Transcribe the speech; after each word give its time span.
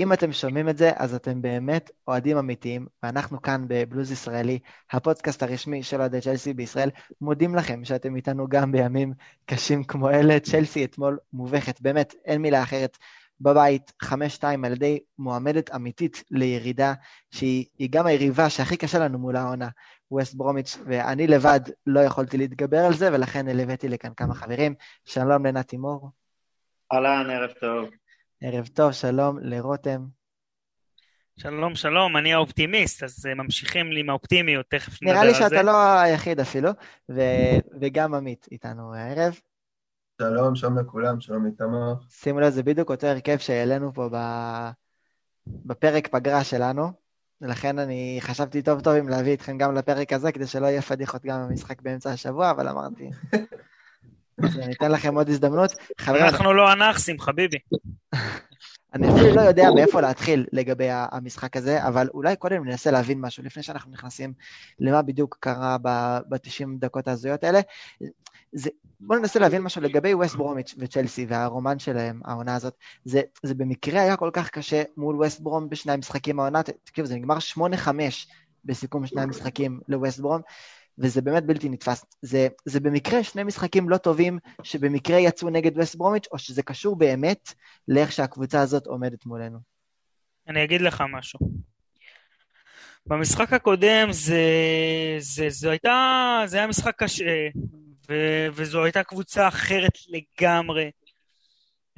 אם 0.00 0.12
אתם 0.12 0.32
שומעים 0.32 0.68
את 0.68 0.78
זה, 0.78 0.90
אז 0.96 1.14
אתם 1.14 1.42
באמת 1.42 1.90
אוהדים 2.08 2.38
אמיתיים, 2.38 2.86
ואנחנו 3.02 3.42
כאן 3.42 3.64
בבלוז 3.68 4.12
ישראלי, 4.12 4.58
הפודקאסט 4.90 5.42
הרשמי 5.42 5.82
של 5.82 6.00
אוהדי 6.00 6.20
צ'לסי 6.20 6.54
בישראל, 6.54 6.90
מודים 7.20 7.54
לכם 7.54 7.84
שאתם 7.84 8.16
איתנו 8.16 8.48
גם 8.48 8.72
בימים 8.72 9.12
קשים 9.46 9.84
כמו 9.84 10.10
אלה. 10.10 10.40
צ'לסי 10.40 10.84
אתמול 10.84 11.18
מובכת, 11.32 11.80
באמת, 11.80 12.14
אין 12.24 12.42
מילה 12.42 12.62
אחרת. 12.62 12.98
בבית, 13.40 13.92
5-2 14.04 14.08
על 14.64 14.72
ידי 14.72 14.98
מועמדת 15.18 15.74
אמיתית 15.74 16.24
לירידה, 16.30 16.94
שהיא 17.30 17.88
גם 17.90 18.06
היריבה 18.06 18.50
שהכי 18.50 18.76
קשה 18.76 18.98
לנו 18.98 19.18
מול 19.18 19.36
העונה, 19.36 19.68
ווסט 20.10 20.34
ברומיץ', 20.34 20.78
ואני 20.84 21.26
לבד 21.26 21.60
לא 21.86 22.00
יכולתי 22.00 22.36
להתגבר 22.38 22.78
על 22.78 22.94
זה, 22.94 23.12
ולכן 23.12 23.60
הבאתי 23.60 23.88
לכאן 23.88 24.14
כמה 24.16 24.34
חברים. 24.34 24.74
שלום 25.04 25.46
לנתי 25.46 25.76
מור. 25.76 26.10
אהלן, 26.92 27.30
ערב 27.30 27.50
טוב. 27.60 27.99
ערב 28.42 28.66
טוב, 28.66 28.92
שלום 28.92 29.38
לרותם. 29.42 30.06
שלום, 31.36 31.74
שלום, 31.74 32.16
אני 32.16 32.32
האופטימיסט, 32.32 33.02
אז 33.02 33.26
אה, 33.26 33.34
ממשיכים 33.34 33.92
לי 33.92 34.00
עם 34.00 34.10
האופטימיות, 34.10 34.66
תכף 34.68 35.02
נדבר 35.02 35.18
על 35.18 35.26
זה. 35.26 35.32
נראה 35.32 35.40
לי 35.40 35.50
שאתה 35.50 35.62
לא 35.62 36.00
היחיד 36.00 36.40
אפילו, 36.40 36.70
ו- 37.10 37.58
וגם 37.80 38.14
עמית 38.14 38.46
איתנו 38.52 38.94
הערב. 38.94 39.34
שלום, 40.22 40.54
שלום 40.54 40.78
לכולם, 40.78 41.20
שלום 41.20 41.46
איתמר. 41.46 41.94
שימו 42.10 42.40
לב, 42.40 42.48
זה 42.48 42.62
בדיוק 42.62 42.90
אותו 42.90 43.06
הרכב 43.06 43.36
שהעלינו 43.36 43.94
פה 43.94 44.08
ב- 44.12 44.70
בפרק 45.46 46.08
פגרה 46.08 46.44
שלנו, 46.44 46.92
ולכן 47.40 47.78
אני 47.78 48.18
חשבתי 48.20 48.62
טוב 48.62 48.80
טוב 48.80 48.94
אם 48.94 49.08
להביא 49.08 49.34
אתכם 49.34 49.58
גם 49.58 49.74
לפרק 49.74 50.12
הזה, 50.12 50.32
כדי 50.32 50.46
שלא 50.46 50.66
יהיה 50.66 50.82
פדיחות 50.82 51.22
גם 51.24 51.48
במשחק 51.48 51.82
באמצע 51.82 52.10
השבוע, 52.10 52.50
אבל 52.50 52.68
אמרתי, 52.68 53.10
אני 54.44 54.72
אתן 54.72 54.92
לכם 54.92 55.14
עוד 55.14 55.28
הזדמנות. 55.28 55.70
אנחנו 56.08 56.52
לא 56.52 56.70
הנאחסים, 56.70 57.20
חביבי. 57.20 57.58
אני 58.94 59.08
אפילו 59.08 59.34
לא 59.34 59.40
יודע 59.40 59.70
מאיפה 59.74 60.00
להתחיל 60.00 60.46
לגבי 60.52 60.88
המשחק 60.90 61.56
הזה, 61.56 61.86
אבל 61.86 62.08
אולי 62.14 62.36
קודם 62.36 62.64
ננסה 62.64 62.90
להבין 62.90 63.20
משהו, 63.20 63.42
לפני 63.44 63.62
שאנחנו 63.62 63.92
נכנסים 63.92 64.32
למה 64.80 65.02
בדיוק 65.02 65.36
קרה 65.40 65.76
ב-90 66.28 66.66
דקות 66.78 67.08
ההזויות 67.08 67.44
האלה. 67.44 67.60
זה, 68.52 68.70
בואו 69.00 69.18
ננסה 69.18 69.38
להבין 69.38 69.62
משהו 69.62 69.82
לגבי 69.82 70.14
ווסט 70.14 70.36
ברומיץ' 70.36 70.74
וצ'לסי 70.78 71.26
והרומן 71.28 71.78
שלהם, 71.78 72.20
העונה 72.24 72.54
הזאת. 72.54 72.74
זה, 73.04 73.20
זה 73.42 73.54
במקרה 73.54 74.00
היה 74.00 74.16
כל 74.16 74.30
כך 74.32 74.50
קשה 74.50 74.82
מול 74.96 75.16
ווסט 75.16 75.40
ברום 75.40 75.68
בשני 75.68 75.92
המשחקים 75.92 76.40
העונה, 76.40 76.62
תקשיבו, 76.62 77.06
זה 77.06 77.14
נגמר 77.14 77.36
8-5 77.56 77.58
בסיכום 78.64 79.06
שני 79.06 79.22
המשחקים 79.22 79.80
לווסט 79.88 80.20
ברום. 80.20 80.40
וזה 81.00 81.22
באמת 81.22 81.44
בלתי 81.44 81.68
נתפס. 81.68 82.04
זה, 82.22 82.48
זה 82.64 82.80
במקרה 82.80 83.24
שני 83.24 83.42
משחקים 83.42 83.88
לא 83.88 83.96
טובים 83.96 84.38
שבמקרה 84.62 85.18
יצאו 85.18 85.50
נגד 85.50 85.78
ווסט 85.78 85.94
ברומיץ', 85.94 86.26
או 86.32 86.38
שזה 86.38 86.62
קשור 86.62 86.96
באמת 86.96 87.54
לאיך 87.88 88.12
שהקבוצה 88.12 88.60
הזאת 88.60 88.86
עומדת 88.86 89.26
מולנו? 89.26 89.58
אני 90.48 90.64
אגיד 90.64 90.80
לך 90.80 91.04
משהו. 91.12 91.38
במשחק 93.06 93.52
הקודם 93.52 94.08
זה, 94.12 94.44
זה, 95.18 95.46
זה, 95.48 95.70
הייתה, 95.70 96.42
זה 96.46 96.56
היה 96.56 96.66
משחק 96.66 96.94
קשה, 96.96 97.48
ו, 98.08 98.14
וזו 98.52 98.84
הייתה 98.84 99.02
קבוצה 99.02 99.48
אחרת 99.48 99.98
לגמרי. 100.08 100.90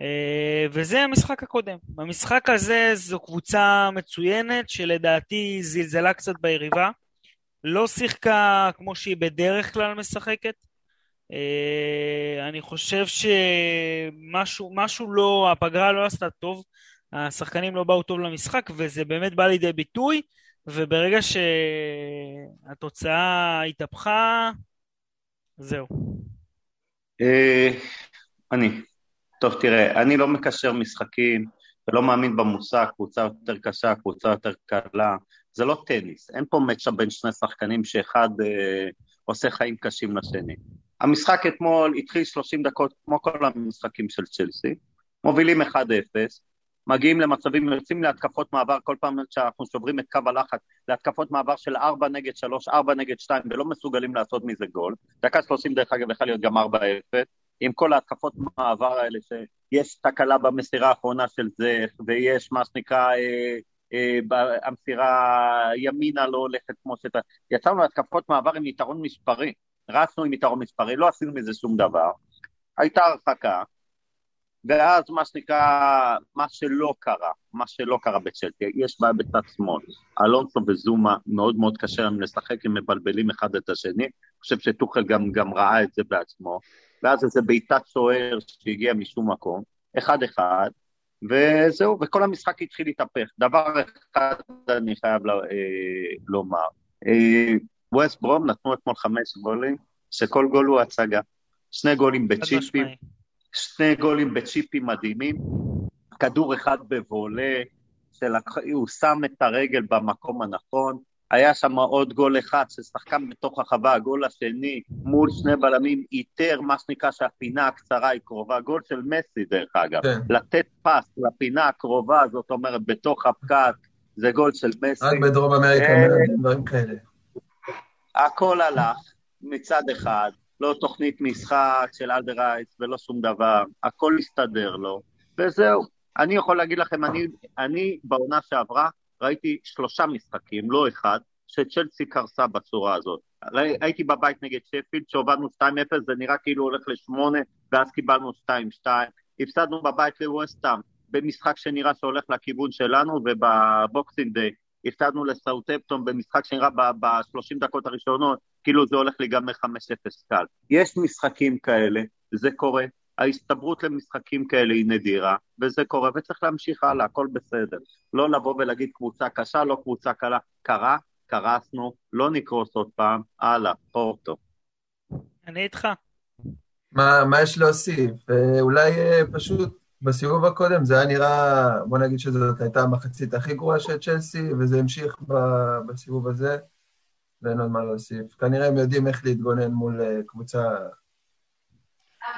אה, 0.00 0.66
וזה 0.70 1.00
המשחק 1.00 1.42
הקודם. 1.42 1.78
במשחק 1.88 2.48
הזה 2.48 2.90
זו 2.94 3.20
קבוצה 3.20 3.90
מצוינת 3.92 4.68
שלדעתי 4.68 5.62
זלזלה 5.62 6.14
קצת 6.14 6.34
ביריבה. 6.40 6.90
לא 7.64 7.86
שיחקה 7.86 8.70
כמו 8.76 8.94
שהיא 8.94 9.16
בדרך 9.16 9.74
כלל 9.74 9.94
משחקת. 9.94 10.54
Uh, 11.32 12.48
אני 12.48 12.60
חושב 12.60 13.04
שמשהו 13.06 15.12
לא, 15.12 15.48
הפגרה 15.52 15.92
לא 15.92 16.06
עשתה 16.06 16.30
טוב, 16.30 16.64
השחקנים 17.12 17.76
לא 17.76 17.84
באו 17.84 18.02
טוב 18.02 18.20
למשחק, 18.20 18.70
וזה 18.76 19.04
באמת 19.04 19.34
בא 19.34 19.46
לידי 19.46 19.72
ביטוי, 19.72 20.22
וברגע 20.66 21.18
שהתוצאה 22.68 23.62
התהפכה, 23.62 24.50
זהו. 25.56 25.86
Uh, 27.22 27.74
אני. 28.52 28.70
טוב, 29.40 29.60
תראה, 29.60 30.02
אני 30.02 30.16
לא 30.16 30.28
מקשר 30.28 30.72
משחקים 30.72 31.46
ולא 31.88 32.02
מאמין 32.02 32.36
במושג 32.36 32.86
קבוצה 32.94 33.20
יותר 33.20 33.56
קשה, 33.62 33.94
קבוצה 33.94 34.28
יותר 34.28 34.52
קלה. 34.66 35.16
זה 35.54 35.64
לא 35.64 35.82
טניס, 35.86 36.30
אין 36.30 36.44
פה 36.50 36.60
מצ'אפ 36.60 36.94
בין 36.94 37.10
שני 37.10 37.32
שחקנים 37.32 37.84
שאחד 37.84 38.28
אה, 38.44 38.88
עושה 39.24 39.50
חיים 39.50 39.76
קשים 39.76 40.16
לשני. 40.16 40.56
המשחק 41.00 41.42
אתמול 41.48 41.94
התחיל 41.98 42.24
30 42.24 42.62
דקות 42.62 42.94
כמו 43.04 43.22
כל 43.22 43.44
המשחקים 43.44 44.08
של 44.08 44.22
צ'לסי, 44.24 44.74
מובילים 45.24 45.62
1-0, 45.62 45.66
מגיעים 46.86 47.20
למצבים, 47.20 47.68
יוצאים 47.68 48.02
להתקפות 48.02 48.52
מעבר 48.52 48.78
כל 48.84 48.96
פעם 49.00 49.16
שאנחנו 49.30 49.64
שוברים 49.72 49.98
את 49.98 50.04
קו 50.12 50.20
הלחץ, 50.26 50.58
להתקפות 50.88 51.30
מעבר 51.30 51.56
של 51.56 51.76
4 51.76 52.08
נגד 52.08 52.36
3, 52.36 52.68
4 52.68 52.94
נגד 52.94 53.18
2, 53.18 53.42
ולא 53.50 53.64
מסוגלים 53.64 54.14
לעשות 54.14 54.42
מזה 54.44 54.66
גול. 54.66 54.94
דקה 55.22 55.42
30 55.42 55.74
דרך 55.74 55.92
אגב 55.92 56.10
יכול 56.10 56.26
להיות 56.26 56.40
גם 56.40 56.58
4-0, 56.58 56.60
עם 57.60 57.72
כל 57.72 57.92
ההתקפות 57.92 58.32
מעבר 58.56 58.98
האלה 58.98 59.18
שיש 59.28 59.94
תקלה 59.94 60.38
במסירה 60.38 60.88
האחרונה 60.88 61.28
של 61.28 61.48
זה, 61.58 61.86
ויש 62.06 62.52
מה 62.52 62.62
שנקרא... 62.64 63.14
אה, 63.14 63.58
המסירה 64.62 65.70
ימינה 65.76 66.26
לא 66.26 66.38
הולכת 66.38 66.74
כמו 66.82 66.94
שאתה... 67.02 67.18
יצאנו 67.50 67.78
להתקפות 67.78 68.28
מעבר 68.28 68.50
עם 68.54 68.66
יתרון 68.66 69.02
מספרי, 69.02 69.52
רצנו 69.90 70.24
עם 70.24 70.32
יתרון 70.32 70.58
מספרי, 70.58 70.96
לא 70.96 71.08
עשינו 71.08 71.32
מזה 71.34 71.54
שום 71.54 71.76
דבר. 71.76 72.10
הייתה 72.78 73.04
הרחקה, 73.04 73.62
ואז 74.64 75.04
מה 75.10 75.24
שנקרא, 75.24 76.16
מה 76.34 76.46
שלא 76.48 76.94
קרה, 76.98 77.30
מה 77.52 77.66
שלא 77.66 77.98
קרה 78.02 78.18
בצ'לסי, 78.18 78.64
יש 78.74 78.96
בעיה 79.00 79.12
בצד 79.12 79.40
שמאל. 79.56 79.82
אלונסו 80.24 80.60
וזומה 80.68 81.16
מאוד 81.26 81.56
מאוד 81.56 81.78
קשה 81.78 82.02
להם 82.02 82.20
לשחק, 82.20 82.66
הם 82.66 82.74
מבלבלים 82.74 83.30
אחד 83.30 83.56
את 83.56 83.68
השני. 83.68 84.04
אני 84.04 84.10
חושב 84.40 84.58
שטוחל 84.58 85.04
גם, 85.04 85.32
גם 85.32 85.54
ראה 85.54 85.82
את 85.82 85.92
זה 85.94 86.02
בעצמו. 86.08 86.60
ואז 87.02 87.24
איזה 87.24 87.42
בעיטת 87.42 87.86
סוער 87.86 88.38
שהגיע 88.46 88.94
משום 88.94 89.30
מקום, 89.30 89.62
אחד 89.98 90.22
אחד, 90.22 90.70
וזהו, 91.30 91.98
וכל 92.00 92.22
המשחק 92.22 92.62
התחיל 92.62 92.86
להתהפך. 92.86 93.28
דבר 93.38 93.74
אחד 94.12 94.34
אני 94.68 94.96
חייב 94.96 95.26
אה, 95.26 95.34
לומר, 96.28 96.58
אה, 97.06 97.54
ווסט 97.92 98.20
ברום 98.20 98.50
נתנו 98.50 98.74
אתמול 98.74 98.96
חמש 98.96 99.36
גולים, 99.42 99.76
שכל 100.10 100.48
גול 100.50 100.66
הוא 100.66 100.80
הצגה. 100.80 101.20
שני 101.70 101.96
גולים 101.96 102.28
בצ'יפים, 102.28 102.86
שני 103.52 103.94
גולים 103.96 104.34
בצ'יפים 104.34 104.86
מדהימים, 104.86 105.36
כדור 106.20 106.54
אחד 106.54 106.78
בבולה, 106.88 107.62
הוא 108.72 108.88
שם 108.88 109.18
את 109.24 109.42
הרגל 109.42 109.82
במקום 109.90 110.42
הנכון, 110.42 110.98
היה 111.32 111.54
שם 111.54 111.72
עוד 111.72 112.14
גול 112.14 112.38
אחד 112.38 112.64
ששחקן 112.68 113.28
בתוך 113.28 113.58
החווה, 113.58 113.94
הגול 113.94 114.24
השני 114.24 114.80
מול 114.90 115.28
שני 115.30 115.56
בלמים 115.56 116.04
איתר 116.12 116.60
מה 116.60 116.76
שנקרא 116.78 117.10
שהפינה 117.10 117.66
הקצרה 117.66 118.08
היא 118.08 118.20
קרובה, 118.24 118.60
גול 118.60 118.80
של 118.88 119.00
מסי 119.04 119.44
דרך 119.50 119.76
אגב, 119.76 120.02
כן. 120.02 120.20
לתת 120.30 120.66
פס 120.82 121.12
לפינה 121.16 121.68
הקרובה, 121.68 122.22
זאת 122.32 122.50
אומרת 122.50 122.86
בתוך 122.86 123.26
הפקק, 123.26 123.74
זה 124.16 124.30
גול 124.32 124.52
של 124.54 124.70
מסי. 124.82 125.04
רק 125.04 125.18
בדרום 125.22 125.52
אמריקה, 125.52 125.86
אה, 125.86 126.06
דברים 126.38 126.64
כאלה. 126.64 126.94
הכל 128.14 128.60
הלך 128.60 128.96
מצד 129.42 129.82
אחד, 129.92 130.30
לא 130.60 130.74
תוכנית 130.80 131.20
משחק 131.20 131.88
של 131.92 132.10
אלדרייס 132.10 132.76
ולא 132.80 132.98
שום 132.98 133.20
דבר, 133.20 133.64
הכל 133.82 134.16
הסתדר 134.18 134.76
לו, 134.76 135.00
וזהו. 135.38 135.82
אני 136.18 136.34
יכול 136.34 136.56
להגיד 136.56 136.78
לכם, 136.78 137.04
אני, 137.04 137.26
אני 137.58 137.98
בעונה 138.04 138.38
שעברה, 138.42 138.88
ראיתי 139.22 139.58
שלושה 139.64 140.06
משחקים, 140.06 140.70
לא 140.70 140.88
אחד, 140.88 141.18
שצ'לסי 141.48 142.06
קרסה 142.06 142.46
בצורה 142.46 142.94
הזאת. 142.94 143.20
הייתי 143.80 144.04
בבית 144.04 144.42
נגד 144.42 144.60
שפילד, 144.64 145.04
שהובלנו 145.08 145.48
2-0, 145.62 145.66
זה 146.06 146.12
נראה 146.18 146.38
כאילו 146.38 146.64
הולך 146.64 146.82
ל-8, 146.88 147.12
ואז 147.72 147.90
קיבלנו 147.90 148.30
2-2. 148.30 148.86
הפסדנו 149.40 149.82
בבית 149.82 150.20
לווסטאם, 150.20 150.78
במשחק 151.08 151.56
שנראה 151.56 151.94
שהולך 151.94 152.24
לכיוון 152.28 152.72
שלנו, 152.72 153.20
ובבוקסינג 153.24 154.34
דיי 154.34 154.50
הפסדנו 154.84 155.24
לסאוטפטון 155.24 156.04
במשחק 156.04 156.44
שנראה 156.44 156.70
ב-30 156.70 157.58
דקות 157.58 157.86
הראשונות, 157.86 158.38
כאילו 158.64 158.86
זה 158.86 158.96
הולך 158.96 159.14
להיגמר 159.20 159.52
5-0 159.52 159.58
קל. 160.28 160.44
יש 160.70 160.96
משחקים 160.96 161.58
כאלה, 161.58 162.02
זה 162.34 162.50
קורה, 162.50 162.84
ההסתברות 163.18 163.82
למשחקים 163.82 164.46
כאלה 164.48 164.74
היא 164.74 164.86
נדירה, 164.88 165.36
וזה 165.60 165.84
קורה, 165.84 166.10
וצריך 166.14 166.42
להמשיך 166.42 166.84
הלאה, 166.84 167.04
הכל 167.04 167.26
בסדר. 167.32 167.78
לא 168.12 168.30
לבוא 168.30 168.54
ולהגיד 168.54 168.90
קבוצה 168.94 169.28
קשה, 169.28 169.64
לא 169.64 169.78
קבוצה 169.82 170.12
קלה. 170.12 170.38
קרה, 170.62 170.96
קרסנו, 171.26 171.92
לא 172.12 172.30
נקרוס 172.30 172.74
עוד 172.74 172.88
פעם, 172.94 173.22
הלאה, 173.40 173.72
פורטו. 173.92 174.36
אני 175.46 175.62
איתך. 175.62 175.88
מה, 176.92 177.24
מה 177.24 177.42
יש 177.42 177.58
להוסיף? 177.58 178.30
אה, 178.30 178.60
אולי 178.60 178.90
אה, 178.90 179.20
פשוט 179.32 179.78
בסיבוב 180.02 180.44
הקודם 180.44 180.84
זה 180.84 180.96
היה 180.96 181.06
נראה, 181.06 181.84
בוא 181.84 181.98
נגיד 181.98 182.18
שזאת 182.18 182.60
הייתה 182.60 182.82
המחצית 182.82 183.34
הכי 183.34 183.54
גרועה 183.54 183.80
של 183.80 183.98
צ'לסי, 183.98 184.52
וזה 184.52 184.78
המשיך 184.78 185.16
בסיבוב 185.86 186.28
הזה, 186.28 186.56
ואין 187.42 187.60
עוד 187.60 187.70
מה 187.70 187.84
להוסיף. 187.84 188.34
כנראה 188.34 188.66
הם 188.66 188.76
יודעים 188.76 189.06
איך 189.06 189.24
להתגונן 189.24 189.70
מול 189.72 190.00
אה, 190.00 190.20
קבוצה 190.26 190.62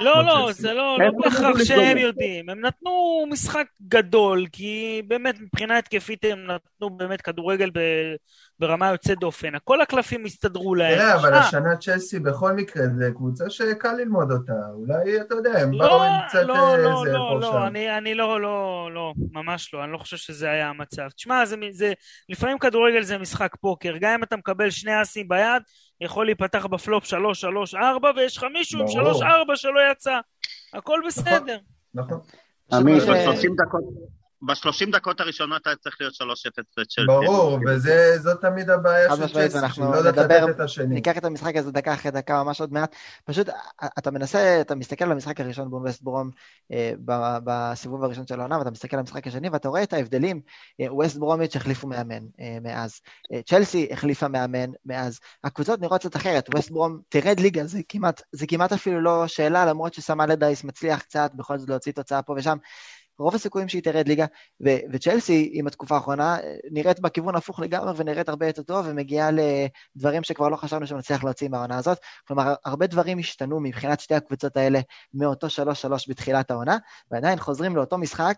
לא, 0.00 0.25
לא, 0.25 0.52
זה 0.52 0.73
לא, 0.73 0.99
לא 1.00 1.11
בהכרח 1.23 1.64
שהם 1.64 1.99
יודעים. 1.99 2.49
הם 2.49 2.61
נתנו 2.61 3.25
משחק 3.31 3.67
גדול, 3.88 4.46
כי 4.52 5.02
באמת 5.06 5.41
מבחינה 5.41 5.79
התקפית 5.79 6.25
הם 6.25 6.46
נתנו 6.46 6.91
באמת 6.91 7.20
כדורגל. 7.20 7.70
ברמה 8.58 8.91
יוצאת 8.91 9.19
דופן. 9.19 9.52
כל 9.64 9.81
הקלפים 9.81 10.25
הסתדרו 10.25 10.75
להם. 10.75 10.94
תראה, 10.94 11.14
אבל 11.14 11.35
השנה 11.35 11.76
צ'לסי 11.76 12.19
בכל 12.19 12.52
מקרה, 12.52 12.82
זה 12.99 13.11
קבוצה 13.14 13.50
שקל 13.50 13.93
ללמוד 13.93 14.32
אותה. 14.32 14.52
אולי, 14.75 15.20
אתה 15.20 15.35
יודע, 15.35 15.58
הם 15.58 15.73
לא, 15.73 15.79
באו 15.79 16.02
עם 16.02 16.20
קצת 16.29 16.43
לא, 16.46 16.55
לא, 16.55 17.00
איזה 17.00 17.12
לא, 17.12 17.41
לא, 17.41 17.52
שם. 17.52 17.62
אני, 17.67 17.99
אני 17.99 18.14
לא, 18.14 18.41
לא, 18.41 18.88
לא, 18.94 19.12
ממש 19.32 19.75
לא, 19.75 19.85
אני 19.85 19.93
לא 19.93 19.99
חושב 19.99 20.17
שזה 20.17 20.50
היה 20.50 20.69
המצב. 20.69 21.08
תשמע, 21.08 21.44
זה, 21.44 21.56
זה, 21.70 21.93
לפעמים 22.29 22.58
כדורגל 22.58 23.02
זה 23.02 23.19
משחק 23.19 23.56
פוקר, 23.61 23.94
גם 24.00 24.11
אם 24.11 24.23
אתה 24.23 24.37
מקבל 24.37 24.70
שני 24.70 25.02
אסים 25.02 25.29
ביד, 25.29 25.62
יכול 26.00 26.26
להיפתח 26.26 26.67
בפלופ 26.67 27.05
3, 27.05 27.41
3, 27.41 27.75
4, 27.75 28.11
ויש 28.17 28.37
לך 28.37 28.46
מישהו 28.52 28.81
עם 28.81 28.87
ברור. 28.87 29.14
3, 29.14 29.23
4 29.23 29.56
שלא 29.56 29.81
יצא. 29.93 30.20
הכל 30.75 31.00
בסדר. 31.06 31.58
נכון. 31.94 32.20
עמית, 32.73 33.02
ש- 33.02 33.08
ב-30 33.08 33.49
דקות... 33.67 33.82
ב-30 34.46 34.91
דקות 34.93 35.20
הראשונות 35.20 35.67
היה 35.67 35.76
צריך 35.76 35.96
להיות 36.00 36.14
3-0 36.14 36.25
לצ'לסי. 36.76 37.06
ברור, 37.06 37.58
וזאת 37.67 38.41
תמיד 38.41 38.70
הבעיה 38.70 39.17
של 39.17 39.29
צ'לסי, 39.29 39.58
שהיא 39.75 39.85
לא 39.85 39.96
יודעת 39.96 40.17
לתת 40.17 40.50
את 40.50 40.61
השני. 40.61 40.94
ניקח 40.94 41.19
את 41.19 41.25
המשחק 41.25 41.56
הזה 41.56 41.73
דקה 41.73 41.94
אחרי 41.94 42.11
דקה, 42.11 42.43
ממש 42.43 42.61
עוד 42.61 42.73
מעט. 42.73 42.94
פשוט, 43.25 43.49
אתה 43.99 44.11
מנסה, 44.11 44.61
אתה 44.61 44.75
מסתכל 44.75 45.05
על 45.05 45.12
המשחק 45.12 45.41
הראשון 45.41 45.69
מול 45.69 45.82
ווסט 45.82 46.02
ברום 46.02 46.31
אה, 46.73 46.93
בסיבוב 47.44 48.05
הראשון 48.05 48.26
של 48.26 48.41
העונה, 48.41 48.58
ואתה 48.58 48.70
מסתכל 48.70 48.96
על 48.96 49.00
המשחק 49.00 49.26
השני, 49.26 49.49
ואתה 49.49 49.69
רואה 49.69 49.82
את 49.82 49.93
ההבדלים. 49.93 50.41
אה, 50.81 50.94
ווסט 50.94 51.17
ברומיץ' 51.17 51.56
החליפו 51.56 51.87
מאמן 51.87 52.25
אה, 52.41 52.58
מאז. 52.62 53.00
צ'לסי 53.46 53.88
החליפה 53.91 54.29
מאמן 54.29 54.70
מאז. 54.87 55.20
הקבוצות 55.44 55.81
נראות 55.81 56.00
קצת 56.00 56.17
אחרת. 56.17 56.49
ווסט 56.55 56.70
ברום 56.70 57.00
תרד 57.08 57.41
ליגה, 57.41 57.67
זה 57.67 57.81
כמעט, 57.88 58.23
זה 58.32 58.46
כמעט 58.46 58.73
אפילו 58.73 59.00
לא 59.00 59.26
שאלה, 59.26 59.67
למרות 59.67 59.94
שסמל 59.94 60.26
לדייס 60.26 60.64
מצליח 60.64 61.00
קצת 61.00 61.31
בכל 61.35 61.58
זאת 61.58 61.69
להוציא 61.69 61.93
תוצאה 61.93 62.23
פה 62.23 62.35
ושם. 62.37 62.56
רוב 63.19 63.35
הסיכויים 63.35 63.69
שהיא 63.69 63.83
תרד 63.83 64.09
ליגה, 64.09 64.27
ו- 64.65 64.79
וצ'לסי 64.93 65.51
עם 65.53 65.67
התקופה 65.67 65.95
האחרונה 65.95 66.37
נראית 66.71 67.01
בכיוון 67.01 67.37
הפוך 67.37 67.61
לגמרי 67.61 67.93
ונראית 67.97 68.29
הרבה 68.29 68.47
יותר 68.47 68.63
טוב 68.63 68.87
ומגיעה 68.89 69.31
לדברים 69.97 70.23
שכבר 70.23 70.49
לא 70.49 70.57
חשבנו 70.57 70.87
שנצליח 70.87 71.25
להוציא 71.25 71.49
מהעונה 71.49 71.79
הזאת. 71.79 71.99
כלומר, 72.29 72.55
הרבה 72.65 72.87
דברים 72.87 73.19
השתנו 73.19 73.61
מבחינת 73.61 74.01
שתי 74.01 74.15
הקבוצות 74.15 74.57
האלה 74.57 74.81
מאותו 75.15 75.47
3-3 75.47 75.51
בתחילת 76.09 76.51
העונה, 76.51 76.77
ועדיין 77.11 77.39
חוזרים 77.39 77.77
לאותו 77.77 77.99
משחק, 77.99 78.37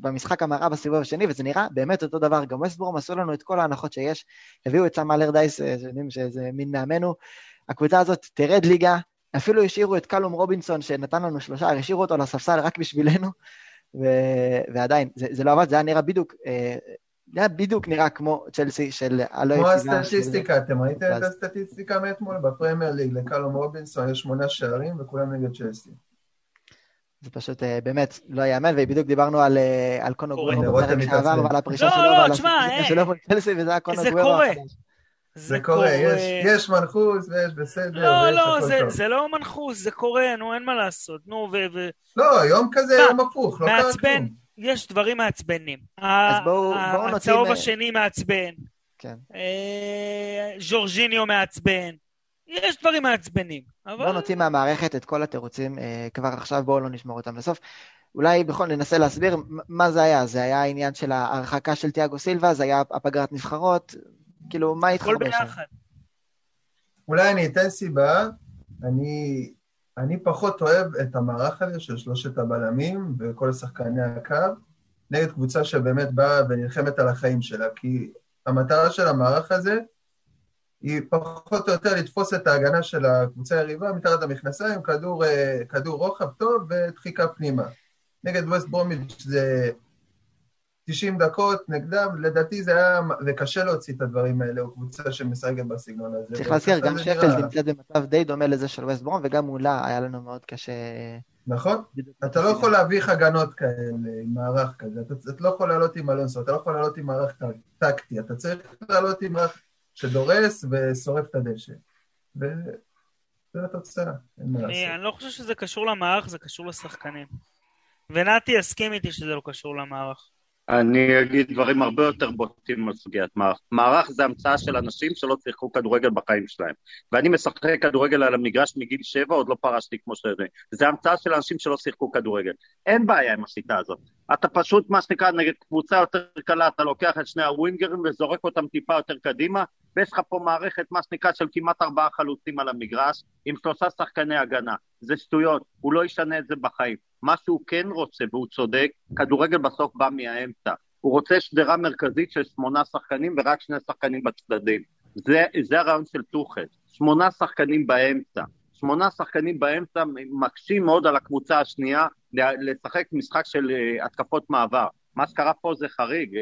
במשחק 0.00 0.42
המראה 0.42 0.68
בסיבוב 0.68 1.00
השני, 1.00 1.26
וזה 1.28 1.42
נראה 1.42 1.66
באמת 1.70 2.02
אותו 2.02 2.18
דבר. 2.18 2.44
גם 2.44 2.60
ווסטבורם 2.60 2.96
עשו 2.96 3.14
לנו 3.14 3.34
את 3.34 3.42
כל 3.42 3.60
ההנחות 3.60 3.92
שיש, 3.92 4.24
הביאו 4.66 4.86
את 4.86 4.96
סם 4.96 5.12
אלרדייס, 5.12 5.56
שיודעים 5.56 6.10
שזה 6.10 6.50
מין 6.52 6.70
מאמנו. 6.70 7.14
הקבוצה 7.68 8.00
הזאת 8.00 8.26
תרד 8.34 8.64
ליגה, 8.64 8.98
אפילו 9.36 9.62
השאירו 9.62 9.96
את 9.96 10.06
קלום 10.06 10.32
רובינסון 10.32 10.82
שנתן 10.82 11.22
לנו 11.22 11.40
שלושה, 11.40 11.70
השאירו 11.70 12.00
אותו 12.02 12.16
לספסל 12.16 12.60
רק 12.60 12.78
בשבילנו. 12.78 13.28
ו- 13.94 14.72
ועדיין, 14.74 15.08
זה, 15.14 15.26
זה 15.30 15.44
לא 15.44 15.52
עבד, 15.52 15.68
זה 15.68 15.74
היה 15.74 15.82
נראה 15.82 16.02
בדיוק, 16.02 16.34
אה, 16.46 16.76
זה 17.34 17.40
היה 17.40 17.48
בדיוק 17.48 17.88
נראה 17.88 18.08
כמו 18.08 18.44
צ'לסי 18.52 18.90
של 18.90 19.20
הלא 19.30 19.54
כמו 19.54 19.72
יציבה. 19.72 19.98
הסטטיסטיקה, 19.98 20.58
אתם 20.58 20.82
ראיתם 20.82 21.06
את 21.16 21.22
הסטטיסטיקה 21.22 22.00
מאתמול? 22.00 22.36
בפרמייר 22.42 22.92
ליג 22.92 23.12
לקלום 23.12 23.54
רובינסון 23.54 24.08
יש 24.08 24.18
שמונה 24.18 24.48
שערים 24.48 25.00
וכולם 25.00 25.32
נגד 25.34 25.56
צ'לסי. 25.56 25.90
זה 27.20 27.30
פשוט 27.30 27.62
אה, 27.62 27.78
באמת 27.84 28.20
לא 28.28 28.42
ייאמן, 28.42 28.74
ובדיוק 28.76 29.06
דיברנו 29.06 29.40
על, 29.40 29.58
אה, 29.58 29.98
על 30.00 30.14
קונו 30.14 30.34
קורה. 30.36 30.54
גוורו 30.54 30.72
רותם 30.72 30.98
בפרק 30.98 31.10
שעבר. 31.10 31.44
ועל 31.44 31.56
הפרישה 31.56 31.86
לא, 31.86 31.90
שלו 31.90 32.02
לא, 32.02 32.10
ועל 32.10 32.30
תשמע, 32.30 32.50
הסטטיסטיקה 32.64 33.40
שלו 33.40 33.58
וזה 33.58 33.70
היה 33.70 33.80
קונו 33.80 34.02
זה 34.02 34.10
קורה. 34.10 34.48
זה 35.34 35.60
קורה, 35.60 35.90
יש, 35.90 36.22
יש 36.44 36.70
מנחוס 36.70 37.28
ויש 37.28 37.54
בסדר, 37.54 38.00
לא, 38.02 38.08
ויש 38.26 38.36
לא, 38.36 38.56
הכל 38.56 38.66
זה, 38.66 38.78
טוב. 38.80 38.88
זה 38.88 39.08
לא 39.08 39.32
מנחוס, 39.32 39.78
זה 39.78 39.90
קורה, 39.90 40.36
נו, 40.38 40.54
אין 40.54 40.64
מה 40.64 40.74
לעשות. 40.74 41.20
נו, 41.26 41.48
ו... 41.52 41.56
ו... 41.74 41.88
לא, 42.16 42.44
יום 42.44 42.68
כזה, 42.72 42.98
מה, 42.98 43.04
יום 43.04 43.20
הפוך, 43.20 43.60
לא 43.60 43.66
קרה 43.66 43.82
מעצבן, 43.82 44.16
כלום. 44.16 44.28
יש 44.58 44.88
דברים 44.88 45.16
מעצבנים. 45.16 45.78
אז 45.98 46.34
בואו- 46.44 46.74
ה- 46.74 46.92
בואו 46.96 47.10
נוציא 47.10 47.32
הצהוב 47.32 47.48
מ- 47.48 47.52
השני 47.52 47.90
מעצבן, 47.90 48.50
כן. 48.98 49.14
אה, 49.34 50.50
ז'ורג'יניו 50.58 51.26
מעצבן, 51.26 51.90
יש 52.48 52.76
דברים 52.80 53.02
מעצבנים. 53.02 53.62
בואו 53.86 53.94
אבל 53.96 54.12
נוציא 54.12 54.34
מהמערכת 54.34 54.94
את 54.96 55.04
כל 55.04 55.22
התירוצים 55.22 55.78
אה, 55.78 56.08
כבר 56.14 56.28
עכשיו, 56.28 56.62
בואו 56.64 56.80
לא 56.80 56.88
נשמור 56.90 57.16
אותם 57.16 57.36
לסוף. 57.36 57.58
אולי 58.14 58.44
בכל 58.44 58.66
ננסה 58.66 58.98
להסביר 58.98 59.36
מה 59.68 59.90
זה 59.90 60.02
היה. 60.02 60.26
זה 60.26 60.42
היה 60.42 60.62
העניין 60.62 60.94
של 60.94 61.12
ההרחקה 61.12 61.74
של 61.74 61.90
תיאגו 61.90 62.18
סילבה, 62.18 62.54
זה 62.54 62.62
היה 62.62 62.82
הפגרת 62.90 63.32
נבחרות, 63.32 63.94
כאילו, 64.50 64.74
מה 64.74 64.88
הכל 64.88 65.14
שם? 65.14 65.18
ביחד. 65.18 65.64
אולי 67.08 67.32
אני 67.32 67.46
אתן 67.46 67.70
סיבה, 67.70 68.28
אני, 68.82 69.52
אני 69.98 70.22
פחות 70.22 70.62
אוהב 70.62 70.94
את 70.94 71.16
המערך 71.16 71.62
הזה 71.62 71.80
של 71.80 71.96
שלושת 71.96 72.38
הבלמים 72.38 73.14
וכל 73.18 73.52
שחקני 73.52 74.02
הקו, 74.02 74.54
נגד 75.10 75.32
קבוצה 75.32 75.64
שבאמת 75.64 76.14
באה 76.14 76.42
ונלחמת 76.48 76.98
על 76.98 77.08
החיים 77.08 77.42
שלה, 77.42 77.66
כי 77.76 78.12
המטרה 78.46 78.90
של 78.90 79.08
המערך 79.08 79.52
הזה 79.52 79.78
היא 80.80 81.00
פחות 81.10 81.68
או 81.68 81.72
יותר 81.72 81.94
לתפוס 81.94 82.34
את 82.34 82.46
ההגנה 82.46 82.82
של 82.82 83.04
הקבוצה 83.04 83.58
היריבה 83.58 83.92
מתחת 83.92 84.22
למכנסיים, 84.22 84.82
כדור, 84.82 85.24
אה, 85.24 85.60
כדור 85.68 85.98
רוחב 85.98 86.28
טוב 86.38 86.68
ודחיקה 86.70 87.28
פנימה. 87.28 87.64
נגד 88.24 88.48
ווסט 88.48 88.68
ברומיץ' 88.68 89.22
זה 89.22 89.70
90 90.84 91.18
דקות 91.18 91.68
נגדם, 91.68 92.22
לדעתי 92.22 92.62
זה 92.62 92.76
היה, 92.76 93.00
זה 93.20 93.32
קשה 93.32 93.64
להוציא 93.64 93.94
את 93.94 94.00
הדברים 94.00 94.42
האלה, 94.42 94.60
או 94.60 94.70
קבוצה 94.72 95.12
שמשחקת 95.12 95.64
בסגנון 95.64 96.14
הזה. 96.14 96.34
צריך 96.36 96.50
להזכיר, 96.50 96.78
גם 96.78 96.96
נראה. 96.96 97.36
נמצאת 97.40 97.64
במצב 97.64 98.04
די 98.04 98.24
דומה 98.24 98.46
לזה 98.46 98.68
של 98.68 98.84
ווסט 98.84 99.02
ברום, 99.02 99.20
וגם 99.24 99.46
מולה 99.46 99.86
היה 99.86 100.00
לנו 100.00 100.22
מאוד 100.22 100.44
קשה... 100.44 100.72
נכון? 101.46 101.82
אתה 102.24 102.42
לא 102.42 102.48
יכול 102.48 102.72
להביך 102.72 103.08
הגנות 103.08 103.54
כאלה 103.54 103.70
עם 104.22 104.34
מערך 104.34 104.76
כזה, 104.78 105.00
אתה, 105.00 105.14
אתה 105.30 105.44
לא 105.44 105.48
יכול 105.48 105.68
לעלות 105.68 105.96
עם 105.96 106.10
אלונסו, 106.10 106.42
אתה 106.42 106.52
לא 106.52 106.56
יכול 106.56 106.74
לעלות 106.74 106.96
עם 106.96 107.06
מערך 107.06 107.32
טק- 107.32 107.56
טקטי, 107.78 108.20
אתה 108.20 108.36
צריך 108.36 108.60
לעלות 108.88 109.22
עם 109.22 109.32
מערך 109.32 109.62
שדורס 109.94 110.64
ושורף 110.70 111.24
את 111.30 111.34
הדשא. 111.34 111.72
וזו 112.36 112.54
התוצאה, 113.64 114.04
אין 114.40 114.52
מה 114.52 114.60
לעשות. 114.60 114.70
אני, 114.76 114.94
אני 114.94 115.02
לא 115.02 115.10
חושב 115.10 115.30
שזה 115.30 115.54
קשור 115.54 115.86
למערך, 115.86 116.28
זה 116.28 116.38
קשור 116.38 116.66
לשחקנים. 116.66 117.26
ונתי 118.10 118.52
יסכים 118.52 118.92
איתי 118.92 119.12
שזה 119.12 119.26
לא 119.26 119.42
קשור 119.44 119.76
למערך. 119.76 120.28
אני 120.70 121.20
אגיד 121.20 121.52
דברים 121.52 121.82
הרבה 121.82 122.04
יותר 122.04 122.30
בוטים 122.30 122.88
על 122.88 122.94
סוגיית 122.94 123.30
מערך. 123.36 123.58
מערך 123.70 124.10
זה 124.10 124.24
המצאה 124.24 124.58
של 124.58 124.76
אנשים 124.76 125.12
שלא 125.14 125.36
שיחקו 125.44 125.72
כדורגל 125.72 126.10
בחיים 126.10 126.44
שלהם. 126.48 126.74
ואני 127.12 127.28
משחק 127.28 127.82
כדורגל 127.82 128.22
על 128.22 128.34
המגרש 128.34 128.76
מגיל 128.76 128.98
שבע, 129.02 129.34
עוד 129.34 129.48
לא 129.48 129.56
פרשתי 129.60 129.96
כמו 130.04 130.16
שזה. 130.16 130.44
זה 130.70 130.88
המצאה 130.88 131.16
של 131.16 131.34
אנשים 131.34 131.58
שלא 131.58 131.76
שיחקו 131.76 132.12
כדורגל. 132.12 132.52
אין 132.86 133.06
בעיה 133.06 133.32
עם 133.32 133.44
השיטה 133.44 133.78
הזאת. 133.78 133.98
אתה 134.32 134.48
פשוט, 134.48 134.90
מה 134.90 135.02
שנקרא, 135.02 135.30
נגד 135.30 135.52
קבוצה 135.68 135.96
יותר 135.96 136.24
קלה, 136.44 136.68
אתה 136.68 136.84
לוקח 136.84 137.18
את 137.20 137.26
שני 137.26 137.44
הווינגרים 137.44 138.00
וזורק 138.04 138.44
אותם 138.44 138.66
טיפה 138.66 138.94
יותר 138.94 139.14
קדימה, 139.22 139.64
ויש 139.96 140.12
לך 140.12 140.20
פה 140.28 140.40
מערכת, 140.44 140.86
מה 140.90 141.00
שנקרא, 141.02 141.32
של 141.34 141.46
כמעט 141.52 141.82
ארבעה 141.82 142.08
חלוצים 142.12 142.58
על 142.58 142.68
המגרש, 142.68 143.22
עם 143.44 143.54
שלושה 143.62 143.90
שחקני 143.90 144.36
הגנה. 144.36 144.74
זה 145.00 145.16
שטויות, 145.16 145.62
הוא 145.80 145.92
לא 145.92 146.04
ישנה 146.04 146.38
את 146.38 146.46
זה 146.46 146.54
בחיים. 146.60 146.96
מה 147.22 147.34
שהוא 147.44 147.60
כן 147.66 147.86
רוצה, 147.90 148.24
והוא 148.32 148.46
צודק, 148.46 148.90
כדורגל 149.16 149.58
בסוף 149.58 149.92
בא 149.94 150.08
מהאמצע. 150.12 150.72
הוא 151.00 151.12
רוצה 151.12 151.40
שדרה 151.40 151.76
מרכזית 151.76 152.32
של 152.32 152.44
שמונה 152.44 152.84
שחקנים 152.84 153.36
ורק 153.38 153.60
שני 153.60 153.76
שחקנים 153.86 154.22
בצדדים. 154.22 154.82
זה, 155.14 155.44
זה 155.62 155.80
הרעיון 155.80 156.04
של 156.12 156.22
טוחל. 156.22 156.64
שמונה 156.86 157.30
שחקנים 157.30 157.86
באמצע. 157.86 158.42
שמונה 158.80 159.10
שחקנים 159.10 159.58
באמצע 159.58 160.04
מקשים 160.30 160.84
מאוד 160.84 161.06
על 161.06 161.16
הקבוצה 161.16 161.60
השנייה 161.60 162.06
לשחק 162.32 163.06
משחק 163.12 163.42
של 163.46 163.70
uh, 163.70 164.04
התקפות 164.04 164.50
מעבר. 164.50 164.86
מה 165.16 165.26
שקרה 165.26 165.52
פה 165.54 165.74
זה 165.74 165.88
חריג, 165.88 166.36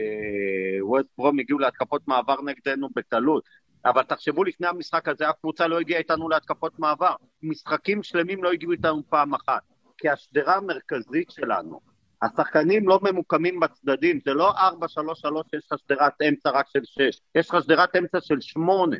ווסט 0.81 1.09
ברום 1.19 1.39
הגיעו 1.39 1.59
להתקפות 1.59 2.09
מעבר 2.09 2.43
נגדנו 2.43 2.89
בקלות, 2.97 3.45
אבל 3.85 4.03
תחשבו 4.03 4.45
לפני 4.45 4.67
המשחק 4.67 5.09
הזה, 5.09 5.31
אף 5.31 5.35
קבוצה 5.41 5.67
לא 5.67 5.81
הגיעה 5.81 5.99
איתנו 5.99 6.29
להתקפות 6.29 6.79
מעבר. 6.79 7.15
משחקים 7.43 8.03
שלמים 8.03 8.45
לא 8.45 8.53
הגיעו 8.53 8.73
איתנו 8.73 9.03
פעם 9.09 9.35
אחת. 9.35 9.63
כי 9.99 10.09
השדרה 10.09 10.57
המרכזית 10.57 11.31
שלנו, 11.31 11.81
השחקנים 12.23 12.89
לא 12.89 13.01
ממוקמים 13.03 13.61
בצדדים, 13.61 14.19
זה 14.25 14.35
לא 14.35 14.53
4-3-3 14.53 14.55
שיש 15.51 15.67
לך 15.73 15.79
שדרת 15.79 16.23
אמצע 16.29 16.51
רק 16.51 16.67
של 16.69 16.85
6, 16.85 17.21
יש 17.35 17.51
לך 17.51 17.57
שדרת 17.63 17.97
אמצע 17.97 18.21
של 18.21 18.41
8. 18.41 18.97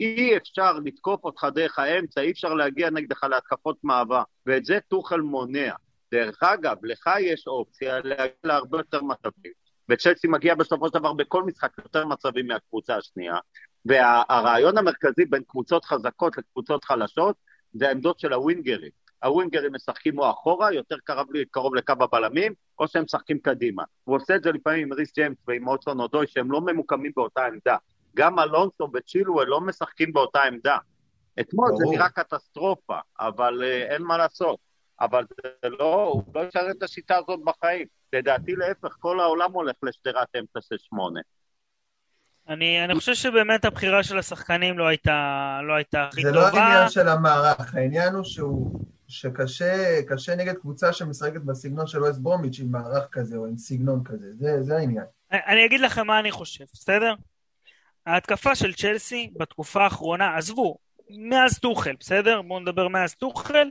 אי 0.00 0.36
אפשר 0.36 0.72
לתקוף 0.84 1.24
אותך 1.24 1.46
דרך 1.54 1.78
האמצע, 1.78 2.20
אי 2.20 2.30
אפשר 2.30 2.54
להגיע 2.54 2.90
נגדך 2.90 3.24
להתקפות 3.24 3.76
מעבר, 3.82 4.22
ואת 4.46 4.64
זה 4.64 4.78
טוחל 4.88 5.20
מונע. 5.20 5.74
דרך 6.12 6.42
אגב, 6.42 6.76
לך 6.82 7.10
יש 7.20 7.46
אופציה 7.46 8.00
להגיע 8.04 8.34
להרבה 8.44 8.78
יותר 8.78 9.02
מצבים, 9.02 9.52
וצ'לסי 9.88 10.28
מגיע 10.28 10.54
בסופו 10.54 10.88
של 10.88 10.94
דבר 10.94 11.12
בכל 11.12 11.44
משחק 11.44 11.70
יותר 11.78 12.06
מצבים 12.06 12.46
מהקבוצה 12.46 12.96
השנייה, 12.96 13.36
והרעיון 13.84 14.78
המרכזי 14.78 15.24
בין 15.24 15.42
קבוצות 15.42 15.84
חזקות 15.84 16.38
לקבוצות 16.38 16.84
חלשות 16.84 17.36
זה 17.72 17.88
העמדות 17.88 18.20
של 18.20 18.32
הווינגרים. 18.32 18.90
הווינגרים 19.24 19.74
משחקים 19.74 20.18
או 20.18 20.30
אחורה, 20.30 20.72
יותר 20.72 20.96
קרוב, 21.04 21.26
קרוב 21.50 21.74
לקו 21.74 21.94
הבלמים, 22.00 22.54
או 22.78 22.88
שהם 22.88 23.04
משחקים 23.04 23.38
קדימה. 23.38 23.82
הוא 24.04 24.16
עושה 24.16 24.36
את 24.36 24.42
זה 24.42 24.52
לפעמים 24.52 24.82
עם 24.82 24.92
ריס 24.92 25.14
ג'יימס 25.14 25.36
ועם 25.48 25.68
אוטסון 25.68 26.00
אודוי, 26.00 26.26
שהם 26.26 26.52
לא 26.52 26.60
ממוקמים 26.60 27.12
באותה 27.16 27.46
עמדה. 27.46 27.76
גם 28.16 28.38
אלונסו 28.38 28.88
וצ'ילואל 28.94 29.46
לא 29.46 29.60
משחקים 29.60 30.12
באותה 30.12 30.42
עמדה. 30.42 30.76
אתמול 31.40 31.70
זה 31.76 31.84
נראה 31.90 32.08
קטסטרופה, 32.08 32.98
אבל 33.20 33.62
uh, 33.62 33.92
אין 33.92 34.02
מה 34.02 34.18
לעשות. 34.18 34.58
אבל 35.00 35.24
זה 35.62 35.68
לא, 35.68 36.02
הוא 36.04 36.22
לא 36.34 36.40
ישרת 36.40 36.76
את 36.78 36.82
השיטה 36.82 37.16
הזאת 37.16 37.40
בחיים. 37.44 37.86
לדעתי 38.12 38.52
להפך, 38.52 38.96
כל 38.98 39.20
העולם 39.20 39.52
הולך 39.52 39.76
לשדרת 39.82 40.28
אמצע 40.38 40.60
של 40.60 40.76
שמונה. 40.78 41.20
אני, 42.48 42.84
אני 42.84 42.94
חושב 42.94 43.14
שבאמת 43.14 43.64
הבחירה 43.64 44.02
של 44.02 44.18
השחקנים 44.18 44.78
לא 44.78 44.86
הייתה, 44.86 45.58
לא 45.68 45.72
הייתה 45.74 46.04
הכי 46.04 46.22
זה 46.22 46.28
טובה. 46.32 46.40
לא 46.40 46.46
העניין 46.58 46.88
של 46.88 47.08
המערך, 47.08 47.74
העניין 47.74 48.14
הוא 48.14 48.24
שהוא, 48.24 48.80
שקשה 49.08 50.00
קשה 50.08 50.36
נגד 50.36 50.54
קבוצה 50.54 50.92
שמשחקת 50.92 51.40
בסגנון 51.40 51.86
של 51.86 52.02
ווסט 52.02 52.18
ברומיץ' 52.18 52.58
עם 52.60 52.72
מערך 52.72 53.08
כזה 53.12 53.36
או 53.36 53.46
עם 53.46 53.56
סגנון 53.58 54.04
כזה, 54.04 54.26
זה, 54.34 54.62
זה 54.62 54.76
העניין. 54.76 55.04
אני- 55.32 55.40
אני 55.46 55.66
אגיד 55.66 55.80
לכם 55.80 56.06
מה 56.06 56.18
אני 56.20 56.30
חושב, 56.30 56.64
בסדר? 56.74 57.14
ההתקפה 58.06 58.54
של 58.54 58.74
צ'לסי 58.74 59.30
בתקופה 59.36 59.84
האחרונה, 59.84 60.36
עזבו, 60.36 60.78
מאז 61.10 61.58
טוחל, 61.58 61.94
בסדר? 62.00 62.42
בואו 62.42 62.60
נדבר 62.60 62.88
מאז 62.88 63.14
טוחל, 63.14 63.68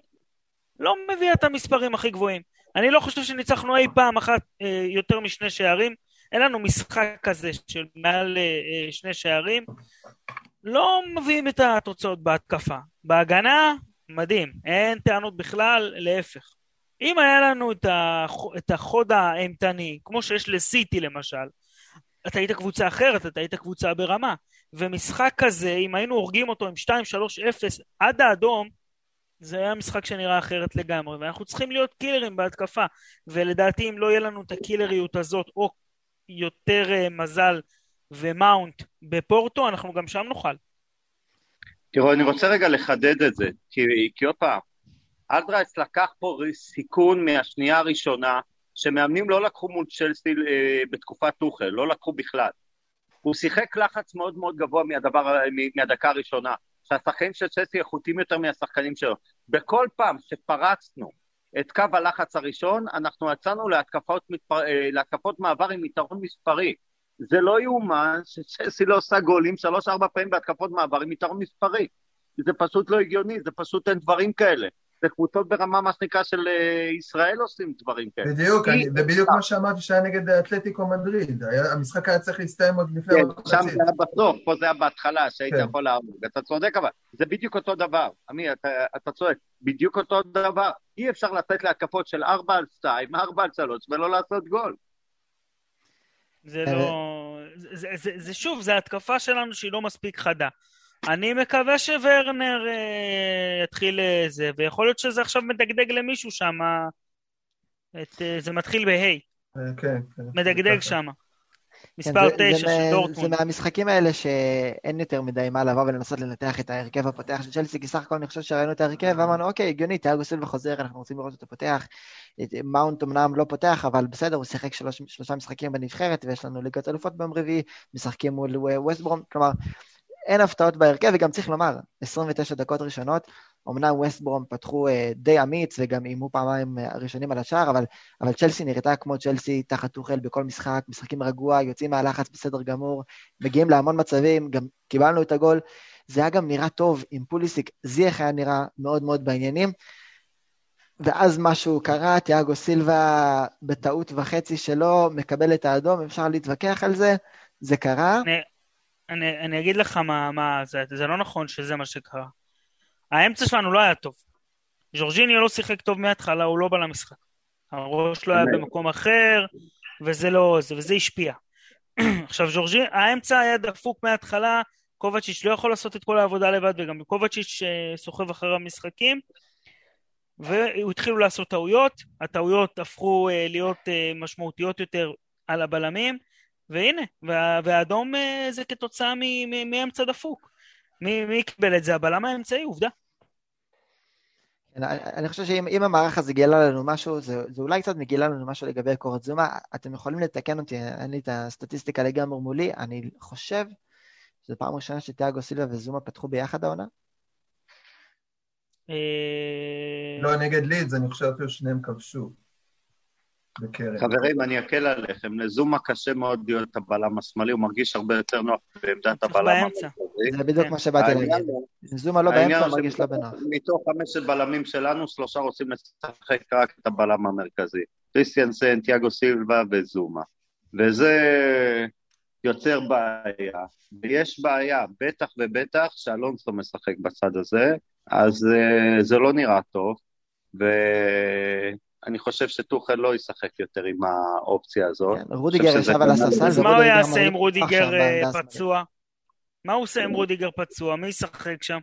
לא 0.79 0.95
מביאה 1.13 1.33
את 1.33 1.43
המספרים 1.43 1.93
הכי 1.93 2.09
גבוהים. 2.09 2.41
אני 2.75 2.91
לא 2.91 3.00
חושב 3.00 3.24
שניצחנו 3.24 3.77
אי 3.77 3.88
פעם 3.95 4.17
אחת 4.17 4.41
אה, 4.62 4.86
יותר 4.89 5.19
משני 5.19 5.50
שערים. 5.50 5.95
אין 6.31 6.41
לנו 6.41 6.59
משחק 6.59 7.17
כזה 7.24 7.51
של 7.67 7.86
מעל 7.95 8.38
אה, 8.38 8.41
אה, 8.41 8.91
שני 8.91 9.13
שערים. 9.13 9.65
לא 10.63 11.01
מביאים 11.15 11.48
את 11.48 11.59
התוצאות 11.59 12.24
בהתקפה. 12.24 12.77
בהגנה, 13.03 13.74
מדהים. 14.09 14.53
אין 14.65 15.00
טענות 15.00 15.38
בכלל, 15.38 15.93
להפך. 15.95 16.53
אם 17.01 17.19
היה 17.19 17.41
לנו 17.41 17.71
את, 17.71 17.86
הח... 17.89 18.31
את 18.57 18.71
החוד 18.71 19.12
האימתני, 19.12 20.00
כמו 20.05 20.21
שיש 20.21 20.50
לסיטי 20.50 21.00
למשל, 21.00 21.38
אתה 22.27 22.39
היית 22.39 22.51
קבוצה 22.51 22.88
אחרת, 22.88 23.25
אתה 23.25 23.39
היית 23.39 23.55
קבוצה 23.55 23.93
ברמה. 23.93 24.35
ומשחק 24.73 25.33
כזה, 25.38 25.75
אם 25.75 25.95
היינו 25.95 26.15
הורגים 26.15 26.49
אותו 26.49 26.67
עם 26.67 26.73
2-3-0 26.73 26.93
עד 27.99 28.21
האדום, 28.21 28.69
זה 29.39 29.57
היה 29.57 29.75
משחק 29.75 30.05
שנראה 30.05 30.39
אחרת 30.39 30.75
לגמרי, 30.75 31.17
ואנחנו 31.17 31.45
צריכים 31.45 31.71
להיות 31.71 31.93
קילרים 31.93 32.35
בהתקפה, 32.35 32.85
ולדעתי 33.27 33.89
אם 33.89 33.97
לא 33.97 34.09
יהיה 34.09 34.19
לנו 34.19 34.41
את 34.41 34.51
הקילריות 34.51 35.15
הזאת, 35.15 35.45
או 35.55 35.69
יותר 36.29 36.83
אה, 36.88 37.09
מזל 37.09 37.61
ומאונט 38.11 38.83
בפורטו, 39.01 39.69
אנחנו 39.69 39.93
גם 39.93 40.07
שם 40.07 40.23
נוכל. 40.29 40.53
תראו, 41.91 42.13
אני 42.13 42.23
רוצה 42.23 42.47
רגע 42.47 42.69
לחדד 42.69 43.21
את 43.21 43.35
זה, 43.35 43.49
כי, 43.69 43.81
כי 44.15 44.25
עוד 44.25 44.35
פעם, 44.35 44.59
אלארדייס 45.31 45.77
לקח 45.77 46.13
פה 46.19 46.38
סיכון 46.53 47.25
מהשנייה 47.25 47.77
הראשונה, 47.77 48.39
שמאמנים 48.79 49.29
לא 49.29 49.41
לקחו 49.41 49.69
מול 49.69 49.86
צ'לסי 49.86 50.29
אה, 50.29 50.81
בתקופת 50.91 51.33
טוחל, 51.38 51.65
לא 51.65 51.88
לקחו 51.88 52.13
בכלל. 52.13 52.50
הוא 53.21 53.33
שיחק 53.33 53.77
לחץ 53.77 54.15
מאוד 54.15 54.38
מאוד 54.38 54.55
גבוה 54.55 54.83
מהדבר, 54.83 55.39
מהדקה 55.75 56.09
הראשונה, 56.09 56.53
שהשחקנים 56.83 57.33
של 57.33 57.48
צ'לסי 57.48 57.79
איכותיים 57.79 58.19
יותר 58.19 58.38
מהשחקנים 58.38 58.95
שלו. 58.95 59.15
בכל 59.50 59.88
פעם 59.95 60.17
שפרצנו 60.19 61.12
את 61.59 61.71
קו 61.71 61.83
הלחץ 61.93 62.36
הראשון, 62.36 62.86
אנחנו 62.93 63.31
יצאנו 63.31 63.69
להתקפות, 63.69 64.24
מתפר... 64.29 64.62
להתקפות 64.91 65.39
מעבר 65.39 65.69
עם 65.69 65.86
יתרון 65.86 66.19
מספרי. 66.21 66.74
זה 67.17 67.41
לא 67.41 67.62
יאומן 67.62 68.19
שצ'לסי 68.25 68.86
לא 68.86 68.98
עושה 68.98 69.19
גולים 69.19 69.57
שלוש-ארבע 69.57 70.07
פעמים 70.13 70.29
בהתקפות 70.29 70.71
מעבר 70.71 71.01
עם 71.01 71.12
יתרון 71.12 71.39
מספרי. 71.39 71.88
זה 72.38 72.53
פשוט 72.53 72.89
לא 72.89 73.00
הגיוני, 73.00 73.41
זה 73.45 73.51
פשוט 73.51 73.89
אין 73.89 74.00
דברים 74.00 74.33
כאלה. 74.33 74.67
זה 75.01 75.10
קבוצות 75.10 75.48
ברמה, 75.48 75.82
מה 75.82 75.91
שנקרא, 75.94 76.24
של 76.24 76.48
ישראל 76.98 77.38
עושים 77.41 77.74
דברים 77.82 78.10
כאלה. 78.15 78.34
בדיוק, 78.34 78.68
אני, 78.68 78.84
זה 78.84 79.03
בדיוק 79.03 79.29
מה 79.36 79.41
שאמרתי 79.41 79.82
שהיה 79.82 80.01
נגד 80.01 80.29
אתלטיקו 80.29 80.88
מדריד. 80.88 81.44
המשחק 81.74 82.10
היה 82.10 82.20
צריך 82.20 82.39
להסתיים 82.39 82.75
עוד 82.75 82.91
לפני... 82.96 83.15
כן, 83.15 83.27
שם 83.46 83.62
זה 83.62 83.84
היה 83.84 83.91
בסוף, 83.98 84.38
פה 84.46 84.56
זה 84.60 84.65
היה 84.65 84.74
בהתחלה, 84.74 85.29
שהיית 85.29 85.53
כן. 85.53 85.65
יכול 85.70 85.84
להרוג. 85.84 86.25
אתה 86.25 86.41
צודק 86.41 86.77
אבל, 86.77 86.89
זה 87.12 87.25
בדיוק 87.25 87.56
אותו 87.56 87.75
דבר. 87.75 88.10
עמי, 88.29 88.51
אתה, 88.51 89.12
צודק, 89.12 89.38
בדיוק 89.62 89.98
אותו 89.98 90.22
דבר. 90.24 90.70
אי 90.98 91.10
אפשר 91.10 91.32
לצאת 91.32 91.63
להתקפות 91.63 92.08
של 92.08 92.24
4 92.24 92.56
על 92.56 92.65
2, 92.77 93.15
4 93.15 93.44
על 93.44 93.50
3, 93.53 93.86
ולא 93.89 94.10
לעשות 94.10 94.48
גול. 94.48 94.75
זה 96.44 96.65
לא... 96.65 97.10
זה, 97.56 97.68
זה, 97.72 97.88
זה, 97.96 98.12
זה 98.18 98.34
שוב, 98.34 98.62
זה 98.62 98.77
התקפה 98.77 99.20
שלנו 99.20 99.53
שהיא 99.53 99.72
לא 99.72 99.82
מספיק 99.82 100.20
חדה. 100.20 100.48
אני 101.08 101.34
מקווה 101.34 101.77
שוורנר 101.77 102.68
אה, 102.68 103.63
יתחיל 103.63 104.00
זה, 104.27 104.51
ויכול 104.58 104.86
להיות 104.86 105.00
שזה 105.00 105.22
עכשיו 105.22 105.41
מדגדג 105.41 105.91
למישהו 105.91 106.32
שם, 106.32 106.56
אה, 107.96 108.39
זה 108.39 108.51
מתחיל 108.51 108.86
בהיי. 108.86 109.20
כן, 109.53 110.01
כן. 110.15 110.24
מדגדג 110.36 110.79
שם. 110.79 111.06
מספר 111.98 112.29
תשע 112.29 112.58
של 112.58 112.89
דורטמונד. 112.91 113.29
זה 113.29 113.38
מהמשחקים 113.39 113.88
האלה 113.88 114.13
שאין 114.13 115.00
יותר 115.00 115.22
מדי 115.22 115.50
מה 115.51 115.63
לבוא 115.63 115.82
ולנסות 115.82 116.20
לנתח 116.20 116.60
את 116.60 116.70
ההרכב 116.70 117.08
הפותח 117.08 117.41
של 117.41 117.51
צ'לסי, 117.51 117.79
כי 117.79 117.88
סך 117.88 118.01
הכל 118.01 118.15
אני 118.15 118.27
חושב 118.27 118.41
שראינו 118.41 118.72
את 118.72 118.82
ההרכב 118.82 119.15
ואמרנו, 119.18 119.48
אוקיי, 119.48 119.70
הגיוני, 119.70 119.98
תיאגו 119.98 120.24
סילבה 120.24 120.46
חוזר, 120.46 120.74
אנחנו 120.74 121.00
רוצים 121.00 121.18
לראות 121.18 121.34
אותו 121.34 121.48
פותח. 121.48 121.88
מאונט 122.63 123.03
אמנם 123.03 123.36
לא 123.36 123.46
פותח, 123.50 123.86
אבל 123.86 124.08
בסדר, 124.08 124.36
הוא 124.36 124.46
שיחק 124.46 124.74
שלוש, 124.74 125.01
שלושה 125.08 125.36
משחקים 125.36 125.72
בנבחרת, 125.72 126.25
ויש 126.25 126.46
לנו 126.46 126.62
ליגת 126.62 126.88
אלופות 126.88 127.18
ביום 127.18 127.34
רביעי, 127.34 127.62
משחקים 127.94 128.34
מול 128.34 128.58
ווסטברום, 128.58 129.22
כלומר, 129.32 129.51
אין 130.29 130.41
הפתעות 130.41 130.77
בהרכב, 130.77 131.12
וגם 131.13 131.31
צריך 131.31 131.50
לומר, 131.50 131.75
29 132.01 132.55
דקות 132.55 132.81
ראשונות, 132.81 133.27
אמנם 133.69 133.95
ווסטברום 133.95 134.45
פתחו 134.50 134.88
אה, 134.88 135.12
די 135.15 135.41
אמיץ 135.41 135.75
וגם 135.79 136.05
איימו 136.05 136.29
פעמיים 136.31 136.77
הראשונים 136.77 137.31
על 137.31 137.38
השער, 137.38 137.69
אבל, 137.69 137.86
אבל 138.21 138.33
צ'לסי 138.33 138.65
נראתה 138.65 138.95
כמו 138.95 139.17
צ'לסי 139.17 139.63
תחת 139.63 139.91
טוחל 139.91 140.19
בכל 140.19 140.43
משחק, 140.43 140.83
משחקים 140.88 141.24
רגוע, 141.24 141.62
יוצאים 141.62 141.91
מהלחץ 141.91 142.29
בסדר 142.29 142.62
גמור, 142.62 143.03
מגיעים 143.41 143.69
להמון 143.69 144.00
מצבים, 144.00 144.51
גם 144.51 144.67
קיבלנו 144.88 145.21
את 145.21 145.31
הגול. 145.31 145.59
זה 146.07 146.21
היה 146.21 146.29
גם 146.29 146.48
נראה 146.48 146.69
טוב 146.69 147.03
עם 147.12 147.25
פוליסיק, 147.29 147.69
זייח 147.83 148.21
היה 148.21 148.31
נראה 148.31 148.65
מאוד 148.79 149.03
מאוד 149.03 149.25
בעניינים. 149.25 149.71
ואז 151.00 151.38
משהו 151.39 151.81
קרה, 151.83 152.19
תיאגו 152.19 152.55
סילבה 152.55 153.45
בטעות 153.62 154.12
וחצי 154.15 154.57
שלו 154.57 155.09
מקבל 155.15 155.53
את 155.53 155.65
האדום, 155.65 156.01
אפשר 156.01 156.27
להתווכח 156.27 156.83
על 156.83 156.95
זה, 156.95 157.15
זה 157.59 157.77
קרה. 157.77 158.21
אני, 159.09 159.39
אני, 159.39 159.59
אגיד 159.59 159.77
לך 159.77 159.97
מה, 159.97 160.31
מה 160.31 160.65
זה, 160.65 160.83
זה 160.89 161.07
לא 161.07 161.17
נכון 161.17 161.47
שזה 161.47 161.75
מה 161.75 161.85
שקרה. 161.85 162.25
האמצע 163.11 163.45
שלנו 163.45 163.71
לא 163.71 163.79
היה 163.79 163.95
טוב. 163.95 164.13
ז'ורג'יניו 164.95 165.41
לא 165.41 165.49
שיחק 165.49 165.81
טוב 165.81 165.99
מההתחלה, 165.99 166.43
הוא 166.43 166.59
לא 166.59 166.67
בא 166.67 166.77
למשחק. 166.77 167.17
הראש 167.71 168.27
לא 168.27 168.33
היה 168.33 168.45
במקום 168.45 168.87
אחר, 168.87 169.45
וזה 170.01 170.29
לא, 170.29 170.57
זה, 170.61 170.75
וזה 170.75 170.93
השפיע. 170.93 171.33
עכשיו, 172.27 172.49
ז'ורג'יניו, 172.49 172.87
האמצע 172.91 173.39
היה 173.39 173.57
דפוק 173.57 173.99
מההתחלה, 174.03 174.61
קובצ'יץ' 174.97 175.45
לא 175.45 175.51
יכול 175.51 175.69
לעשות 175.69 175.95
את 175.95 176.03
כל 176.03 176.17
העבודה 176.17 176.51
לבד, 176.51 176.73
וגם 176.77 177.03
קובצ'יץ' 177.03 177.61
סוחב 177.95 178.29
אחרי 178.29 178.55
המשחקים, 178.55 179.19
והתחילו 180.37 181.17
לעשות 181.17 181.47
טעויות, 181.47 181.93
הטעויות 182.21 182.79
הפכו 182.79 183.29
להיות 183.49 183.77
משמעותיות 184.15 184.79
יותר 184.79 185.11
על 185.47 185.61
הבלמים, 185.61 186.17
והנה, 186.69 187.01
וה, 187.23 187.59
והאדום 187.63 188.13
זה 188.51 188.63
כתוצאה 188.65 189.13
מאמצע 189.65 190.03
דפוק. 190.03 190.51
מי, 191.01 191.25
מי 191.25 191.43
קיבל 191.43 191.77
את 191.77 191.83
זה? 191.83 191.95
הבלם 191.95 192.25
האמצעי, 192.25 192.63
עובדה. 192.63 192.88
אני 194.75 195.29
חושב 195.29 195.45
שאם 195.45 195.83
המערך 195.83 196.17
הזה 196.17 196.33
גילה 196.33 196.69
לנו 196.69 196.83
משהו, 196.83 197.21
זה, 197.21 197.43
זה 197.49 197.61
אולי 197.61 197.81
קצת 197.81 197.95
מגילה 197.95 198.27
לנו 198.27 198.45
משהו 198.45 198.67
לגבי 198.67 198.95
קורת 198.97 199.23
זומה. 199.23 199.47
אתם 199.75 199.93
יכולים 199.93 200.19
לתקן 200.19 200.59
אותי, 200.59 200.75
אין 200.77 201.11
לי 201.11 201.19
את 201.19 201.29
הסטטיסטיקה 201.31 202.03
לגמרי 202.03 202.39
מולי, 202.39 202.73
אני 202.73 203.09
חושב 203.19 203.65
שזו 204.43 204.55
פעם 204.57 204.75
ראשונה 204.75 204.99
שתיאגו 204.99 205.41
סילבה 205.41 205.73
וזומה 205.73 205.99
פתחו 205.99 206.27
ביחד 206.27 206.63
העונה. 206.63 206.85
לא, 210.21 210.35
נגד 210.35 210.65
לידס, 210.65 210.93
אני 210.93 211.09
חושב 211.09 211.25
אפילו 211.25 211.49
שניהם 211.49 211.81
כבשו. 213.73 213.99
חברים, 213.99 214.41
אני 214.41 214.59
אקל 214.59 214.87
עליכם, 214.87 215.39
לזומה 215.39 215.77
קשה 215.83 216.13
מאוד 216.13 216.49
להיות 216.49 216.75
הבלם 216.75 217.17
השמאלי, 217.17 217.51
הוא 217.51 217.59
מרגיש 217.59 217.95
הרבה 217.95 218.15
יותר 218.15 218.41
נוח 218.41 218.59
בעמדת 218.83 219.23
הבלם 219.23 219.47
המרכזי. 219.47 219.87
זה 220.37 220.43
בדיוק 220.43 220.67
מה 220.67 220.79
שבאתי 220.79 221.13
להגיד. 221.13 221.45
זומה 221.83 222.21
לא 222.21 222.31
באמצע, 222.31 222.65
הוא 222.65 222.71
מרגיש 222.71 222.99
לא 222.99 223.05
בנוח. 223.05 223.33
מתוך 223.49 223.83
חמשת 223.85 224.23
בלמים 224.23 224.65
שלנו, 224.65 225.07
שלושה 225.07 225.39
רוצים 225.39 225.67
לשחק 225.71 226.53
רק 226.53 226.73
את 226.79 226.87
הבלם 226.87 227.25
המרכזי. 227.25 227.83
קריסטיאנסן, 228.13 228.79
תיאגו 228.79 229.11
סילבה 229.11 229.63
וזומה. 229.71 230.21
וזה 230.79 231.17
יוצר 232.43 232.79
בעיה. 232.79 233.65
ויש 234.01 234.39
בעיה, 234.39 234.85
בטח 235.01 235.27
ובטח 235.37 235.87
שאלונסו 235.95 236.51
משחק 236.51 236.93
בצד 236.99 237.37
הזה, 237.37 237.75
אז 238.07 238.45
זה 239.01 239.17
לא 239.17 239.33
נראה 239.33 239.59
טוב. 239.71 239.97
ו... 240.59 240.65
אני 242.08 242.20
חושב 242.20 242.48
שטוחל 242.48 242.96
לא 242.96 243.15
ישחק 243.15 243.60
יותר 243.60 243.84
עם 243.84 243.98
האופציה 244.03 244.88
הזאת. 244.88 245.18
כן, 245.18 245.34
רודיגר 245.34 245.77
ישב 245.77 246.01
על 246.01 246.10
הספסל. 246.10 246.46
אז 246.46 246.60
מה 246.60 246.75
הוא 246.75 246.84
יעשה 246.84 247.22
עם 247.22 247.34
רודיגר 247.34 247.91
פצוע? 248.34 248.84
מה 249.65 249.74
הוא 249.74 249.84
עושה 249.84 250.03
עם 250.03 250.13
רודיגר 250.13 250.50
פצוע? 250.58 250.96
מי 250.96 251.08
ישחק 251.08 251.63
שם? 251.63 251.79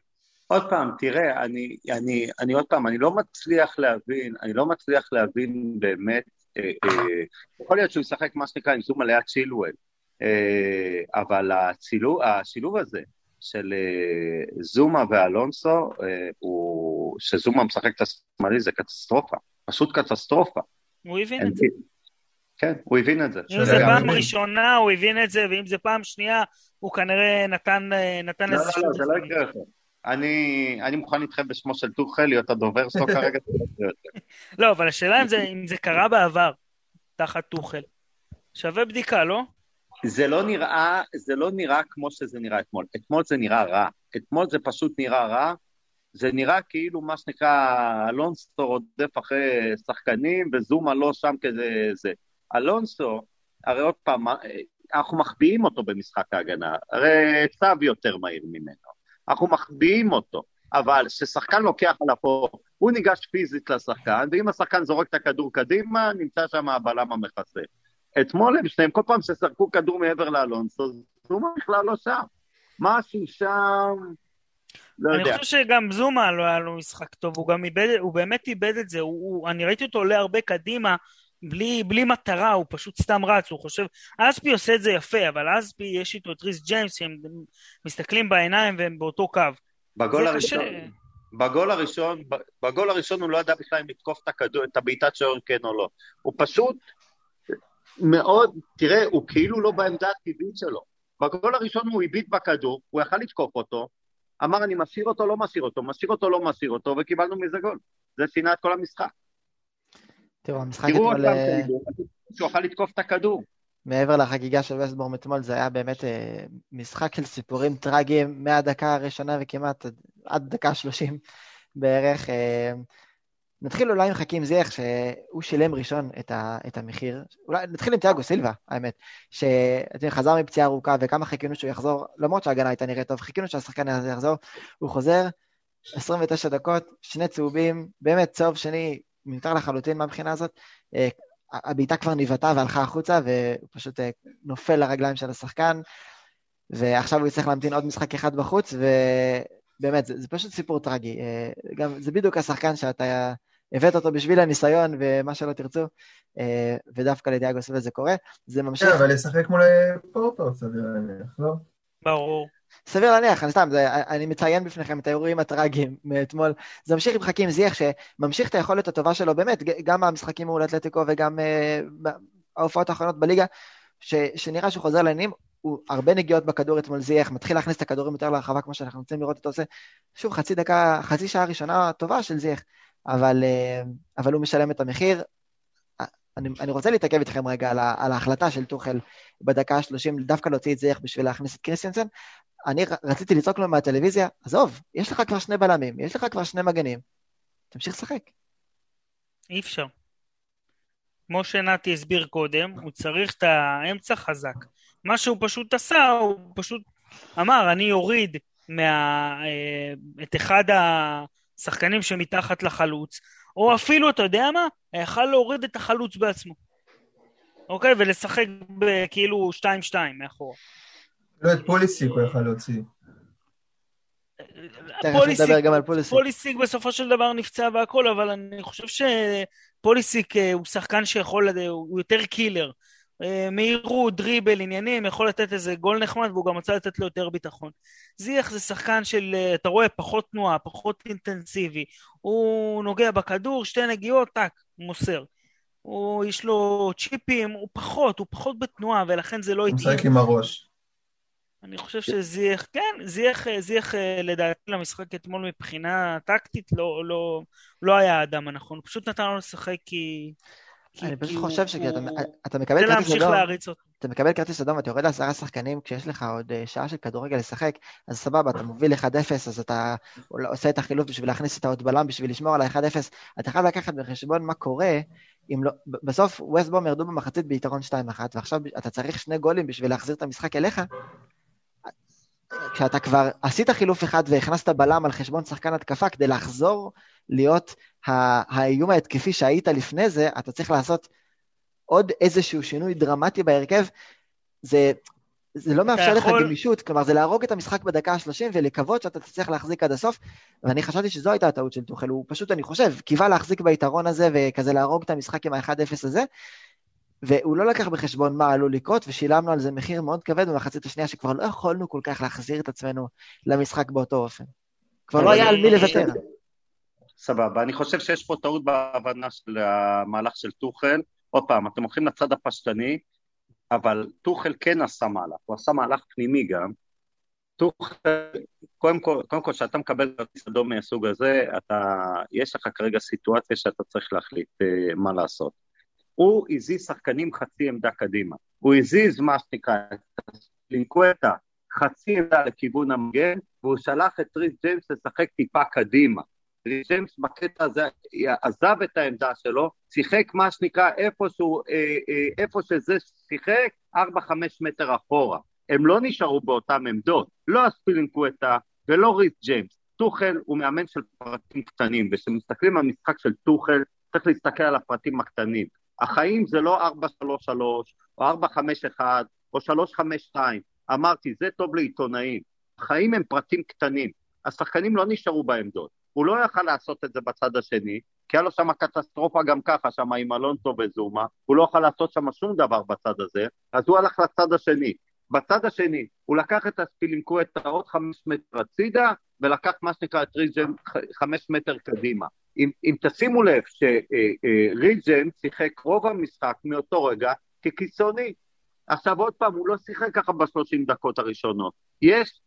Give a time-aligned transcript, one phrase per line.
[0.46, 5.08] עוד פעם, תראה, אני, אני, אני עוד פעם, אני לא מצליח להבין, אני לא מצליח
[5.12, 6.24] להבין באמת,
[6.56, 7.24] אה, אה,
[7.60, 9.72] יכול להיות שהוא ישחק מה שנקרא עם זומה ליד צ'ילואל,
[10.22, 13.00] אה, אבל הצילו, השילוב הזה,
[13.40, 20.60] של אה, זומה ואלונסו, אה, הוא, שזומה משחק את השמאלי זה קטסטרופה, פשוט קטסטרופה.
[21.02, 21.66] הוא הבין את זה.
[22.58, 23.40] כן, הוא הבין את זה.
[23.50, 26.42] אם זה פעם ראשונה, הוא הבין את זה, ואם זה פעם שנייה,
[26.78, 27.90] הוא כנראה נתן,
[28.24, 29.60] נתן לא, לא, לא, זה לא יקרה יותר.
[30.06, 33.38] אני, אני מוכן איתכם בשמו של טוחל להיות הדובר שלו כרגע.
[34.58, 36.50] לא, אבל השאלה אם זה, אם זה קרה בעבר,
[37.16, 37.80] תחת טוחל.
[38.54, 39.42] שווה בדיקה, לא?
[40.04, 42.84] זה לא נראה, זה לא נראה כמו שזה נראה אתמול.
[42.96, 43.88] אתמול זה נראה רע.
[44.16, 45.54] אתמול זה פשוט נראה רע.
[46.16, 52.12] זה נראה כאילו מה שנקרא אלונסו רודף אחרי שחקנים וזומה לא שם כזה זה.
[52.56, 53.22] אלונסו,
[53.66, 54.24] הרי עוד פעם,
[54.94, 58.90] אנחנו מחביאים אותו במשחק ההגנה, הרי צו יותר מהיר ממנו.
[59.28, 60.42] אנחנו מחביאים אותו,
[60.72, 66.12] אבל כששחקן לוקח על אפו, הוא ניגש פיזית לשחקן, ואם השחקן זורק את הכדור קדימה,
[66.12, 67.60] נמצא שם הבלם המכסה.
[68.20, 70.84] אתמול הם שניהם, כל פעם שזרקו כדור מעבר לאלונסו,
[71.28, 72.22] זומה בכלל לא שם.
[72.80, 73.96] משהו שם...
[74.98, 75.38] לא אני יודע.
[75.38, 78.88] חושב שגם זומה לא היה לו משחק טוב, הוא גם איבד, הוא באמת איבד את
[78.88, 80.96] זה, הוא, הוא, אני ראיתי אותו עולה הרבה קדימה,
[81.42, 83.86] בלי, בלי מטרה, הוא פשוט סתם רץ, הוא חושב...
[84.18, 87.16] אספי עושה את זה יפה, אבל אספי יש איתו את ריס ג'יימס, שהם
[87.84, 89.40] מסתכלים בעיניים והם באותו קו.
[89.96, 90.86] בגול הראשון, קשה.
[91.32, 92.22] בגול הראשון,
[92.62, 95.76] בגול הראשון הוא לא ידע בכלל אם לתקוף את הכדור, את הבעיטת שעון כן או
[95.76, 95.88] לא.
[96.22, 96.76] הוא פשוט
[97.98, 100.80] מאוד, תראה, הוא כאילו לא בעמדה הטבעית שלו.
[101.22, 103.88] בגול הראשון הוא הביט בכדור, הוא יכל לתקוף אותו,
[104.44, 107.78] אמר אני משאיר אותו, לא משאיר אותו, משאיר אותו, לא משאיר אותו, וקיבלנו מזה גול.
[108.16, 109.08] זה שינה את כל המשחק.
[110.42, 111.16] תראו, המשחק אתמול...
[111.22, 111.76] תראו עוד פעם,
[112.36, 113.42] שהוא יוכל לתקוף את הכדור.
[113.86, 119.38] מעבר לחגיגה של וסטבורם אתמול, זה היה באמת אה, משחק של סיפורים טרגיים מהדקה הראשונה
[119.40, 119.86] וכמעט
[120.24, 121.18] עד דקה שלושים
[121.76, 122.28] בערך.
[123.62, 127.24] נתחיל אולי עם חכים זייח, שהוא שילם ראשון את, ה, את המחיר.
[127.48, 128.94] אולי נתחיל עם תיאגו סילבה, האמת,
[129.30, 134.08] שחזר מפציעה ארוכה וכמה חיכינו שהוא יחזור, למרות שההגנה הייתה נראית טוב, חיכינו שהשחקן הזה
[134.08, 134.36] יחזור,
[134.78, 135.28] הוא חוזר,
[135.94, 140.50] 29 דקות, שני צהובים, באמת צהוב שני מיותר לחלוטין מהבחינה הזאת.
[140.94, 141.08] אה,
[141.52, 144.10] הבעיטה כבר ניבטה והלכה החוצה, והוא פשוט אה,
[144.44, 145.80] נופל לרגליים של השחקן,
[146.70, 148.74] ועכשיו הוא יצטרך להמתין עוד משחק אחד בחוץ,
[149.80, 151.20] ובאמת, זה, זה פשוט סיפור טרגי.
[151.20, 153.34] אה, גם, זה בדיוק השחקן שאתה
[153.72, 155.86] הבאת אותו בשביל הניסיון ומה שלא תרצו,
[156.96, 158.14] ודווקא לדיאגו סילבה זה קורה.
[158.46, 158.88] זה ממשיך...
[158.88, 159.60] כן, אבל לשחק מול
[160.12, 161.52] פורטו, סביר להניח, לא?
[162.04, 162.48] ברור.
[162.86, 166.54] סביר להניח, אני סתם, זה, אני מציין בפניכם את האירועים הטראגיים מאתמול.
[166.84, 171.04] זה ממשיך עם חכים זיח, שממשיך את היכולת הטובה שלו, באמת, גם במשחקים מול אתלטיקו
[171.06, 172.10] וגם uh,
[172.56, 173.44] ההופעות האחרונות בליגה,
[174.00, 178.12] ש, שנראה שהוא חוזר לעניינים, הוא הרבה נגיעות בכדור אתמול זיח, מתחיל להכניס את הכדורים
[178.12, 179.62] יותר לרחבה, כמו שאנחנו רוצים לראות אותו עושה.
[180.14, 182.62] שוב, חצי דקה, חצי שעה ראשונה טובה של זיח,
[183.08, 183.88] אבל, uh,
[184.18, 185.22] אבל הוא משלם את המחיר.
[186.36, 189.00] אני, אני רוצה להתעכב איתכם רגע על, על ההחלטה של טוחל
[189.40, 192.06] בדקה ה-30, דווקא להוציא את זייח בשביל להכניס את קריסטיאנסן.
[192.66, 196.62] אני רציתי לצעוק לו מהטלוויזיה, עזוב, יש לך כבר שני בלמים, יש לך כבר שני
[196.62, 196.98] מגנים,
[197.68, 198.22] תמשיך לשחק.
[199.50, 199.86] אי אפשר.
[201.26, 204.54] כמו שנתי הסביר קודם, הוא צריך את האמצע חזק.
[205.04, 206.82] מה שהוא פשוט עשה, הוא פשוט
[207.40, 208.36] אמר, אני אוריד
[208.68, 208.82] מה,
[209.44, 210.64] אה, את אחד
[211.58, 213.20] השחקנים שמתחת לחלוץ,
[213.56, 214.66] או אפילו, אתה יודע מה?
[215.02, 216.54] יכל להוריד את החלוץ בעצמו.
[217.68, 217.94] אוקיי?
[217.98, 218.46] ולשחק
[219.10, 219.50] כאילו
[219.92, 220.56] 2-2 מאחורה.
[221.42, 222.82] לא, את פוליסיק הוא יכל להוציא.
[226.08, 232.00] פוליסיק בסופו של דבר נפצע והכל, אבל אני חושב שפוליסיק אה, הוא שחקן שיכול, הוא
[232.00, 232.70] יותר קילר.
[233.22, 237.28] אה, מהירות, דריבל, עניינים, יכול לתת איזה גול נחמד והוא גם רוצה לתת לו יותר
[237.30, 237.70] ביטחון.
[238.16, 241.84] זיח זה שחקן של, אה, אתה רואה, פחות תנועה, פחות אינטנסיבי.
[242.20, 245.24] הוא נוגע בכדור, שתי נגיעות, טאק, מוסר.
[245.82, 249.88] הוא, יש לו צ'יפים, הוא פחות, הוא פחות בתנועה, ולכן זה לא התאים.
[249.88, 250.68] הוא משחק עם הראש.
[251.62, 257.42] אני חושב שזייח, כן, זייח, זייח לדעתי למשחק אתמול מבחינה טקטית לא, לא,
[257.82, 260.32] לא היה האדם הנכון, הוא פשוט נתן לו לשחק כי...
[261.02, 263.34] אני פשוט חושב שאתה מקבל כרטיס אדום,
[263.98, 267.36] אתה מקבל כרטיס אדום ואתה יורד לעשרה שחקנים כשיש לך עוד אה, שעה של כדורגל
[267.36, 267.78] לשחק,
[268.08, 269.04] אז סבבה, אתה מוביל 1-0,
[269.34, 269.94] אז אתה
[270.30, 272.96] עושה את החילוף בשביל להכניס את העוד בלם, בשביל לשמור על ה-1-0,
[273.40, 275.00] אתה חייב לקחת בחשבון מה קורה
[275.54, 280.14] אם לא, בסוף ווסטבום ירדו במחצית ביתרון 2-1, ועכשיו אתה צריך שני גולים בשביל להחזיר
[280.14, 280.80] את המשחק אליך,
[282.74, 286.92] כשאתה כבר עשית חילוף אחד והכנסת בלם על חשבון שחקן התקפה כדי לחזור
[287.28, 287.74] להיות
[288.06, 291.08] האיום ההתקפי שהיית לפני זה, אתה צריך לעשות
[291.84, 293.84] עוד איזשהו שינוי דרמטי בהרכב.
[294.62, 294.92] זה,
[295.54, 296.38] זה לא מאפשר יכול...
[296.38, 300.18] לך גמישות, כלומר זה להרוג את המשחק בדקה ה-30 ולקוות שאתה תצליח להחזיק עד הסוף,
[300.62, 304.28] ואני חשבתי שזו הייתה הטעות של טוחל, הוא פשוט, אני חושב, קיווה להחזיק ביתרון הזה
[304.34, 306.24] וכזה להרוג את המשחק עם ה-1-0 הזה,
[307.22, 311.08] והוא לא לקח בחשבון מה עלול לקרות, ושילמנו על זה מחיר מאוד כבד במחצית השנייה,
[311.08, 313.08] שכבר לא יכולנו כל כך להחזיר את עצמנו
[313.46, 314.44] למשחק באותו אופן.
[315.06, 316.06] כבר לא היה על מי לוותר.
[317.16, 321.00] סבבה, אני חושב שיש פה טעות בהבנה של המהלך של טוחל.
[321.30, 322.98] עוד פעם, אתם הולכים לצד הפשטני,
[323.70, 326.72] אבל טוחל כן עשה מהלך, הוא עשה מהלך פנימי גם.
[327.56, 328.30] טוחל,
[328.78, 333.56] קודם כל, קודם כל, כשאתה מקבל כרטיס אדום מהסוג הזה, אתה, יש לך כרגע סיטואציה
[333.56, 335.52] שאתה צריך להחליט uh, מה לעשות.
[336.14, 338.36] הוא הזיז שחקנים חצי עמדה קדימה.
[338.58, 339.76] הוא הזיז מה שנקרא,
[340.70, 341.32] לינקווטה
[341.72, 346.22] חצי עמדה לכיוון המגן, והוא שלח את ריס ג'יימס לשחק טיפה קדימה.
[346.88, 347.82] ג'יימס בקטע הזה
[348.42, 351.74] עזב את העמדה שלו, שיחק מה שנקרא איפשהו, אה,
[352.08, 352.94] אה, איפה שזה
[353.28, 354.00] שיחק, 4-5
[354.60, 355.38] מטר אחורה.
[355.68, 359.78] הם לא נשארו באותן עמדות, לא אספילינקווטה ולא ריס ג'יימס.
[359.96, 365.20] טוחל הוא מאמן של פרטים קטנים, וכשמסתכלים על משחק של טוחל, צריך להסתכל על הפרטים
[365.20, 365.66] הקטנים.
[366.00, 366.92] החיים זה לא 4-3-3,
[368.18, 368.32] או
[368.98, 369.00] 4-5-1,
[369.52, 369.58] או
[370.34, 370.38] 3-5-2.
[370.94, 372.40] אמרתי, זה טוב לעיתונאים.
[372.78, 374.10] החיים הם פרטים קטנים.
[374.44, 375.90] השחקנים לא נשארו בעמדות.
[376.16, 379.90] הוא לא יכל לעשות את זה בצד השני, כי היה לו שם קטסטרופה גם ככה,
[379.90, 383.98] שם עם אלונטו וזומה, הוא לא יכול לעשות שם שום דבר בצד הזה, אז הוא
[383.98, 384.92] הלך לצד השני.
[385.30, 390.36] בצד השני, הוא לקח את הספילינקו את העוד חמש מטר הצידה, ולקח מה שנקרא את
[390.36, 390.72] ריג'ן
[391.14, 392.26] חמש מטר קדימה.
[392.58, 398.32] אם, אם תשימו לב שריג'ן שיחק רוב המשחק מאותו רגע כקיצוני.
[398.86, 401.72] עכשיו עוד פעם, הוא לא שיחק ככה בשלושים דקות הראשונות.
[402.02, 402.40] יש,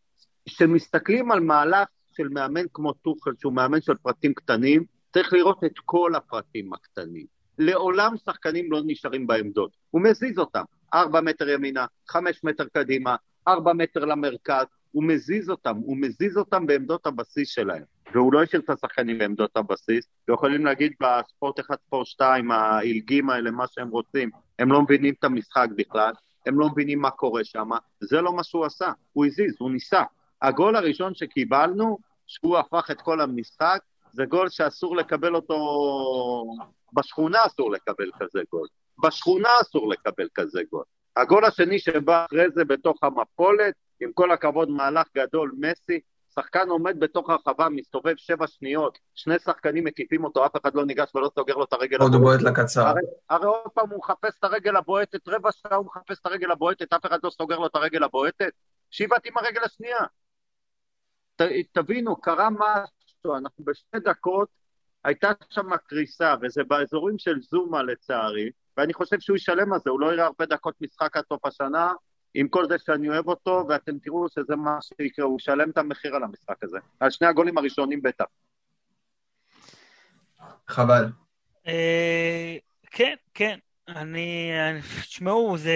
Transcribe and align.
כשמסתכלים 0.46 1.32
על 1.32 1.40
מהלך 1.40 1.88
של 2.20 2.30
מאמן 2.30 2.66
כמו 2.74 2.94
טוחל, 2.94 3.32
שהוא 3.40 3.54
מאמן 3.54 3.82
של 3.82 3.96
פרטים 3.96 4.34
קטנים, 4.34 4.84
צריך 5.14 5.34
לראות 5.34 5.64
את 5.64 5.80
כל 5.86 6.16
הפרטים 6.16 6.74
הקטנים. 6.74 7.26
לעולם 7.58 8.14
שחקנים 8.26 8.72
לא 8.72 8.82
נשארים 8.86 9.28
בעמדות, 9.28 9.72
הוא 9.92 10.02
מזיז 10.02 10.40
אותם, 10.40 10.64
ארבע 10.94 11.22
מטר 11.22 11.50
ימינה, 11.50 11.86
חמש 12.08 12.44
מטר 12.44 12.66
קדימה, 12.74 13.16
ארבע 13.48 13.74
מטר 13.74 14.06
למרכז, 14.06 14.66
הוא 14.92 15.04
מזיז 15.04 15.50
אותם, 15.50 15.78
הוא 15.78 15.98
מזיז 15.98 16.38
אותם 16.38 16.66
בעמדות 16.66 17.08
הבסיס 17.08 17.50
שלהם. 17.50 17.84
והוא 18.14 18.34
לא 18.34 18.44
השאיר 18.44 18.62
את 18.62 18.70
השחקנים 18.70 19.18
בעמדות 19.18 19.58
הבסיס, 19.58 20.08
ויכולים 20.28 20.66
להגיד 20.66 20.94
בספורט 21.02 21.60
1, 21.60 21.80
ספורט 21.86 22.08
2, 22.08 22.52
העילגים 22.52 23.30
האלה, 23.30 23.52
מה 23.52 23.66
שהם 23.68 23.90
רוצים, 23.90 24.30
הם 24.60 24.72
לא 24.72 24.82
מבינים 24.82 25.14
את 25.20 25.24
המשחק 25.24 25.68
בכלל, 25.76 26.12
הם 26.46 26.60
לא 26.60 26.70
מבינים 26.70 27.00
מה 27.00 27.10
קורה 27.10 27.44
שם, 27.44 27.70
זה 28.00 28.22
לא 28.22 28.34
מה 28.34 28.44
שהוא 28.44 28.66
עשה, 28.66 28.92
הוא 29.14 29.26
הזיז, 29.26 29.56
הוא 29.60 29.72
ניסה. 29.72 30.04
הגול 30.42 30.76
הראשון 30.76 31.16
שקיבלנו, 31.16 31.98
שהוא 32.30 32.58
הפך 32.58 32.92
את 32.92 33.02
כל 33.02 33.22
המשחק, 33.22 33.80
זה 34.14 34.26
גול 34.26 34.50
שאסור 34.50 34.96
לקבל 34.96 35.36
אותו, 35.36 35.56
בשכונה 36.94 37.40
אסור 37.46 37.72
לקבל 37.72 38.10
כזה 38.20 38.40
גול, 38.52 38.68
בשכונה 39.04 39.50
אסור 39.62 39.90
לקבל 39.90 40.28
כזה 40.36 40.62
גול. 40.72 40.84
הגול 41.18 41.46
השני 41.46 41.80
שבא 41.80 42.26
אחרי 42.26 42.46
זה 42.56 42.66
בתוך 42.66 43.04
המפולת, 43.04 43.74
עם 44.02 44.12
כל 44.14 44.32
הכבוד 44.32 44.70
מהלך 44.70 45.08
גדול, 45.18 45.52
מסי, 45.60 46.00
שחקן 46.36 46.70
עומד 46.70 47.00
בתוך 47.00 47.30
הרחבה, 47.30 47.70
מסתובב 47.70 48.14
שבע 48.18 48.48
שניות, 48.48 49.00
שני 49.16 49.40
שחקנים 49.40 49.84
מקיפים 49.84 50.24
אותו, 50.24 50.46
אף 50.46 50.52
אחד 50.62 50.76
לא 50.76 50.86
ניגש 50.86 51.16
ולא 51.16 51.30
סוגר 51.36 51.56
לו 51.56 51.64
את 51.64 51.74
הרגל 51.74 51.96
הבועטת. 51.96 52.14
עוד 52.14 52.22
בועט 52.22 52.42
לקצר. 52.42 52.88
הרי, 52.88 53.02
הרי 53.30 53.46
עוד 53.46 53.72
פעם 53.74 53.90
הוא 53.90 54.00
מחפש 54.00 54.38
את 54.40 54.44
הרגל 54.44 54.76
הבועטת, 54.76 55.28
רבע 55.28 55.50
שעה 55.52 55.76
הוא 55.76 55.86
מחפש 55.86 56.20
את 56.20 56.26
הרגל 56.26 56.52
הבועטת, 56.52 56.94
אף 56.94 57.06
אחד 57.06 57.20
לא 57.24 57.30
סוגר 57.30 57.60
לו 57.60 57.66
את 57.66 57.76
הרגל 57.76 58.04
הבועטת. 58.04 58.52
שיבעט 58.92 59.26
עם 59.26 59.38
הרגל 59.38 59.64
השנייה. 59.64 60.00
ת, 61.42 61.46
תבינו, 61.72 62.16
קרה 62.16 62.50
משהו, 62.50 63.38
אנחנו 63.38 63.66
בשתי 63.66 64.00
דקות, 64.00 64.50
הייתה 65.04 65.32
שם 65.50 65.78
קריסה, 65.78 66.36
וזה 66.42 66.64
באזורים 66.64 67.18
של 67.18 67.42
זומה 67.42 67.84
לצערי, 67.84 68.50
ואני 68.78 68.94
חושב 68.94 69.20
שהוא 69.20 69.36
ישלם 69.38 69.74
על 69.74 69.80
זה, 69.84 69.90
הוא 69.90 70.00
לא 70.00 70.14
יראה 70.14 70.26
הרבה 70.26 70.46
דקות 70.46 70.76
משחק 70.82 71.18
עד 71.18 71.24
סוף 71.30 71.46
השנה, 71.46 71.94
עם 72.34 72.48
כל 72.48 72.68
זה 72.68 72.76
שאני 72.86 73.10
אוהב 73.10 73.28
אותו, 73.28 73.66
ואתם 73.70 74.00
תראו 74.00 74.30
שזה 74.30 74.56
מה 74.56 74.78
שיקרה, 74.82 75.26
הוא 75.26 75.38
ישלם 75.40 75.70
את 75.70 75.78
המחיר 75.78 76.16
על 76.16 76.24
המשחק 76.24 76.64
הזה. 76.64 76.78
על 77.00 77.10
שני 77.12 77.28
הגולים 77.28 77.58
הראשונים 77.58 78.02
בטח. 78.02 78.26
חבל. 80.68 81.06
אה, 81.68 82.58
כן, 82.92 83.16
כן. 83.34 83.60
אני... 83.88 84.52
תשמעו, 85.02 85.58
זה 85.58 85.74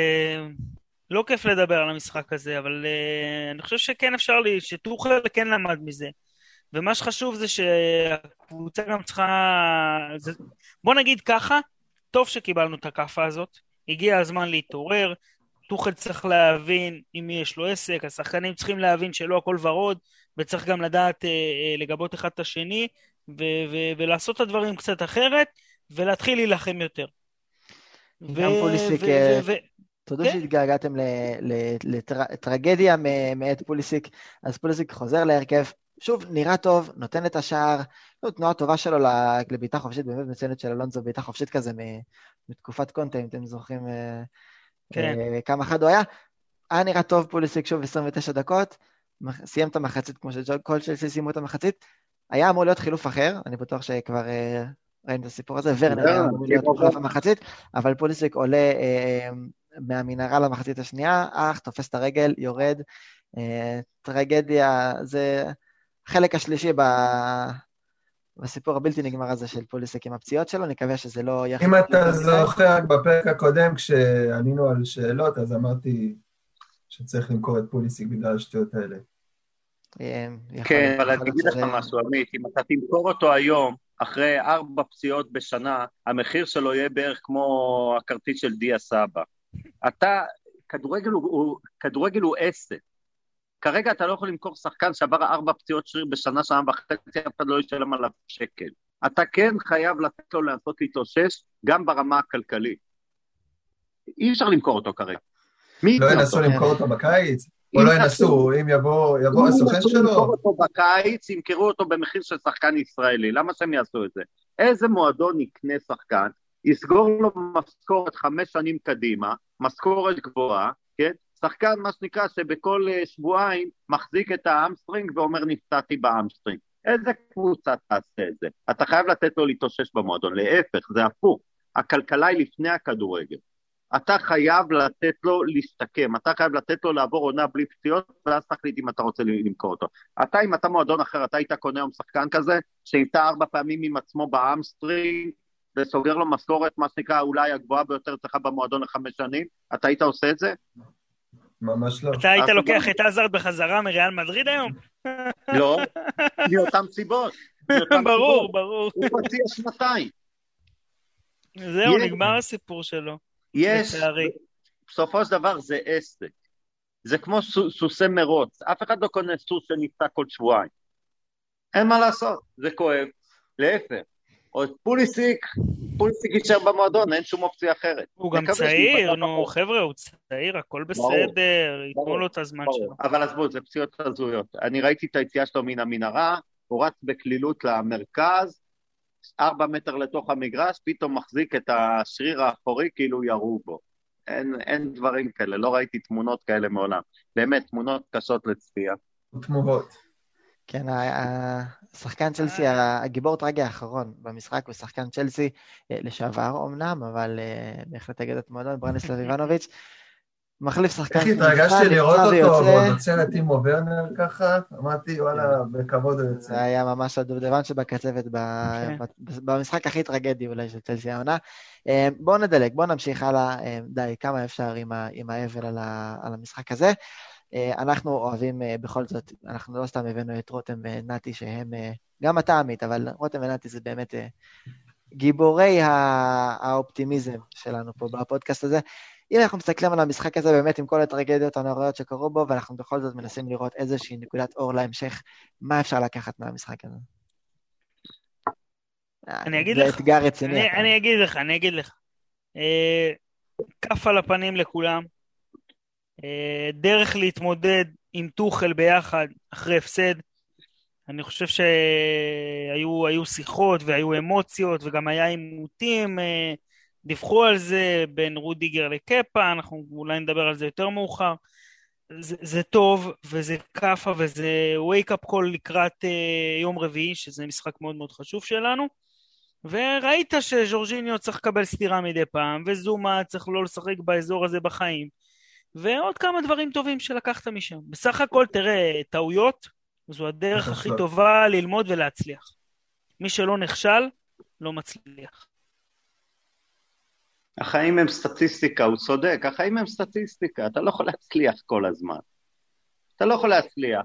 לא 1.13 1.23
כיף 1.27 1.45
לדבר 1.45 1.77
על 1.77 1.89
המשחק 1.89 2.33
הזה, 2.33 2.59
אבל 2.59 2.85
uh, 2.85 3.51
אני 3.51 3.61
חושב 3.61 3.77
שכן 3.77 4.13
אפשר 4.13 4.39
לי, 4.39 4.61
שטוחל 4.61 5.19
כן 5.33 5.47
למד 5.47 5.79
מזה. 5.81 6.07
ומה 6.73 6.95
שחשוב 6.95 7.35
זה 7.35 7.47
שהקבוצה 7.47 8.83
גם 8.83 9.03
צריכה... 9.03 9.99
זה... 10.17 10.31
בוא 10.83 10.95
נגיד 10.95 11.21
ככה, 11.21 11.59
טוב 12.11 12.27
שקיבלנו 12.27 12.75
את 12.75 12.85
הכאפה 12.85 13.25
הזאת, 13.25 13.57
הגיע 13.89 14.19
הזמן 14.19 14.49
להתעורר, 14.49 15.13
טוחל 15.69 15.91
צריך 15.91 16.25
להבין 16.25 17.01
עם 17.13 17.27
מי 17.27 17.41
יש 17.41 17.57
לו 17.57 17.67
עסק, 17.67 18.05
השחקנים 18.05 18.53
צריכים 18.53 18.79
להבין 18.79 19.13
שלא 19.13 19.37
הכל 19.37 19.57
ורוד, 19.61 19.97
וצריך 20.37 20.65
גם 20.65 20.81
לדעת 20.81 21.25
אה, 21.25 21.29
אה, 21.29 21.75
לגבות 21.77 22.13
אחד 22.13 22.29
את 22.33 22.39
השני, 22.39 22.87
ו- 23.29 23.65
ו- 23.71 23.91
ולעשות 23.97 24.35
את 24.35 24.41
הדברים 24.41 24.75
קצת 24.75 25.03
אחרת, 25.03 25.47
ולהתחיל 25.91 26.37
להילחם 26.37 26.81
יותר. 26.81 27.05
גם 28.33 28.51
ו- 28.51 28.59
פוליסיק, 28.59 29.01
ו- 29.01 29.05
ו- 29.05 29.39
ו- 29.43 29.72
תודו 30.03 30.23
כן. 30.23 30.31
שהתגעגעתם 30.31 30.93
לטרגדיה 32.29 32.95
מאת 33.35 33.61
פוליסיק, 33.65 34.09
אז 34.43 34.57
פוליסיק 34.57 34.91
חוזר 34.91 35.23
להרכב, 35.23 35.63
שוב, 35.99 36.25
נראה 36.29 36.57
טוב, 36.57 36.89
נותן 36.95 37.25
את 37.25 37.35
השער, 37.35 37.81
זו 38.25 38.31
תנועה 38.31 38.53
טובה 38.53 38.77
שלו 38.77 38.97
לבעיטה 39.51 39.79
חופשית, 39.79 40.05
באמת 40.05 40.27
מצוינת 40.27 40.59
של 40.59 40.67
אלונזו, 40.67 41.01
בעיטה 41.03 41.21
חופשית 41.21 41.49
כזה 41.49 41.71
מתקופת 42.49 42.91
קונטה, 42.91 43.19
אם 43.19 43.25
אתם 43.25 43.45
זוכרים 43.45 43.87
אה, 43.87 44.23
כן. 44.93 45.19
אה, 45.19 45.41
כמה 45.41 45.65
חד 45.65 45.81
הוא 45.81 45.89
היה. 45.89 46.01
היה 46.71 46.83
נראה 46.83 47.03
טוב 47.03 47.25
פוליסיק 47.25 47.65
שוב 47.65 47.83
29 47.83 48.31
דקות, 48.31 48.77
סיים 49.45 49.67
את 49.67 49.75
המחצית 49.75 50.17
כמו 50.17 50.31
שכל 50.31 50.79
צ'לסי 50.79 51.09
סיימו 51.09 51.29
את 51.29 51.37
המחצית. 51.37 51.85
היה 52.29 52.49
אמור 52.49 52.65
להיות 52.65 52.79
חילוף 52.79 53.07
אחר, 53.07 53.39
אני 53.45 53.57
בטוח 53.57 53.81
שכבר 53.81 54.27
אה, 54.27 54.63
ראינו 55.07 55.21
את 55.21 55.27
הסיפור 55.27 55.57
הזה, 55.57 55.73
ורנר 55.79 56.07
היה 56.07 56.25
אמור 56.25 56.47
להיות 56.47 56.77
חילוף 56.77 56.95
המחצית, 56.95 57.39
אבל 57.75 57.95
פוליסיק 57.95 58.35
עולה 58.35 58.71
מהמנהרה 59.81 60.39
למחצית 60.39 60.79
השנייה, 60.79 61.27
אך, 61.33 61.59
תופס 61.59 61.89
את 61.89 61.95
הרגל, 61.95 62.33
יורד. 62.37 62.81
טרגדיה, 64.01 64.93
זה 65.03 65.45
החלק 66.07 66.35
השלישי 66.35 66.73
ב... 66.75 66.81
בסיפור 68.37 68.75
הבלתי 68.75 69.01
נגמר 69.01 69.31
הזה 69.31 69.47
של 69.47 69.65
פוליסק 69.65 70.05
עם 70.07 70.13
הפציעות 70.13 70.49
שלו, 70.49 70.65
נקווה 70.65 70.97
שזה 70.97 71.23
לא 71.23 71.47
יחד. 71.47 71.65
אם 71.65 71.75
אתה 71.75 72.11
זוכר, 72.11 72.79
בפרק 72.87 73.27
הקודם 73.27 73.75
כשענינו 73.75 74.69
על 74.69 74.85
שאלות, 74.85 75.37
אז 75.37 75.53
אמרתי 75.53 76.15
שצריך 76.89 77.31
למכור 77.31 77.59
את 77.59 77.63
פוליסיק 77.71 78.07
בגלל 78.07 78.35
השטויות 78.35 78.73
האלה. 78.73 78.97
אה, 80.01 80.27
כן, 80.63 80.95
אבל 80.97 81.09
אני 81.09 81.21
אגיד 81.29 81.45
לך 81.45 81.55
משהו, 81.55 81.99
עמית, 81.99 82.29
אם 82.33 82.41
אתה 82.53 82.61
תמכור 82.63 83.07
אותו 83.07 83.33
היום, 83.33 83.75
אחרי 83.99 84.39
ארבע 84.39 84.83
פציעות 84.83 85.31
בשנה, 85.31 85.85
המחיר 86.07 86.45
שלו 86.45 86.73
יהיה 86.73 86.89
בערך 86.89 87.19
כמו 87.23 87.95
הכרטיס 87.99 88.41
של 88.41 88.55
דיה 88.55 88.79
סבא. 88.79 89.21
אתה, 89.87 90.21
כדורגל 90.69 91.11
הוא, 91.11 91.57
כדורגל 91.79 92.21
הוא 92.21 92.35
עסק. 92.39 92.79
כרגע 93.61 93.91
אתה 93.91 94.07
לא 94.07 94.13
יכול 94.13 94.27
למכור 94.27 94.55
שחקן 94.55 94.93
שעבר 94.93 95.23
ארבע 95.23 95.53
פציעות 95.53 95.87
שריר 95.87 96.05
בשנה, 96.09 96.43
שנה 96.43 96.61
וחצי, 96.67 97.19
אף 97.19 97.35
אחד 97.37 97.47
לא 97.47 97.59
ישלם 97.59 97.93
עליו 97.93 98.09
שקל. 98.27 98.69
אתה 99.05 99.25
כן 99.25 99.55
חייב 99.67 99.99
לתת 99.99 100.33
לו 100.33 100.41
לנסות 100.41 100.75
להתאושש, 100.81 101.43
גם 101.65 101.85
ברמה 101.85 102.19
הכלכלית. 102.19 102.79
אי 104.17 104.31
אפשר 104.31 104.49
למכור 104.49 104.75
אותו 104.75 104.93
כרגע. 104.93 105.17
לא 105.83 106.11
ינסו 106.11 106.41
למכור 106.41 106.69
אותו 106.69 106.87
בקיץ? 106.87 107.47
או 107.75 107.83
לא 107.83 107.93
ינסו, 107.93 108.51
אם 108.61 108.69
יבוא, 108.69 109.19
יבוא 109.19 109.47
הסוכן 109.47 109.81
שלו? 109.81 109.99
אם 109.99 110.07
ימכור 110.07 110.27
אותו 110.27 110.57
בקיץ, 110.59 111.29
ימכרו 111.29 111.67
אותו 111.67 111.85
במחיר 111.85 112.21
של 112.21 112.35
שחקן 112.37 112.77
ישראלי. 112.77 113.31
למה 113.31 113.53
שהם 113.53 113.73
יעשו 113.73 114.05
את 114.05 114.11
זה? 114.15 114.21
איזה 114.59 114.87
מועדון 114.87 115.39
יקנה 115.39 115.73
שחקן 115.87 116.27
יסגור 116.65 117.09
לו 117.21 117.31
משכורת 117.35 118.15
חמש 118.15 118.49
שנים 118.51 118.77
קדימה, 118.83 119.33
משכורת 119.59 120.19
גבוהה, 120.19 120.71
כן? 120.97 121.11
שחקן, 121.41 121.79
מה 121.79 121.91
שנקרא, 121.91 122.27
שבכל 122.27 122.85
אה, 122.89 123.05
שבועיים 123.05 123.69
מחזיק 123.89 124.31
את 124.31 124.47
hamstring 124.47 125.17
ואומר 125.17 125.45
נפצעתי 125.45 125.97
ב 125.97 126.03
hamstring. 126.03 126.59
איזה 126.85 127.11
קבוצה 127.33 127.73
תעשה 127.87 128.27
את 128.29 128.33
זה? 128.41 128.47
אתה 128.71 128.85
חייב 128.85 129.07
לתת 129.07 129.31
לו 129.37 129.45
להתאושש 129.45 129.91
במועדון, 129.93 130.33
להפך, 130.35 130.87
זה 130.93 131.05
הפוך. 131.05 131.39
הכלכלה 131.75 132.27
היא 132.27 132.37
לפני 132.39 132.69
הכדורגל. 132.69 133.37
אתה 133.95 134.17
חייב 134.19 134.71
לתת 134.71 135.15
לו 135.23 135.43
להשתקם, 135.43 136.15
אתה 136.15 136.31
חייב 136.37 136.53
לתת 136.53 136.77
לו 136.83 136.93
לעבור 136.93 137.23
עונה 137.23 137.47
בלי 137.47 137.65
פציעות, 137.65 138.05
ואז 138.25 138.45
תחליט 138.45 138.79
אם 138.79 138.89
אתה 138.89 139.03
רוצה 139.03 139.23
למכור 139.23 139.71
אותו. 139.71 139.87
אתה, 140.23 140.41
אם 140.41 140.53
אתה 140.53 140.69
מועדון 140.69 141.01
אחר, 141.01 141.25
אתה 141.25 141.37
היית 141.37 141.53
קונה 141.53 141.79
היום 141.79 141.91
שחקן 141.91 142.29
כזה, 142.31 142.59
שהייתה 142.85 143.27
ארבע 143.27 143.45
פעמים 143.45 143.79
עם 143.83 143.97
עצמו 143.97 144.27
ב 144.27 144.37
hamstring, 144.37 145.31
וסוגר 145.77 146.13
לו 146.13 146.29
משכורת, 146.29 146.77
מה 146.77 146.87
שנקרא, 146.95 147.21
אולי 147.21 147.51
הגבוהה 147.51 147.83
ביותר 147.83 148.13
אצלך 148.13 148.35
במועדון 148.41 148.81
לחמש 148.81 149.13
שנים, 149.17 149.45
אתה 149.73 149.87
היית 149.87 150.01
עושה 150.01 150.29
את 150.29 150.39
זה? 150.39 150.53
ממש 151.61 152.03
לא. 152.03 152.11
אתה 152.19 152.31
היית 152.31 152.49
לוקח 152.49 152.89
את 152.89 152.99
הזארד 152.99 153.31
בחזרה 153.31 153.81
מריאל 153.81 154.09
מדריד 154.09 154.47
היום? 154.47 154.71
לא, 155.59 155.77
מאותן 156.51 156.87
סיבות. 156.91 157.33
ברור, 158.03 158.51
ברור. 158.51 158.91
הוא 158.95 159.05
פציע 159.05 159.39
שנתיים. 159.47 160.09
זהו, 161.57 161.97
נגמר 161.97 162.37
הסיפור 162.37 162.83
שלו. 162.83 163.17
יש, 163.53 163.95
בסופו 164.87 165.25
של 165.25 165.31
דבר 165.31 165.59
זה 165.59 165.77
עסק. 165.85 166.29
זה 167.03 167.17
כמו 167.17 167.41
סוסי 167.69 168.07
מרוץ, 168.07 168.61
אף 168.61 168.83
אחד 168.83 169.01
לא 169.01 169.07
קונה 169.07 169.37
סוס 169.37 169.63
שנפצע 169.67 170.07
כל 170.13 170.25
שבועיים. 170.29 170.69
אין 171.73 171.87
מה 171.87 171.99
לעשות, 171.99 172.39
זה 172.57 172.71
כואב. 172.71 173.07
להפך, 173.59 174.01
או 174.55 174.63
פוליסיק, 174.83 175.45
פוליסיק 175.97 176.31
יישאר 176.31 176.59
במועדון, 176.59 177.13
אין 177.13 177.23
שום 177.23 177.43
אופציה 177.43 177.71
אחרת. 177.71 178.07
הוא 178.13 178.31
גם 178.31 178.45
צעיר, 178.51 179.15
נו, 179.15 179.45
חבר'ה, 179.45 179.79
הוא 179.79 179.93
צעיר, 180.29 180.57
הכל 180.57 180.83
בסדר, 180.83 181.83
ייתנו 181.87 182.17
לו 182.17 182.27
את 182.27 182.37
הזמן 182.37 182.65
שלו. 182.71 182.95
אבל 183.01 183.23
עזבו, 183.23 183.49
זה 183.49 183.61
פציעות 183.61 183.95
הזויות. 183.99 184.45
אני 184.61 184.81
ראיתי 184.81 185.05
את 185.05 185.15
היציאה 185.15 185.45
שלו 185.45 185.63
מן 185.63 185.79
המנהרה, 185.79 186.37
הוא 186.67 186.85
רץ 186.85 186.93
בקלילות 187.03 187.63
למרכז, 187.63 188.61
ארבע 189.39 189.67
מטר 189.67 189.95
לתוך 189.95 190.29
המגרש, 190.29 190.79
פתאום 190.85 191.17
מחזיק 191.17 191.55
את 191.55 191.69
השריר 191.69 192.41
האחורי 192.41 192.89
כאילו 192.95 193.23
ירו 193.23 193.61
בו. 193.65 193.79
אין, 194.27 194.55
אין 194.61 194.93
דברים 194.93 195.31
כאלה, 195.31 195.57
לא 195.57 195.73
ראיתי 195.73 195.99
תמונות 195.99 196.43
כאלה 196.43 196.69
מעולם. 196.69 197.01
באמת, 197.35 197.67
תמונות 197.67 198.03
קשות 198.11 198.47
לצפייה. 198.47 198.93
תמורות. 199.41 199.89
כן, 200.67 200.85
השחקן 201.93 202.33
צ'לסי, 202.33 202.67
הגיבור 202.67 203.37
טרגי 203.37 203.61
האחרון 203.61 204.13
במשחק 204.21 204.63
הוא 204.67 204.73
שחקן 204.73 205.09
צ'לסי 205.09 205.49
אה, 205.91 205.97
לשעבר 206.01 206.63
אמנם, 206.67 207.03
אבל 207.03 207.39
אה, 207.39 207.83
בהחלט 207.87 208.21
אגדת 208.21 208.49
מועדון, 208.49 208.79
ברניסלב 208.79 209.19
איבנוביץ', 209.23 209.67
מחליף 210.61 210.95
שחקן. 210.95 211.19
איך 211.19 211.27
התרגשתי 211.27 211.89
לראות 211.89 212.19
אותו, 212.19 212.65
ועוד 212.65 212.83
עוצר 212.91 213.23
את 213.23 213.27
טימו 213.31 213.61
ורנר 213.63 214.05
ככה, 214.17 214.59
אמרתי, 214.79 215.21
וואלה, 215.21 215.43
כן. 215.43 215.71
בכבוד 215.71 216.19
הוא 216.19 216.29
יוצא. 216.29 216.47
זה 216.47 216.61
היה 216.61 216.83
ממש 216.83 217.17
הדובדבן 217.17 217.63
שבקצבת 217.63 218.25
כן. 218.33 218.97
במשחק 219.19 219.87
הכי 219.87 220.03
טרגדי 220.03 220.47
אולי 220.47 220.69
של 220.69 220.79
צ'לסי 220.79 221.11
העונה. 221.11 221.37
אה, 221.87 222.09
בואו 222.19 222.37
נדלג, 222.37 222.73
בואו 222.73 222.87
נמשיך 222.87 223.23
הלאה, 223.23 223.57
די, 223.87 224.15
כמה 224.19 224.43
אפשר 224.43 224.73
עם 225.13 225.29
האבל 225.29 225.65
על 226.21 226.33
המשחק 226.33 226.71
הזה. 226.71 226.93
אה, 227.53 227.73
אנחנו 227.77 228.11
אוהבים 228.11 228.61
אה, 228.61 228.75
בכל 228.81 229.07
זאת, 229.07 229.31
אנחנו 229.45 229.81
לא 229.81 229.85
סתם 229.85 230.05
הבאנו 230.05 230.39
את 230.39 230.49
רותם 230.49 230.79
ונתי 230.83 231.33
שהם, 231.33 231.73
אה, 231.73 231.91
גם 232.23 232.39
אתה 232.39 232.59
עמית, 232.59 232.83
אבל 232.83 233.09
רותם 233.09 233.39
ונתי 233.41 233.69
זה 233.69 233.81
באמת 233.81 234.13
גיבורי 235.13 235.79
האופטימיזם 235.81 237.37
שלנו 237.49 237.93
פה 237.93 238.07
בפודקאסט 238.11 238.63
הזה. 238.63 238.79
אם 239.31 239.39
אנחנו 239.41 239.57
מסתכלים 239.57 239.93
על 239.93 239.99
המשחק 239.99 240.37
הזה 240.37 240.51
באמת 240.51 240.79
עם 240.79 240.85
כל 240.85 241.01
הטרגדיות 241.01 241.57
הנוראיות 241.57 241.95
שקרו 241.95 242.29
בו, 242.29 242.45
ואנחנו 242.49 242.75
בכל 242.75 243.01
זאת 243.01 243.15
מנסים 243.15 243.49
לראות 243.49 243.75
איזושהי 243.75 244.17
נקודת 244.17 244.55
אור 244.55 244.73
להמשך, 244.73 245.21
מה 245.61 245.79
אפשר 245.79 245.99
לקחת 245.99 246.39
מהמשחק 246.39 246.85
הזה? 246.85 246.95
אני 249.27 249.61
אגיד 249.61 249.77
לך. 249.77 249.89
זה 249.89 249.95
אתגר 249.95 250.23
רציני. 250.23 250.61
אני, 250.61 250.71
אני 250.71 250.97
אגיד 250.97 251.19
לך, 251.19 251.37
אני 251.37 251.55
אגיד 251.55 251.73
לך. 251.73 251.95
כף 253.81 254.07
על 254.07 254.17
הפנים 254.17 254.55
לכולם. 254.55 255.03
אה, 256.23 256.69
דרך 256.73 257.15
להתמודד 257.15 257.85
עם 258.13 258.29
טוחל 258.35 258.73
ביחד 258.73 259.27
אחרי 259.51 259.77
הפסד. 259.77 260.15
אני 261.09 261.23
חושב 261.23 261.47
שהיו 261.47 263.25
שיחות 263.25 263.81
והיו 263.83 264.17
אמוציות 264.17 264.83
וגם 264.83 265.07
היה 265.07 265.27
עימותים, 265.27 266.19
אה, 266.19 266.53
דיווחו 267.05 267.43
על 267.43 267.57
זה 267.57 268.05
בין 268.09 268.37
רודיגר 268.37 268.87
לקפה, 268.87 269.51
אנחנו 269.51 269.85
אולי 269.91 270.19
נדבר 270.19 270.47
על 270.47 270.55
זה 270.55 270.65
יותר 270.65 270.89
מאוחר. 270.89 271.33
זה, 272.19 272.35
זה 272.41 272.63
טוב 272.63 273.11
וזה 273.25 273.57
כאפה 273.73 274.13
וזה 274.17 274.75
wake 274.77 275.13
up 275.13 275.31
call 275.31 275.45
לקראת 275.53 276.03
uh, 276.03 276.61
יום 276.61 276.79
רביעי, 276.79 277.15
שזה 277.15 277.47
משחק 277.47 277.73
מאוד 277.81 277.95
מאוד 277.95 278.11
חשוב 278.11 278.43
שלנו. 278.43 278.87
וראית 279.65 280.33
שז'ורג'יניו 280.39 281.19
צריך 281.19 281.37
לקבל 281.37 281.65
סטירה 281.65 282.01
מדי 282.01 282.25
פעם, 282.25 282.63
וזומה 282.67 283.23
צריך 283.23 283.47
לא 283.47 283.63
לשחק 283.63 283.95
באזור 283.99 284.45
הזה 284.45 284.59
בחיים. 284.59 285.09
ועוד 285.75 286.17
כמה 286.17 286.41
דברים 286.41 286.71
טובים 286.71 286.99
שלקחת 286.99 287.47
משם. 287.47 287.79
בסך 287.89 288.21
הכל, 288.21 288.45
תראה, 288.53 289.01
טעויות 289.09 289.67
זו 290.07 290.27
הדרך 290.27 290.67
הכי 290.67 290.89
טובה 290.97 291.47
ללמוד 291.47 291.85
ולהצליח. 291.89 292.55
מי 293.19 293.29
שלא 293.29 293.57
נכשל, 293.57 294.09
לא 294.61 294.73
מצליח. 294.73 295.47
החיים 297.57 297.99
הם 297.99 298.07
סטטיסטיקה, 298.07 298.83
הוא 298.83 298.97
צודק, 298.97 299.41
החיים 299.45 299.77
הם 299.77 299.87
סטטיסטיקה, 299.87 300.67
אתה 300.67 300.81
לא 300.81 300.89
יכול 300.89 301.05
להצליח 301.05 301.55
כל 301.65 301.85
הזמן. 301.85 302.17
אתה 303.15 303.25
לא 303.25 303.33
יכול 303.33 303.49
להצליח. 303.49 304.01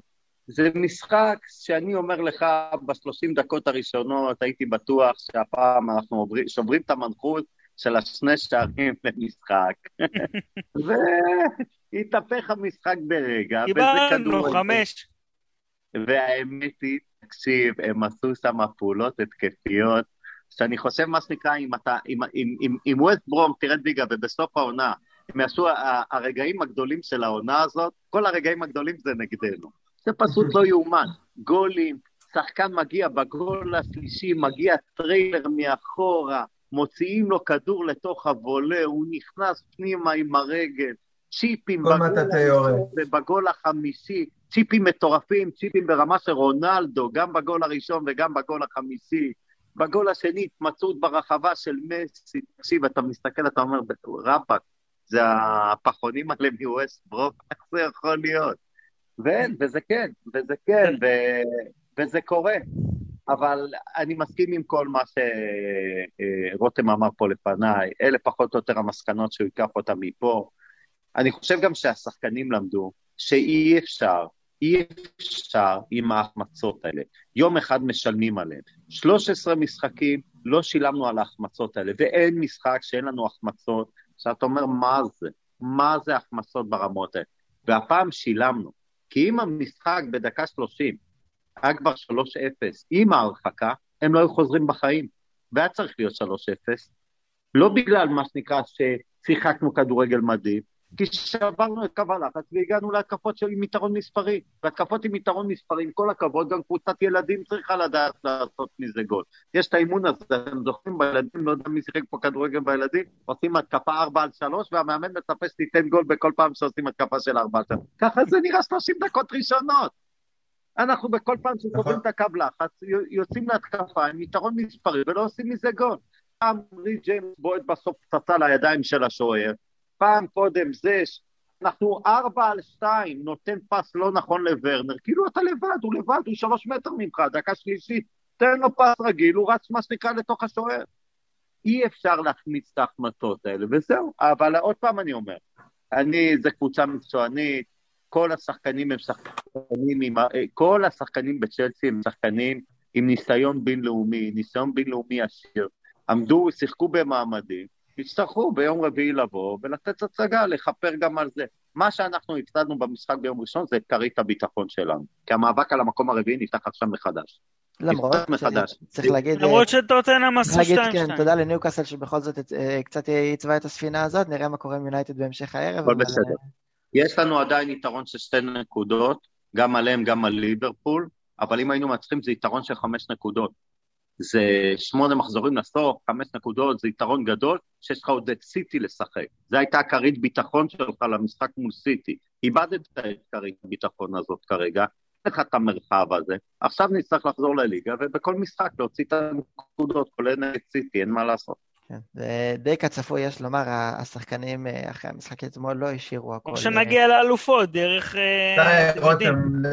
זה 0.47 0.71
משחק 0.75 1.39
שאני 1.49 1.95
אומר 1.95 2.21
לך, 2.21 2.47
בשלושים 2.87 3.35
דקות 3.35 3.69
הראשונות 3.69 4.43
הייתי 4.43 4.67
בטוח 4.67 5.17
שהפעם 5.19 5.91
אנחנו 5.91 6.17
עוברים, 6.17 6.49
שוברים 6.49 6.81
את 6.81 6.91
המנחות 6.91 7.45
של 7.79 7.97
השני 7.97 8.37
שערים 8.37 8.95
למשחק, 9.05 9.75
והתהפך 11.93 12.51
המשחק 12.51 12.97
ברגע. 13.09 13.65
קיבלנו 13.67 14.43
חמש. 14.43 15.07
והאמת 15.95 16.73
היא, 16.83 16.99
תקשיב, 17.21 17.75
הם 17.83 18.03
עשו 18.03 18.35
שם 18.35 18.57
פעולות 18.77 19.21
התקפיות, 19.21 20.05
שאני 20.51 20.79
חושב 20.79 21.05
מה 21.05 21.21
שנקרא, 21.21 21.57
אם 21.57 21.75
אתה, 21.75 21.99
אם, 22.09 22.19
אם, 22.35 22.57
אם, 22.63 22.77
אם 22.87 23.01
ווסט 23.01 23.21
ברום 23.29 23.53
תרד 23.61 23.81
ליגה 23.85 24.05
ובסוף 24.11 24.57
העונה, 24.57 24.93
הם 25.35 25.41
יעשו, 25.41 25.67
הרגעים 26.11 26.63
הגדולים 26.63 27.03
של 27.03 27.25
העונה 27.25 27.63
הזאת, 27.63 27.93
כל 28.11 28.27
הרגעים 28.27 28.63
הגדולים 28.63 28.97
זה 28.99 29.11
נגדנו. 29.19 29.71
זה 30.05 30.13
פשוט 30.13 30.47
לא 30.55 30.67
יאומן. 30.67 31.07
גולים, 31.39 31.99
שחקן 32.35 32.75
מגיע 32.75 33.09
בגול 33.09 33.75
השלישי, 33.75 34.33
מגיע 34.33 34.77
טריילר 34.97 35.43
מאחורה, 35.57 36.45
מוציאים 36.73 37.31
לו 37.31 37.45
כדור 37.45 37.87
לתוך 37.87 38.27
הוולה, 38.27 38.85
הוא 38.85 39.07
נכנס 39.11 39.63
פנימה 39.77 40.13
עם 40.13 40.35
הרגל, 40.35 40.93
צ'יפים 41.33 41.83
בגול 43.11 43.49
החמישי, 43.49 44.27
צ'יפים 44.51 44.85
מטורפים, 44.85 45.51
צ'יפים 45.51 45.87
ברמה 45.87 46.19
של 46.19 46.33
רונלדו, 46.33 47.11
גם 47.13 47.33
בגול 47.33 47.63
הראשון 47.63 48.05
וגם 48.07 48.35
בגול 48.35 48.63
החמישי. 48.63 49.33
בגול 49.77 50.09
השני 50.09 50.45
התמצאות 50.45 51.01
ברחבה 51.01 51.55
של 51.55 51.77
מסי, 51.89 52.41
תקשיב, 52.57 52.85
אתה 52.85 53.03
מסתכל, 53.03 53.47
אתה 53.47 53.61
אומר, 53.61 53.79
רבאק, 54.25 54.63
זה 55.07 55.21
הפחונים 55.73 56.31
האלה 56.31 56.49
מווסט 56.61 57.03
ברוק, 57.07 57.35
איך 57.51 57.59
זה 57.73 57.81
יכול 57.81 58.19
להיות? 58.19 58.57
ואין, 59.19 59.57
וזה 59.61 59.81
כן, 59.81 60.11
וזה 60.35 60.55
כן, 60.67 60.95
ו... 61.03 61.07
וזה 61.99 62.21
קורה. 62.21 62.55
אבל 63.29 63.67
אני 63.97 64.15
מסכים 64.15 64.53
עם 64.53 64.63
כל 64.63 64.89
מה 64.89 65.01
שרותם 66.57 66.91
אמר 66.91 67.09
פה 67.17 67.29
לפניי, 67.29 67.91
אלה 68.03 68.19
פחות 68.19 68.55
או 68.55 68.59
יותר 68.59 68.79
המסקנות 68.79 69.33
שהוא 69.33 69.45
ייקח 69.45 69.67
אותם 69.77 69.97
מפה. 70.01 70.49
אני 71.17 71.31
חושב 71.31 71.61
גם 71.61 71.75
שהשחקנים 71.75 72.53
למדו 72.53 72.93
שאי 73.17 73.79
אפשר, 73.79 74.27
אי 74.63 74.83
אפשר 75.17 75.79
עם 75.91 76.13
ההחמצות 76.13 76.85
האלה. 76.85 77.03
יום 77.37 77.57
אחד 77.57 77.85
משלמים 77.85 78.39
עליהם. 78.39 78.61
13 78.89 79.55
משחקים, 79.55 80.21
לא 80.45 80.63
שילמנו 80.63 81.07
על 81.07 81.19
ההחמצות 81.19 81.77
האלה, 81.77 81.93
ואין 81.99 82.39
משחק 82.39 82.79
שאין 82.83 83.05
לנו 83.05 83.27
החמצות, 83.27 83.91
שאתה 84.19 84.47
אומר, 84.47 84.67
מה 84.67 85.01
זה? 85.21 85.29
מה 85.61 85.97
זה 86.05 86.17
החמצות 86.17 86.69
ברמות 86.69 87.17
האלה? 87.17 87.27
והפעם 87.65 88.13
שילמנו. 88.13 88.73
כי 89.11 89.29
אם 89.29 89.41
המשחק 89.41 90.03
בדקה 90.11 90.47
30 90.47 91.08
היה 91.63 91.75
כבר 91.75 91.93
3-0 91.93 91.95
עם 92.91 93.13
ההרחקה, 93.13 93.73
הם 94.03 94.15
לא 94.15 94.19
היו 94.19 94.29
חוזרים 94.29 94.67
בחיים. 94.67 95.07
והיה 95.53 95.69
צריך 95.69 95.95
להיות 95.99 96.13
3-0, 96.13 96.25
לא 97.55 97.69
בגלל 97.69 98.09
מה 98.09 98.23
שנקרא 98.33 98.63
ששיחקנו 98.67 99.75
כדורגל 99.75 100.19
מדהים, 100.19 100.63
כי 100.97 101.07
שברנו 101.07 101.85
את 101.85 101.91
קו 101.97 102.13
הלחץ 102.13 102.45
והגענו 102.53 102.91
להתקפות 102.91 103.43
עם 103.43 103.63
יתרון 103.63 103.93
מספרי. 103.93 104.41
והתקפות 104.63 105.05
עם 105.05 105.15
יתרון 105.15 105.47
מספרי, 105.47 105.85
עם 105.85 105.91
כל 105.95 106.11
הכבוד, 106.11 106.49
גם 106.49 106.63
קבוצת 106.63 107.03
ילדים 107.03 107.45
צריכה 107.45 107.77
לדעת 107.77 108.15
לעשות 108.25 108.69
מזה 108.79 109.03
גול. 109.03 109.25
יש 109.55 109.67
את 109.67 109.75
האימון 109.75 110.07
הזה, 110.07 110.25
אתם 110.25 110.65
זוכרים 110.65 110.99
בילדים, 110.99 111.47
לא 111.47 111.51
יודע 111.51 111.69
מי 111.69 111.81
שיחק 111.83 112.03
פה 112.11 112.19
כדורגל 112.23 112.61
בילדים, 112.61 113.05
עושים 113.25 113.57
התקפה 113.57 113.93
4 113.93 114.23
על 114.23 114.31
3, 114.33 114.69
והמאמן 114.73 115.09
מצפה 115.19 115.49
שתיתן 115.49 115.89
גול 115.89 116.05
בכל 116.05 116.33
פעם 116.37 116.55
שעושים 116.55 116.87
התקפה 116.87 117.21
של 117.21 117.39
4 117.39 117.59
על 117.59 117.65
3. 117.69 117.81
ככה 117.99 118.21
זה 118.29 118.41
נראה 118.43 118.63
30 118.63 118.97
דקות 119.05 119.33
ראשונות. 119.33 120.08
אנחנו 120.79 121.09
בכל 121.09 121.37
פעם 121.43 121.59
שסוגרים 121.59 121.81
נכון. 121.81 121.95
את 122.01 122.07
הקו 122.07 122.37
לחץ, 122.37 122.71
יוצאים 123.11 123.49
להתקפה 123.49 124.07
עם 124.07 124.21
יתרון 124.21 124.55
מספרי 124.57 125.03
ולא 125.07 125.25
עושים 125.25 125.49
מזה 125.49 125.71
גול. 125.77 125.97
פעם 126.39 126.61
רי 126.85 126.97
ג'יימס 126.97 127.35
בועט 127.39 127.63
בסוף 127.67 127.97
פצצה 128.11 128.39
לידיים 128.39 128.83
של 128.83 129.05
השוער, 129.05 129.53
פעם 129.99 130.27
קודם 130.27 130.73
זה, 130.73 131.03
ש- 131.05 131.21
אנחנו 131.63 132.01
ארבע 132.07 132.47
על 132.47 132.63
שתיים, 132.63 133.25
נותן 133.25 133.59
פס 133.69 133.93
לא 133.95 134.13
נכון 134.13 134.45
לוורנר, 134.45 134.95
כאילו 135.05 135.27
אתה 135.27 135.43
לבד, 135.43 135.79
הוא 135.83 135.95
לבד, 135.95 136.21
הוא 136.27 136.35
שלוש 136.35 136.67
מטר 136.67 136.91
ממך, 136.99 137.23
דקה 137.33 137.55
שלישית, 137.55 138.07
תן 138.37 138.61
לו 138.61 138.77
פס 138.77 138.95
רגיל, 139.07 139.35
הוא 139.35 139.53
רץ 139.53 139.71
מה 139.71 139.83
שנקרא 139.83 140.13
לתוך 140.13 140.43
השוער. 140.43 140.85
אי 141.65 141.87
אפשר 141.87 142.17
להחמיץ 142.17 142.71
את 142.75 142.79
ההחמצות 142.79 143.47
האלה, 143.47 143.67
וזהו. 143.71 144.13
אבל 144.21 144.57
עוד 144.57 144.77
פעם 144.77 145.01
אני 145.01 145.13
אומר, 145.13 145.37
אני, 145.93 146.39
זה 146.43 146.51
קבוצה 146.51 146.87
מקצוענית, 146.87 147.67
כל 148.09 148.33
השחקנים 148.33 148.93
הם 148.93 148.99
שחקנים, 148.99 150.01
עם, 150.03 150.19
ה- 150.19 150.27
כל 150.55 150.85
השחקנים 150.85 151.41
בצ'לסי 151.41 151.89
הם 151.89 152.01
שחקנים 152.05 152.61
עם 152.95 153.07
ניסיון 153.07 153.65
בינלאומי, 153.65 154.31
ניסיון 154.31 154.75
בינלאומי 154.75 155.23
עשיר. 155.23 155.69
עמדו, 156.11 156.49
שיחקו 156.53 156.89
במעמדים, 156.89 157.67
יצטרכו 157.99 158.53
ביום 158.53 158.85
רביעי 158.85 159.13
לבוא 159.13 159.59
ולתת 159.63 160.03
הצגה, 160.03 160.47
לכפר 160.47 160.91
גם 160.99 161.19
על 161.19 161.31
זה. 161.35 161.45
מה 161.75 161.91
שאנחנו 161.91 162.37
הפסדנו 162.37 162.79
במשחק 162.79 163.17
ביום 163.21 163.41
ראשון 163.41 163.65
זה 163.71 163.77
את 163.77 163.83
כרית 163.89 164.19
הביטחון 164.19 164.69
שלנו. 164.69 165.05
כי 165.27 165.35
המאבק 165.35 165.73
על 165.73 165.81
המקום 165.81 166.11
הרביעי 166.11 166.37
נפתח 166.41 166.59
עכשיו 166.65 166.89
מחדש. 166.89 167.41
למרות. 167.81 168.17
צריך 168.89 169.11
להגיד, 169.11 169.43
למרות 169.43 169.69
שטוטנאם 169.69 170.43
צריך 170.43 170.57
עשו 170.57 170.75
להגיד 170.75 170.79
2-2. 170.79 170.93
כן, 170.93 171.17
תודה 171.17 171.35
לניוקאסל 171.35 171.85
שבכל 171.85 172.21
זאת 172.21 172.53
אה, 172.53 172.81
קצת 172.85 173.09
עיצבה 173.09 173.57
את 173.57 173.65
הספינה 173.65 174.05
הזאת, 174.05 174.29
נראה 174.29 174.49
מה 174.49 174.57
קורה 174.57 174.77
עם 174.77 174.85
יונייטד 174.85 175.19
בהמשך 175.19 175.55
הערב. 175.55 175.79
הכל 175.79 175.91
אבל, 175.93 175.95
בסדר. 175.95 176.35
יש 176.93 177.19
לנו 177.19 177.39
עדיין 177.39 177.71
יתרון 177.71 178.07
של 178.07 178.19
שתי 178.19 178.41
נקודות, 178.41 179.27
גם 179.57 179.77
עליהם, 179.77 180.05
גם 180.05 180.25
על 180.25 180.33
ליברפול, 180.33 181.09
אבל 181.41 181.61
אם 181.61 181.71
היינו 181.71 181.89
מנצחים 181.89 182.23
זה 182.23 182.33
יתרון 182.33 182.63
של 182.63 182.75
חמש 182.75 183.07
נקודות. 183.11 183.51
זה 184.19 184.73
שמונה 184.77 185.15
מחזורים 185.15 185.57
לסוף, 185.57 185.97
חמש 186.07 186.27
נקודות, 186.35 186.79
זה 186.79 186.89
יתרון 186.89 187.25
גדול, 187.25 187.59
שיש 187.81 188.03
לך 188.03 188.09
עוד 188.09 188.31
את 188.31 188.43
סיטי 188.43 188.79
לשחק. 188.79 189.27
זו 189.51 189.57
הייתה 189.57 189.79
הכרית 189.79 190.21
ביטחון 190.21 190.69
שלך 190.69 191.03
למשחק 191.03 191.51
מול 191.57 191.73
סיטי. 191.73 192.17
איבדת 192.43 192.81
את 192.93 192.99
הכרית 192.99 193.55
הביטחון 193.65 194.17
הזאת 194.17 194.45
כרגע, 194.47 194.85
אין 195.25 195.33
לך 195.33 195.41
את 195.41 195.55
המרחב 195.55 196.13
הזה. 196.13 196.37
עכשיו 196.61 196.89
נצטרך 196.89 197.27
לחזור 197.27 197.57
לליגה, 197.57 197.95
ובכל 198.01 198.35
משחק 198.35 198.71
להוציא 198.79 199.05
את 199.05 199.13
הנקודות, 199.13 200.09
כולל 200.17 200.37
נגד 200.37 200.61
סיטי, 200.73 201.01
אין 201.01 201.11
מה 201.11 201.25
לעשות. 201.25 201.68
כן, 201.89 201.99
זה 202.15 202.27
די 202.59 202.77
כצפוי, 202.77 203.21
יש 203.21 203.41
לומר, 203.41 203.63
השחקנים 203.69 204.67
אה, 204.67 204.91
אחרי 204.91 205.11
המשחק 205.11 205.45
אתמול 205.45 205.77
לא 205.77 205.91
השאירו 205.91 206.35
הכל. 206.35 206.51
או 206.51 206.57
אה, 206.57 206.61
שנגיע 206.61 207.09
לאלופות 207.09 207.73
דרך... 207.73 208.17
אה, 208.17 208.57
די, 208.57 209.01
יודעים. 209.11 209.35
רותם, 209.35 209.65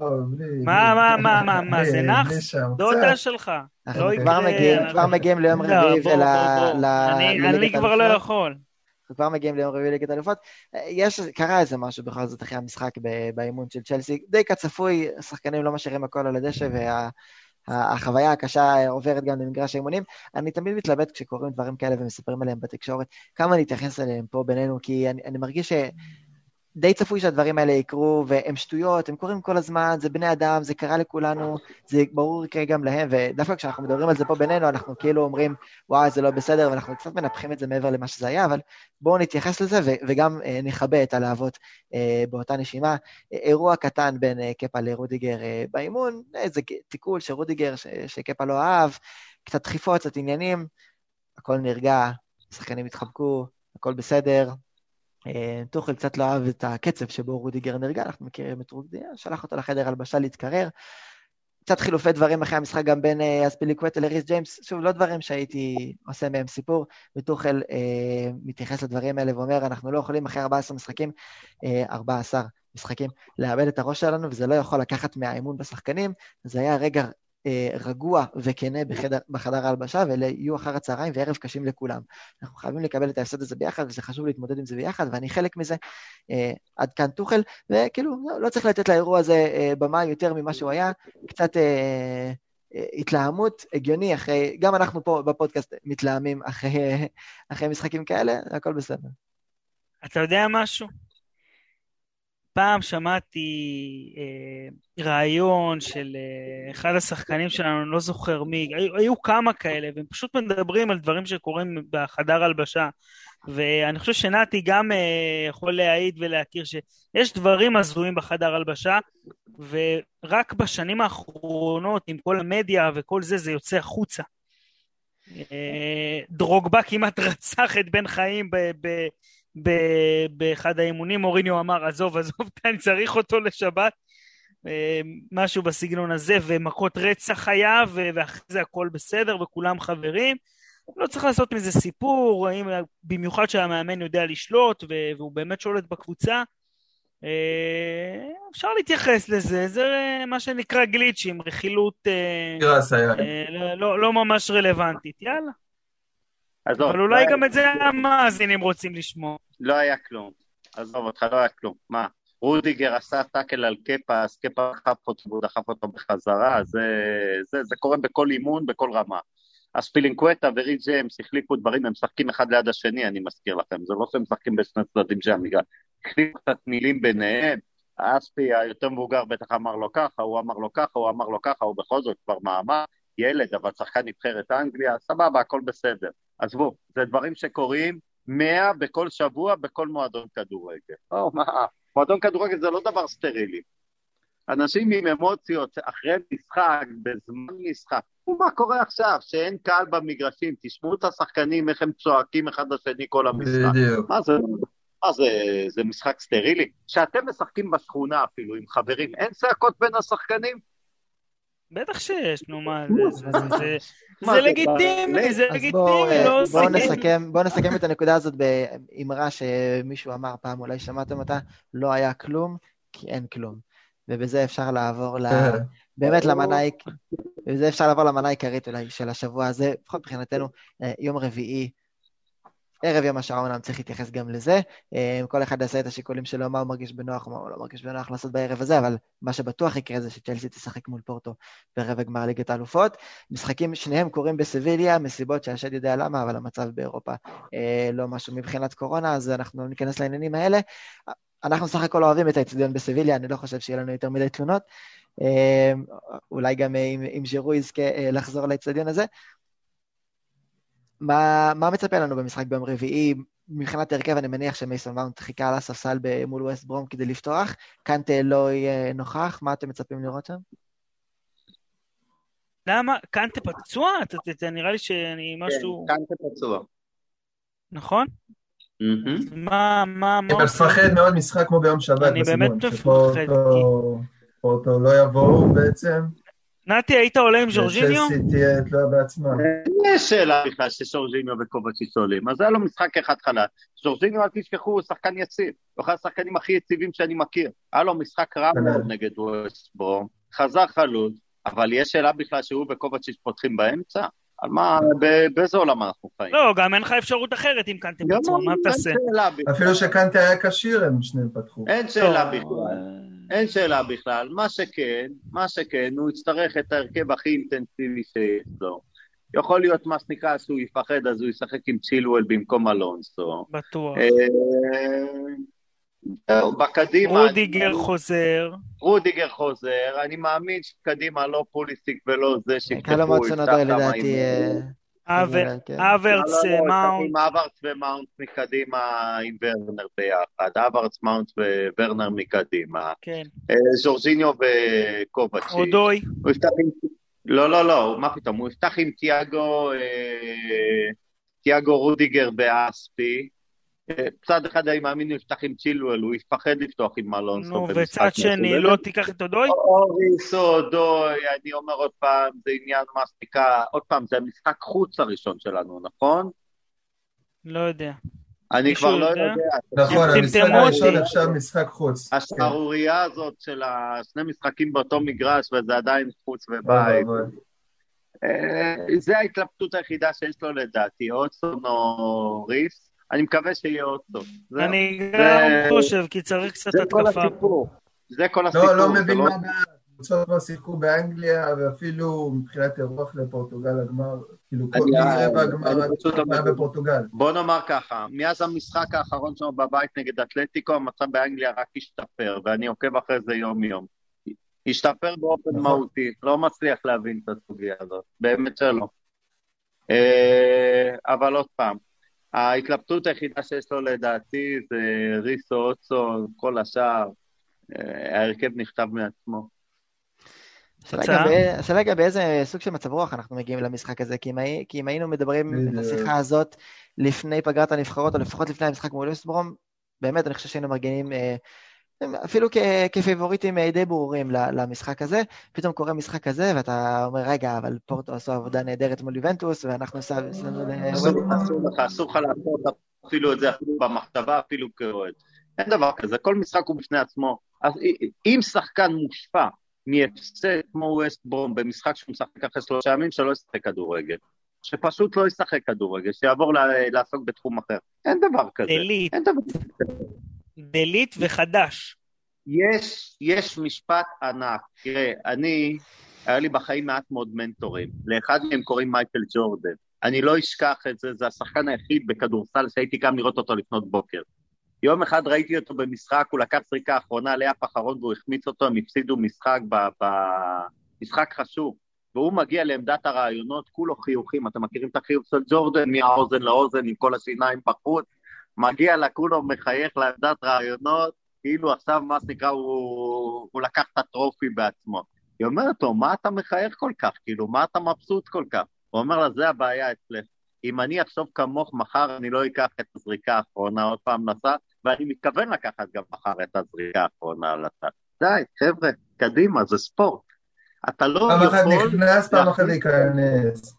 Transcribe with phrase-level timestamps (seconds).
[0.00, 0.46] לא, בלי...
[0.64, 2.54] מה, מה, מה, מה, מה, זה נאחס?
[2.76, 3.16] דודה.
[3.16, 3.52] שלך.
[3.86, 6.22] אנחנו לא כבר מגיעים, אנחנו- כבר מגיעים ליום לא, רביעי ול-
[6.84, 8.04] אני- כבר לא.
[8.04, 8.56] יכול.
[9.02, 10.38] אנחנו כבר מגיעים ליום רביעי ליגת האלופות.
[10.74, 12.90] אה, יש, קרה איזה משהו בכל זאת אחרי המשחק
[13.34, 16.68] באימון של צ'לסי, די כצפוי, השחקנים לא משאירים הכל על הדשא,
[17.68, 20.02] והחוויה הקשה עוברת גם למגרש האימונים.
[20.34, 25.10] אני תמיד מתלבט כשקורים דברים כאלה ומספרים עליהם בתקשורת, כמה נתייחס אליהם פה בינינו, כי
[25.10, 25.72] אני, אני מרגיש ש...
[26.80, 30.74] די צפוי שהדברים האלה יקרו, והם שטויות, הם קורים כל הזמן, זה בני אדם, זה
[30.74, 34.98] קרה לכולנו, זה ברור יקרה גם להם, ודווקא כשאנחנו מדברים על זה פה בינינו, אנחנו
[34.98, 35.54] כאילו אומרים,
[35.88, 38.60] וואי, זה לא בסדר, ואנחנו קצת מנפחים את זה מעבר למה שזה היה, אבל
[39.00, 41.58] בואו נתייחס לזה ו- וגם אה, נכבה את הלהבות
[41.94, 42.96] אה, באותה נשימה.
[43.32, 48.60] אירוע קטן בין אה, קפה לרודיגר אה, באימון, איזה תיקול של רודיגר ש- שקפה לא
[48.60, 48.90] אהב,
[49.44, 50.66] קצת דחיפות, קצת עניינים,
[51.38, 52.10] הכל נרגע,
[52.52, 54.50] השחקנים התחבקו, הכל בסדר.
[55.26, 59.42] אה, טוחל קצת לא אהב את הקצב שבו רודיגר נרגע, אנחנו מכירים את רודיגר, שלח
[59.42, 60.68] אותו לחדר הלבשה להתקרר.
[61.64, 65.94] קצת חילופי דברים אחרי המשחק גם בין אה, אספיליקווטה לריס ג'יימס, שוב, לא דברים שהייתי
[66.06, 71.10] עושה מהם סיפור, וטוחל אה, מתייחס לדברים האלה ואומר, אנחנו לא יכולים אחרי 14 משחקים,
[71.64, 72.42] אה, 14
[72.74, 76.12] משחקים, לאבד את הראש שלנו, וזה לא יכול לקחת מהאמון בשחקנים.
[76.44, 77.10] זה היה רגע אה,
[77.84, 82.00] רגוע וכנה בחדר, בחדר ההלבשה, ואלה יהיו אחר הצהריים וערב קשים לכולם.
[82.42, 85.56] אנחנו חייבים לקבל את ההפסד הזה ביחד, וזה חשוב להתמודד עם זה ביחד, ואני חלק
[85.56, 85.76] מזה.
[86.30, 90.52] אה, עד כאן טוחל, וכאילו, לא, לא צריך לתת לאירוע הזה אה, במה יותר ממה
[90.52, 90.92] שהוא היה,
[91.28, 92.32] קצת אה,
[92.74, 97.08] אה, התלהמות, הגיוני, אחרי, גם אנחנו פה בפודקאסט מתלהמים אחרי,
[97.48, 99.08] אחרי משחקים כאלה, הכל בסדר.
[100.04, 101.09] אתה יודע משהו?
[102.52, 103.48] פעם שמעתי
[104.16, 109.88] אה, רעיון של אה, אחד השחקנים שלנו, אני לא זוכר מי, היו, היו כמה כאלה,
[109.96, 112.88] והם פשוט מדברים על דברים שקורים בחדר הלבשה.
[113.48, 118.98] ואני חושב שנתי גם אה, יכול להעיד ולהכיר שיש דברים הזויים בחדר הלבשה,
[119.58, 124.22] ורק בשנים האחרונות, עם כל המדיה וכל זה, זה יוצא החוצה.
[125.52, 128.56] אה, דרוגבה כמעט רצח את בן חיים ב...
[128.80, 129.08] ב
[129.62, 132.34] ב- באחד האימונים, מוריניו אמר, עזוב, עזוב,
[132.64, 133.92] אני צריך אותו לשבת.
[134.66, 135.00] אה,
[135.32, 140.36] משהו בסגנון הזה, ומכות רצח היה, ואחרי זה הכל בסדר, וכולם חברים.
[140.96, 142.48] לא צריך לעשות מזה סיפור,
[143.04, 146.42] במיוחד שהמאמן יודע לשלוט, והוא באמת שולט בקבוצה.
[147.24, 149.84] אה, אפשר להתייחס לזה, זה
[150.26, 151.94] מה שנקרא גליצ'ים, רכילות.
[152.06, 152.56] אה,
[153.50, 155.50] לא- לא- לא ממש רלוונטית, יאללה.
[156.64, 159.36] עזוב, אבל לא אולי היה- גם את זה המאזינים רוצים לשמוע.
[159.60, 160.30] לא היה כלום.
[160.76, 161.74] עזוב אותך, לא היה כלום.
[161.90, 162.06] מה?
[162.42, 166.80] רודיגר עשה טאקל על קפה, אז קפה דחף אותו והוא דחף אותו בחזרה, זה,
[167.50, 169.18] זה, זה קורה בכל אימון, בכל רמה.
[169.74, 173.94] אז פילינקווטה וריד ג'יימס החליפו דברים, הם משחקים אחד ליד השני, אני מזכיר לכם, זה
[173.98, 175.64] לא שהם משחקים בשני צדדים של המגרש.
[176.06, 177.58] החליפו קצת מילים ביניהם,
[177.96, 181.64] אספי היותר מבוגר בטח אמר לו ככה, הוא אמר לו ככה, הוא אמר לו ככה,
[181.64, 182.84] הוא בכל זאת כבר מאמר,
[183.18, 186.10] ילד, אבל שחקן נבחרת אנגליה, סבבה, הכל בסדר.
[186.40, 190.94] עזבו, זה דברים שקורים, 100 בכל שבוע בכל מועדון כדורגל.
[191.10, 191.44] או, מה,
[191.96, 193.60] מועדון כדורגל זה לא דבר סטרילי.
[194.48, 198.00] אנשים עם אמוציות אחרי משחק, בזמן משחק.
[198.28, 203.26] ומה קורה עכשיו, שאין קהל במגרשים, תשמעו את השחקנים, איך הם צועקים אחד לשני כל
[203.26, 203.70] המשחק.
[203.70, 204.08] בדיוק.
[204.08, 204.32] מה זה,
[205.04, 205.24] מה זה,
[205.68, 206.70] זה משחק סטרילי?
[206.86, 210.69] כשאתם משחקים בשכונה אפילו עם חברים, אין צעקות בין השחקנים?
[211.72, 212.86] בטח שיש, נו מה,
[213.58, 216.76] זה- לגיטימי, זה בואו לגיטימי, לא בוא עושים.
[216.76, 221.38] נסכם, בוא נסכם את הנקודה הזאת באמרה שמישהו אמר פעם, אולי שמעתם אותה,
[221.74, 222.56] לא היה כלום,
[222.92, 223.56] כי אין כלום.
[224.08, 225.26] ובזה אפשר לעבור ל...
[225.98, 226.56] באמת למנה,
[227.46, 230.48] ובזה אפשר לעבור למנה העיקרית אולי של השבוע הזה, לפחות מבחינתנו,
[230.82, 231.70] אה, יום רביעי,
[232.82, 234.60] ערב יום השעה אומנם צריך להתייחס גם לזה.
[234.94, 237.84] אה, כל אחד יעשה את השיקולים שלו, מה הוא מרגיש בנוח, מה הוא לא מרגיש
[237.84, 241.34] בנוח לעשות בערב הזה, אבל מה שבטוח יקרה זה שצ'לסי תשחק מול פורטו
[241.76, 242.96] ברבע גמר ליגת האלופות.
[243.30, 247.12] משחקים, שניהם קורים בסביליה, מסיבות שהשד יודע למה, אבל המצב באירופה
[247.54, 250.60] אה, לא משהו מבחינת קורונה, אז אנחנו ניכנס לעניינים האלה.
[251.44, 254.62] אנחנו סך הכל אוהבים את האצטדיון בסביליה, אני לא חושב שיהיה לנו יותר מדי תלונות.
[255.22, 255.72] אה,
[256.30, 259.04] אולי גם אם, ז'ירו יזכה לחזור לאצטדיון הזה.
[261.00, 263.14] מה, מה מצפה לנו במשחק ביום רביעי?
[263.48, 267.54] מבחינת הרכב, אני מניח שמייסון מאונט חיכה על הספסל מול ווסט ברום כדי לפתוח.
[267.82, 270.36] קנטה לא יהיה נוכח, מה אתם מצפים לראות שם?
[272.66, 272.96] למה?
[273.10, 273.90] קנטה פצוע?
[274.52, 275.86] נראה לי שאני משהו...
[275.88, 276.60] כן, כאן פצוע.
[277.72, 278.06] נכון?
[279.36, 280.66] מה, מה, אני מה עושים?
[280.66, 284.00] מפחד מאוד משחק כמו ביום שבת אני באמת מפחד, שפורטו
[284.40, 286.00] פורטו לא יבואו בעצם,
[286.72, 288.06] נתי, היית עולה עם ז'ורג'יניו?
[288.06, 289.30] וצ'לסי תהיה תלויה בעצמה.
[289.86, 293.48] יש שאלה בכלל ששורז'יניו וקובצ'יץ' עולים, אז היה לו משחק אחד חלש.
[293.82, 295.52] שורז'יניו, אל תשכחו, הוא שחקן יציב.
[295.74, 297.50] הוא אחד השחקנים הכי יציבים שאני מכיר.
[297.72, 298.60] היה לו משחק רע כנ"ל.
[298.60, 301.12] מאוד נגד ווסט ברום, חזר חלוץ,
[301.46, 304.06] אבל יש שאלה בכלל שהוא וקובצ'יץ' פותחים באמצע?
[304.42, 304.78] על מה,
[305.34, 306.34] באיזה עולם אנחנו חיים?
[306.34, 308.90] לא, גם אין לך אפשרות אחרת אם קנטה פצוע, מה אין תעשה?
[309.50, 311.64] אפילו שקנטה היה כשיר הם שניהם פתחו.
[311.68, 313.09] אין שאלה לא, בכלל.
[313.30, 314.28] אין שאלה בכלל.
[314.28, 318.80] מה שכן, מה שכן, הוא יצטרך את ההרכב הכי אינטנסיבי שיש לו.
[319.36, 323.46] יכול להיות מה שנקרא שהוא יפחד, אז הוא ישחק עם צ'ילואל במקום אלונסו.
[323.50, 323.98] בטוח.
[323.98, 324.08] אה,
[326.30, 328.50] זהו, בקדימה, רודיגר חוזר.
[328.80, 334.16] רודיגר חוזר, אני מאמין שקדימה לא פוליסיק ולא זה שיפתחו, קלו סונודוי כמה לדעתי.
[335.10, 335.46] אימונים.
[335.46, 335.80] אה, אבר- חוזר, כן.
[335.80, 337.08] אברץ, לא, לא, לא, מאונט.
[337.08, 338.78] עם אברץ ומאונט מקדימה
[339.24, 341.30] עם ורנר ביחד, אברץ, מאונט
[341.78, 343.22] וורנר מקדימה, כן.
[343.50, 345.54] אה, ז'ורג'יניו וקובצ'י.
[345.54, 346.00] אודוי.
[347.26, 350.88] לא, לא, לא, מה פתאום, הוא יפתח עם תיאגו, אה,
[351.42, 353.28] תיאגו רודיגר ואספי.
[354.26, 357.50] צד אחד אני מאמין הוא יפתח עם צ'ילואל, הוא יפחד לפתוח עם אלונסו.
[357.50, 358.62] נו, במשחק וצד שני, מסוים.
[358.62, 359.48] לא תיקח את אודוי?
[359.48, 365.00] אוריס או דוי, אני אומר עוד פעם, זה עניין מסטיקה, עוד פעם, זה המשחק חוץ
[365.00, 366.30] הראשון שלנו, נכון?
[367.44, 367.92] לא יודע.
[368.52, 369.34] אני כבר לא יודע?
[369.72, 370.40] נכון, המשחק.
[370.52, 372.12] הראשון עכשיו משחק חוץ.
[372.12, 377.06] השערורייה הזאת של השני משחקים באותו מגרש וזה עדיין חוץ ובית.
[378.24, 382.89] אה, זה ההתלבטות היחידה שיש לו לדעתי, אוטסון או ריס.
[383.12, 384.22] אני מקווה שיהיה אוטסון.
[384.50, 384.60] זהו.
[384.64, 387.26] אני זה- גם חושב, כי צריך קצת זה כל התקפה פה.
[387.28, 387.68] הסיפור.
[388.08, 388.66] זה כל הסיפור.
[388.66, 389.52] לא, לא זה מבין לא- מה הבעיה.
[389.94, 396.14] קבוצות כבר שיחקו באנגליה, ואפילו מבחינת אירוח לפורטוגל הגמר, כאילו כל רבע הגמר אני פשוט
[396.32, 396.42] היה.
[396.42, 397.02] בפורטוגל.
[397.12, 402.66] בוא נאמר ככה, מאז המשחק האחרון שלנו בבית נגד אתלטיקו, המצב באנגליה רק השתפר, ואני
[402.66, 403.86] עוקב אחרי זה יום-יום.
[404.66, 405.62] השתפר באופן נכון.
[405.62, 408.88] מהותי, לא מצליח להבין את הסוגיה הזאת, באמת שלא.
[409.90, 411.76] אה, אבל עוד פעם,
[412.32, 414.78] ההתלבטות היחידה שיש לו לדעתי זה
[415.22, 417.08] ריסו אוצו, כל השאר,
[417.78, 419.48] אה, ההרכב נכתב מעצמו.
[421.58, 424.30] השאלה גם באיזה סוג של מצב רוח אנחנו מגיעים למשחק הזה, כי
[424.74, 425.78] אם, היינו מדברים את.
[425.78, 426.56] השיחה הזאת
[426.98, 429.54] לפני פגרת הנבחרות, או לפחות לפני המשחק מול ווסטברום,
[430.00, 431.12] באמת אני חושב שהיינו מרגינים
[432.24, 432.56] אפילו כ-
[432.92, 435.22] כפיבוריטים אה, די ברורים ל- למשחק הזה.
[435.52, 439.98] פתאום קורה משחק כזה, ואתה אומר, רגע, אבל פורטו עשו עבודה נהדרת מול יובנטוס, ואנחנו
[439.98, 440.28] עשינו
[440.94, 441.12] אסור
[441.72, 442.76] לך, אסור לך לעשות
[443.06, 445.12] אפילו את זה, אפילו במחשבה, אפילו כאוהד.
[445.58, 447.38] אין דבר כזה, כל משחק הוא בפני עצמו.
[447.62, 447.72] אז
[448.26, 449.46] אם שחקן מושפע
[449.86, 454.16] מהפסד כמו ווסט ברום במשחק שהוא משחק אחרי שלושה ימים, שלא ישחק כדורגל.
[454.62, 456.58] שפשוט לא ישחק כדורגל, שיעבור ל-
[456.92, 457.76] לעסוק בתחום אחר.
[458.04, 458.70] אין דבר כזה.
[459.12, 459.40] אין דבר
[459.78, 459.94] כזה.
[460.60, 461.96] דלית וחדש.
[462.46, 464.60] יש, יש משפט ענק.
[464.82, 465.78] תראה, אני,
[466.26, 467.88] היה לי בחיים מעט מאוד מנטורים.
[468.06, 469.74] לאחד מהם קוראים מייקל ג'ורדן.
[470.02, 474.20] אני לא אשכח את זה, זה השחקן היחיד בכדורסל שהייתי קם לראות אותו לפנות בוקר.
[474.82, 478.76] יום אחד ראיתי אותו במשחק, הוא לקח זריקה אחרונה לאף אחרון והוא החמיץ אותו, הם
[478.76, 479.60] הפסידו משחק
[480.00, 481.76] במשחק חשוב.
[482.14, 484.46] והוא מגיע לעמדת הרעיונות, כולו חיוכים.
[484.46, 488.04] אתם מכירים את החיוך של ג'ורדן, מהאוזן לאוזן, עם כל השיניים בחוץ?
[488.56, 495.02] מגיע לקונו, מחייך לעמדת רעיונות, כאילו עכשיו, מה שנקרא, הוא, הוא לקח את הטרופי בעצמו.
[495.38, 497.10] היא אומרת לו, מה אתה מחייך כל כך?
[497.24, 498.62] כאילו, מה אתה מבסוט כל כך?
[498.90, 500.24] הוא אומר לה, זה הבעיה אצלך.
[500.64, 505.04] אם אני אחשוב כמוך, מחר אני לא אקח את הזריקה האחרונה עוד פעם לצד, ואני
[505.04, 507.88] מתכוון לקחת גם מחר את הזריקה האחרונה לצד.
[508.22, 510.22] די, חבר'ה, קדימה, זה ספורט.
[510.88, 511.58] אתה לא פעם יכול...
[511.58, 513.76] אחת נכנס, פעם אחת להיכנס.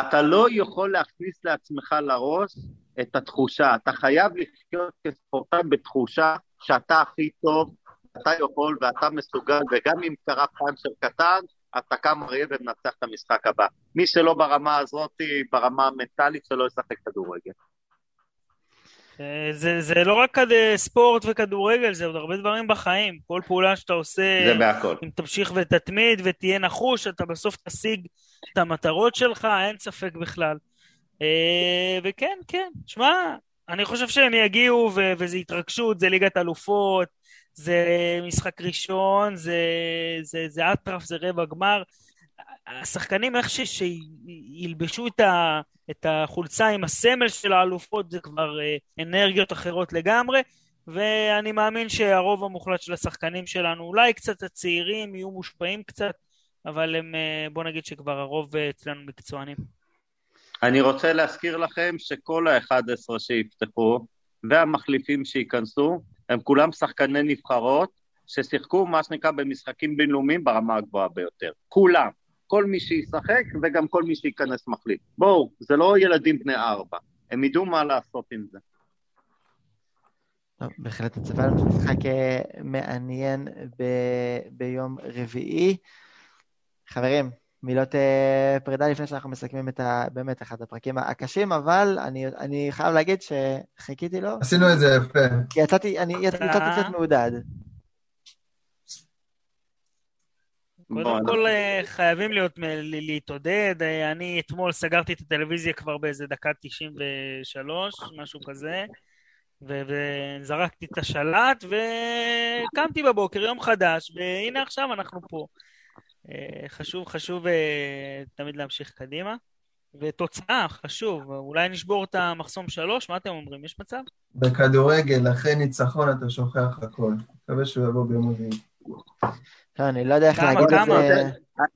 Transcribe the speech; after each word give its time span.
אתה 0.00 0.22
לא 0.22 0.46
יכול 0.50 0.92
להכניס 0.92 1.44
לעצמך 1.44 1.94
לראש 2.00 2.54
את 3.00 3.16
התחושה. 3.16 3.74
אתה 3.74 3.92
חייב 3.92 4.32
לחיות 4.36 4.94
כספורטאי 5.06 5.60
בתחושה 5.68 6.36
שאתה 6.62 7.00
הכי 7.00 7.30
טוב, 7.42 7.74
אתה 8.20 8.30
יכול 8.40 8.78
ואתה 8.80 9.10
מסוגל, 9.10 9.60
וגם 9.72 10.02
אם 10.02 10.14
קרה 10.26 10.46
פאנצ'ר 10.58 10.88
קטן, 11.00 11.40
אתה 11.78 11.96
קם 11.96 12.22
אריה 12.22 12.46
ומנצח 12.50 12.90
את 12.98 13.02
המשחק 13.02 13.46
הבא. 13.46 13.66
מי 13.94 14.06
שלא 14.06 14.34
ברמה 14.34 14.78
הזאת, 14.78 15.10
ברמה 15.52 15.86
המנטלית, 15.86 16.44
שלא 16.44 16.66
ישחק 16.66 16.96
כדורגל. 17.06 17.52
אה, 19.20 19.52
זה, 19.52 19.80
זה 19.80 19.94
לא 19.94 20.14
רק 20.14 20.34
כד... 20.34 20.46
ספורט 20.76 21.24
וכדורגל, 21.28 21.94
זה 21.94 22.06
עוד 22.06 22.16
הרבה 22.16 22.36
דברים 22.36 22.66
בחיים. 22.66 23.18
כל 23.26 23.40
פעולה 23.46 23.76
שאתה 23.76 23.92
עושה, 23.92 24.42
זה 24.46 24.54
בהכל. 24.58 24.96
אם 25.04 25.10
תמשיך 25.14 25.52
ותתמיד 25.54 26.20
ותהיה 26.24 26.58
נחוש, 26.58 27.06
אתה 27.06 27.26
בסוף 27.26 27.56
תשיג 27.56 28.06
את 28.52 28.58
המטרות 28.58 29.14
שלך, 29.14 29.48
אין 29.66 29.78
ספק 29.78 30.12
בכלל. 30.14 30.56
אה, 31.22 31.98
וכן, 32.04 32.38
כן, 32.48 32.70
שמע, 32.86 33.36
אני 33.68 33.84
חושב 33.84 34.08
שהם 34.08 34.34
יגיעו 34.34 34.90
ו- 34.94 35.12
וזה 35.18 35.36
התרגשות, 35.36 36.00
זה 36.00 36.08
ליגת 36.08 36.36
אלופות, 36.36 37.08
זה 37.54 37.86
משחק 38.26 38.60
ראשון, 38.60 39.36
זה, 39.36 39.56
זה, 40.22 40.46
זה 40.48 40.72
אטרף, 40.72 41.04
זה 41.04 41.16
רבע 41.20 41.44
גמר. 41.44 41.82
השחקנים, 42.66 43.36
איך 43.36 43.50
שילבשו 43.50 45.06
את, 45.06 45.20
ה- 45.20 45.60
את 45.90 46.06
החולצה 46.08 46.68
עם 46.68 46.84
הסמל 46.84 47.28
של 47.28 47.52
האלופות, 47.52 48.10
זה 48.10 48.20
כבר 48.20 48.60
אה, 48.60 48.76
אנרגיות 49.02 49.52
אחרות 49.52 49.92
לגמרי. 49.92 50.42
ואני 50.86 51.52
מאמין 51.52 51.88
שהרוב 51.88 52.44
המוחלט 52.44 52.82
של 52.82 52.92
השחקנים 52.92 53.46
שלנו, 53.46 53.84
אולי 53.84 54.12
קצת 54.12 54.42
הצעירים, 54.42 55.14
יהיו 55.14 55.30
מושפעים 55.30 55.82
קצת, 55.82 56.14
אבל 56.66 56.96
הם, 56.96 57.14
אה, 57.14 57.46
בוא 57.52 57.64
נגיד 57.64 57.84
שכבר 57.84 58.18
הרוב 58.18 58.56
אה, 58.56 58.70
אצלנו 58.70 59.02
מקצוענים. 59.02 59.56
אני 60.62 60.80
רוצה 60.80 61.12
להזכיר 61.12 61.56
לכם 61.56 61.94
שכל 61.98 62.48
ה-11 62.48 63.18
שיפתחו 63.18 64.06
והמחליפים 64.50 65.24
שייכנסו, 65.24 66.02
הם 66.28 66.40
כולם 66.40 66.72
שחקני 66.72 67.22
נבחרות 67.22 67.90
ששיחקו 68.26 68.86
מה 68.86 69.02
שנקרא 69.02 69.30
במשחקים 69.30 69.96
בינלאומיים 69.96 70.44
ברמה 70.44 70.76
הגבוהה 70.76 71.08
ביותר. 71.08 71.52
כולם. 71.68 72.08
כל 72.46 72.64
מי 72.64 72.80
שישחק 72.80 73.44
וגם 73.62 73.88
כל 73.88 74.02
מי 74.02 74.16
שייכנס 74.16 74.68
מחליף. 74.68 75.00
בואו, 75.18 75.52
זה 75.58 75.76
לא 75.76 75.98
ילדים 75.98 76.38
בני 76.38 76.54
ארבע. 76.54 76.98
הם 77.30 77.44
ידעו 77.44 77.66
מה 77.66 77.84
לעשות 77.84 78.24
עם 78.32 78.44
זה. 78.50 78.58
טוב, 80.58 80.68
בהחלט 80.78 81.16
מצפה 81.16 81.46
לנו 81.46 81.64
משחק 81.64 82.06
אה, 82.06 82.40
מעניין 82.64 83.48
ב- 83.78 84.48
ביום 84.50 84.96
רביעי. 85.02 85.76
חברים, 86.88 87.30
מילות 87.62 87.94
אה, 87.94 88.56
פרידה 88.64 88.88
לפני 88.88 89.06
שאנחנו 89.06 89.30
מסכמים 89.30 89.68
את 89.68 89.80
ה... 89.80 90.04
באמת 90.12 90.42
אחד 90.42 90.62
הפרקים 90.62 90.98
הקשים, 90.98 91.52
אבל 91.52 91.98
אני, 92.06 92.26
אני 92.26 92.68
חייב 92.70 92.94
להגיד 92.94 93.18
שחיכיתי 93.22 94.20
לו, 94.20 94.38
עשינו 94.40 94.72
את 94.72 94.78
זה 94.78 94.96
יפה. 94.96 95.18
כי 95.50 95.60
יצאתי, 95.60 95.98
אני 95.98 96.14
יצאתי 96.20 96.44
קצת 96.48 96.88
מעודד. 96.90 97.30
בוא, 100.90 101.02
קודם 101.02 101.26
כל 101.26 101.46
אה, 101.46 101.80
חייבים 101.84 102.32
להיות, 102.32 102.52
להתעודד. 102.82 103.74
אה, 103.82 104.12
אני 104.12 104.40
אתמול 104.40 104.72
סגרתי 104.72 105.12
את 105.12 105.20
הטלוויזיה 105.20 105.72
כבר 105.72 105.98
באיזה 105.98 106.26
דקה 106.26 106.50
93, 106.60 107.94
משהו 108.16 108.40
כזה, 108.46 108.84
וזרקתי 109.62 110.86
את 110.92 110.98
השלט 110.98 111.64
וקמתי 111.64 113.02
בבוקר, 113.02 113.40
יום 113.40 113.60
חדש, 113.60 114.12
והנה 114.16 114.62
עכשיו 114.62 114.92
אנחנו 114.92 115.20
פה. 115.28 115.46
אה, 116.28 116.68
חשוב, 116.68 117.06
חשוב 117.06 117.46
אה, 117.46 118.22
תמיד 118.34 118.56
להמשיך 118.56 118.90
קדימה. 118.90 119.36
ותוצאה, 120.00 120.66
חשוב. 120.68 121.30
אולי 121.30 121.68
נשבור 121.68 122.04
את 122.04 122.14
המחסום 122.14 122.68
שלוש? 122.68 123.08
מה 123.08 123.16
אתם 123.16 123.30
אומרים? 123.30 123.64
יש 123.64 123.76
מצב? 123.80 124.02
בכדורגל, 124.34 125.30
אחרי 125.32 125.54
ניצחון 125.54 126.08
אתה 126.10 126.30
שוכח 126.30 126.78
הכל. 126.82 127.12
מקווה 127.44 127.64
שהוא 127.64 127.88
יבוא 127.88 128.06
ביום 128.06 128.30
רביעי. 128.30 128.50
לא, 129.78 129.88
אני 129.88 130.04
לא 130.04 130.14
יודע 130.14 130.28
איך 130.28 130.38
להגיד 130.38 130.66
את? 130.72 130.88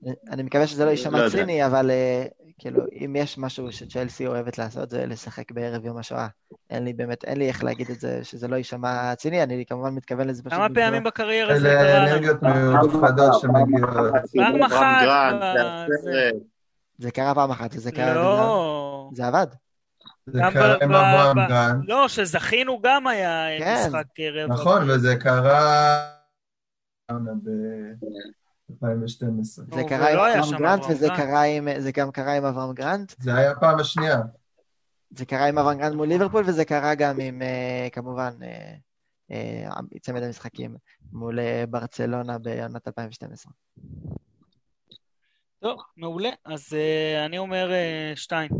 זה, 0.02 0.12
אני 0.30 0.42
מקווה 0.42 0.66
שזה 0.66 0.82
לא 0.82 0.86
לא 0.86 0.90
יישמע 0.90 1.18
יודע. 1.18 1.30
ציני, 1.30 1.66
אבל 1.66 1.90
אה, 1.90 2.26
כאילו, 2.58 2.82
אם 3.04 3.16
יש 3.16 3.38
משהו 3.38 3.72
שצ'לסי 3.72 4.26
אוהבת 4.26 4.58
לעשות, 4.58 4.90
זה 4.90 5.06
לשחק 5.06 5.52
בערב 5.52 5.84
יום 5.84 5.98
השואה. 5.98 6.26
אין 6.70 6.84
לי 6.84 6.92
באמת, 6.92 7.24
אין 7.24 7.38
לי 7.38 7.48
איך 7.48 7.64
להגיד 7.64 7.90
את 7.90 8.00
זה, 8.00 8.24
שזה 8.24 8.48
לא 8.48 8.56
יישמע 8.56 9.14
ציני, 9.14 9.42
אני 9.42 9.64
כמובן 9.66 9.94
מתכוון 9.94 10.28
לזה 10.28 10.42
פשוט. 10.42 10.58
כמה 10.58 10.68
פעמים 10.74 11.04
בקריירה 11.04 11.60
זה 11.60 11.70
אלה 11.70 11.80
קרה 11.80 11.98
לנו? 11.98 12.08
אנרגיות 12.08 12.42
מיוחדות 12.42 13.40
שמגיעות. 13.40 13.90
פעם 14.36 14.62
אחת 14.62 15.06
זה 16.98 17.10
קרה 17.10 17.34
פעם 17.34 17.50
אחת, 17.50 17.70
וזה 17.74 17.92
קרה... 17.92 18.14
לא. 18.14 19.10
זה 19.14 19.26
עבד. 19.26 19.46
זה 20.26 20.40
קרה 20.52 20.74
עם 20.82 20.92
אברהם 20.92 21.48
גרנד. 21.48 21.84
לא, 21.88 22.08
שזכינו 22.08 22.80
גם 22.82 23.06
היה 23.06 23.58
כן. 23.58 23.76
משחק 23.86 24.04
רבע. 24.32 24.54
נכון, 24.54 24.90
וזה 24.90 25.16
קרה 25.16 26.06
ב-2012. 28.68 29.42
זה 29.44 29.62
נו, 29.68 29.88
קרה 29.88 30.10
עם 30.10 30.18
היה 30.20 30.40
אברהם 30.40 30.58
גרנט, 30.58 30.82
וזה. 30.90 31.08
קרה 31.16 31.42
עם, 31.42 31.68
זה 31.78 31.92
גם 31.92 32.10
קרה 32.10 32.32
עם 32.32 32.44
אברהם 32.44 32.74
גרנט, 32.74 33.12
זה 33.18 33.34
היה 33.34 33.50
הפעם 33.50 33.78
השנייה. 33.80 34.20
זה 35.10 35.24
קרה 35.24 35.48
עם 35.48 35.58
אברהם 35.58 35.78
גרנט 35.78 35.94
מול 35.94 36.08
ליברפול, 36.08 36.44
וזה 36.46 36.64
קרה 36.64 36.94
גם 36.94 37.20
עם, 37.20 37.42
אה, 37.42 37.88
כמובן, 37.92 38.32
אה, 38.42 38.74
אה, 39.30 39.68
צמד 40.00 40.22
המשחקים 40.22 40.76
מול 41.12 41.38
ברצלונה 41.70 42.38
בעונת 42.38 42.88
2012. 42.88 43.52
טוב, 45.60 45.78
מעולה. 45.96 46.30
אז 46.44 46.62
אני 47.26 47.38
אומר 47.38 47.70
שתיים. 48.14 48.50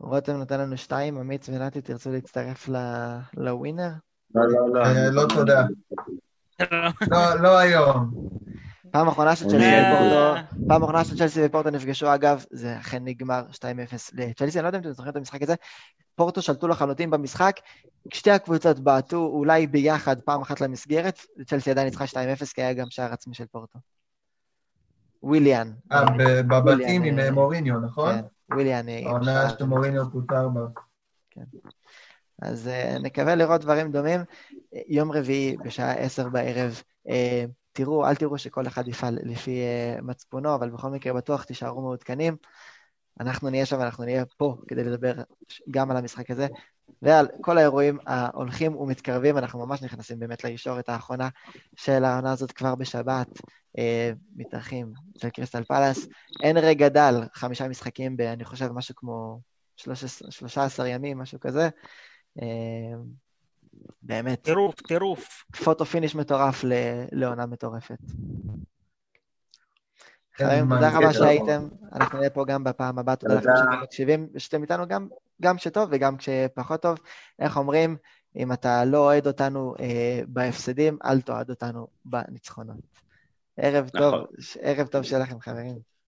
רותם 0.00 0.32
נותן 0.32 0.60
לנו 0.60 0.76
שתיים, 0.76 1.16
אמיץ 1.18 1.48
ונתי, 1.48 1.80
תרצו 1.80 2.10
להצטרף 2.12 2.68
ל- 2.68 3.18
לווינר? 3.36 3.90
לא, 4.34 4.42
לא, 4.48 4.72
לא. 4.74 4.84
אה, 4.84 5.10
לא 5.10 5.22
תודה. 5.34 5.66
לא, 7.10 7.40
לא 7.40 7.58
היום. 7.58 8.10
פעם 8.90 9.08
אחרונה 9.08 9.36
שצ'לסי 9.36 9.64
אה. 9.64 9.94
ופורטו, 9.94 10.46
פעם 10.68 10.82
אחרונה 10.82 11.04
שצ'לסי 11.04 11.46
ופורטו 11.46 11.70
נפגשו, 11.70 12.14
אגב, 12.14 12.44
זה 12.50 12.78
אכן 12.78 13.04
נגמר 13.04 13.42
2-0 13.52 13.62
לצ'לסי, 14.12 14.58
אני 14.58 14.62
לא 14.62 14.68
יודע 14.68 14.78
אם 14.78 14.82
אתם 14.82 14.92
זוכרים 14.92 15.10
את 15.10 15.16
המשחק 15.16 15.42
הזה, 15.42 15.54
פורטו 16.14 16.42
שלטו 16.42 16.68
לחלוטין 16.68 17.10
במשחק, 17.10 17.60
שתי 18.14 18.30
הקבוצות 18.30 18.80
בעטו 18.80 19.16
אולי 19.16 19.66
ביחד 19.66 20.20
פעם 20.20 20.42
אחת 20.42 20.60
למסגרת, 20.60 21.20
צ'לסי 21.46 21.70
עדיין 21.70 21.86
ניצחה 21.86 22.04
2-0, 22.04 22.52
כי 22.54 22.62
היה 22.62 22.72
גם 22.72 22.86
שער 22.90 23.12
עצמי 23.12 23.34
של 23.34 23.46
פורטו. 23.46 23.78
וויליאן. 25.22 25.72
אה, 25.92 26.04
בבתים 26.42 27.02
עם 27.02 27.14
וויליאן, 27.14 27.18
אה, 27.18 27.30
מוריניו, 27.30 27.80
נכון? 27.80 28.14
כן, 28.14 28.24
וויליאן. 28.54 28.88
אה, 28.88 29.00
העונה. 29.06 29.50
שמוריניו 29.58 30.10
פוטר 30.12 30.48
בה. 30.48 30.60
אז 32.42 32.70
אה, 32.72 32.98
נקווה 32.98 33.34
לראות 33.34 33.60
דברים 33.60 33.92
דומים. 33.92 34.20
אה, 34.74 34.80
יום 34.88 35.12
רביעי 35.12 35.56
בשעה 35.56 35.92
עשר 35.92 36.28
בערב, 36.28 36.82
אה, 37.08 37.12
תראו, 37.72 38.06
אל 38.06 38.14
תראו 38.14 38.38
שכל 38.38 38.66
אחד 38.66 38.88
יפעל 38.88 39.18
לפי 39.22 39.60
אה, 39.98 40.02
מצפונו, 40.02 40.54
אבל 40.54 40.70
בכל 40.70 40.90
מקרה 40.90 41.12
בטוח 41.12 41.44
תישארו 41.44 41.82
מעודכנים. 41.82 42.36
אנחנו 43.20 43.50
נהיה 43.50 43.66
שם, 43.66 43.80
אנחנו 43.80 44.04
נהיה 44.04 44.24
פה 44.36 44.56
כדי 44.68 44.84
לדבר 44.84 45.14
גם 45.70 45.90
על 45.90 45.96
המשחק 45.96 46.30
הזה, 46.30 46.46
ועל 47.02 47.28
כל 47.40 47.58
האירועים 47.58 47.98
ההולכים 48.06 48.76
ומתקרבים. 48.76 49.38
אנחנו 49.38 49.66
ממש 49.66 49.82
נכנסים 49.82 50.18
באמת 50.18 50.44
לישורת 50.44 50.88
האחרונה 50.88 51.28
של 51.76 52.04
העונה 52.04 52.32
הזאת 52.32 52.52
כבר 52.52 52.74
בשבת. 52.74 53.28
אה, 53.76 54.16
מתארחים 54.36 54.92
אצל 55.18 55.30
קריסטל 55.30 55.64
פלאס. 55.64 56.06
אין 56.42 56.56
רגע 56.56 56.88
דל, 56.88 57.14
חמישה 57.34 57.68
משחקים 57.68 58.16
ב, 58.16 58.20
אני 58.20 58.44
חושב, 58.44 58.72
משהו 58.72 58.94
כמו 58.94 59.40
13 59.76 60.30
13 60.30 60.88
ימים, 60.88 61.18
משהו 61.18 61.40
כזה. 61.40 61.68
אה, 62.42 62.96
באמת, 64.02 64.42
טירוף, 64.42 64.74
טירוף. 64.74 65.44
photo 65.64 65.84
finish 65.84 66.14
מטורף 66.14 66.64
ל- 66.64 67.04
לעונה 67.12 67.46
מטורפת. 67.46 67.98
אין 70.40 70.48
חברים, 70.48 70.68
תודה 70.68 70.88
רבה 70.88 71.06
כן, 71.06 71.12
שהייתם, 71.12 71.68
אנחנו 71.92 72.18
נהיה 72.18 72.30
פה 72.30 72.44
גם 72.44 72.64
בפעם 72.64 72.98
הבאה, 72.98 73.16
תודה 73.16 73.34
לכם. 73.34 73.50
שאתם 73.56 73.82
מקשיבים 73.82 74.28
ושאתם 74.34 74.62
איתנו 74.62 74.88
גם, 74.88 75.08
גם 75.42 75.56
כשטוב 75.56 75.88
וגם 75.92 76.16
כשפחות 76.16 76.82
טוב. 76.82 76.98
איך 77.38 77.56
אומרים, 77.56 77.96
אם 78.36 78.52
אתה 78.52 78.84
לא 78.84 78.98
אוהד 78.98 79.26
אותנו 79.26 79.74
אה, 79.80 80.20
בהפסדים, 80.28 80.98
אל 81.04 81.20
תאהד 81.20 81.50
אותנו 81.50 81.86
בניצחונות. 82.04 82.76
ערב 83.56 83.88
טוב, 83.88 84.14
נכון. 84.14 84.26
ערב 84.60 84.86
טוב 84.86 85.02
שיהיה 85.02 85.22
לכם 85.22 85.40
חברים. 85.40 85.78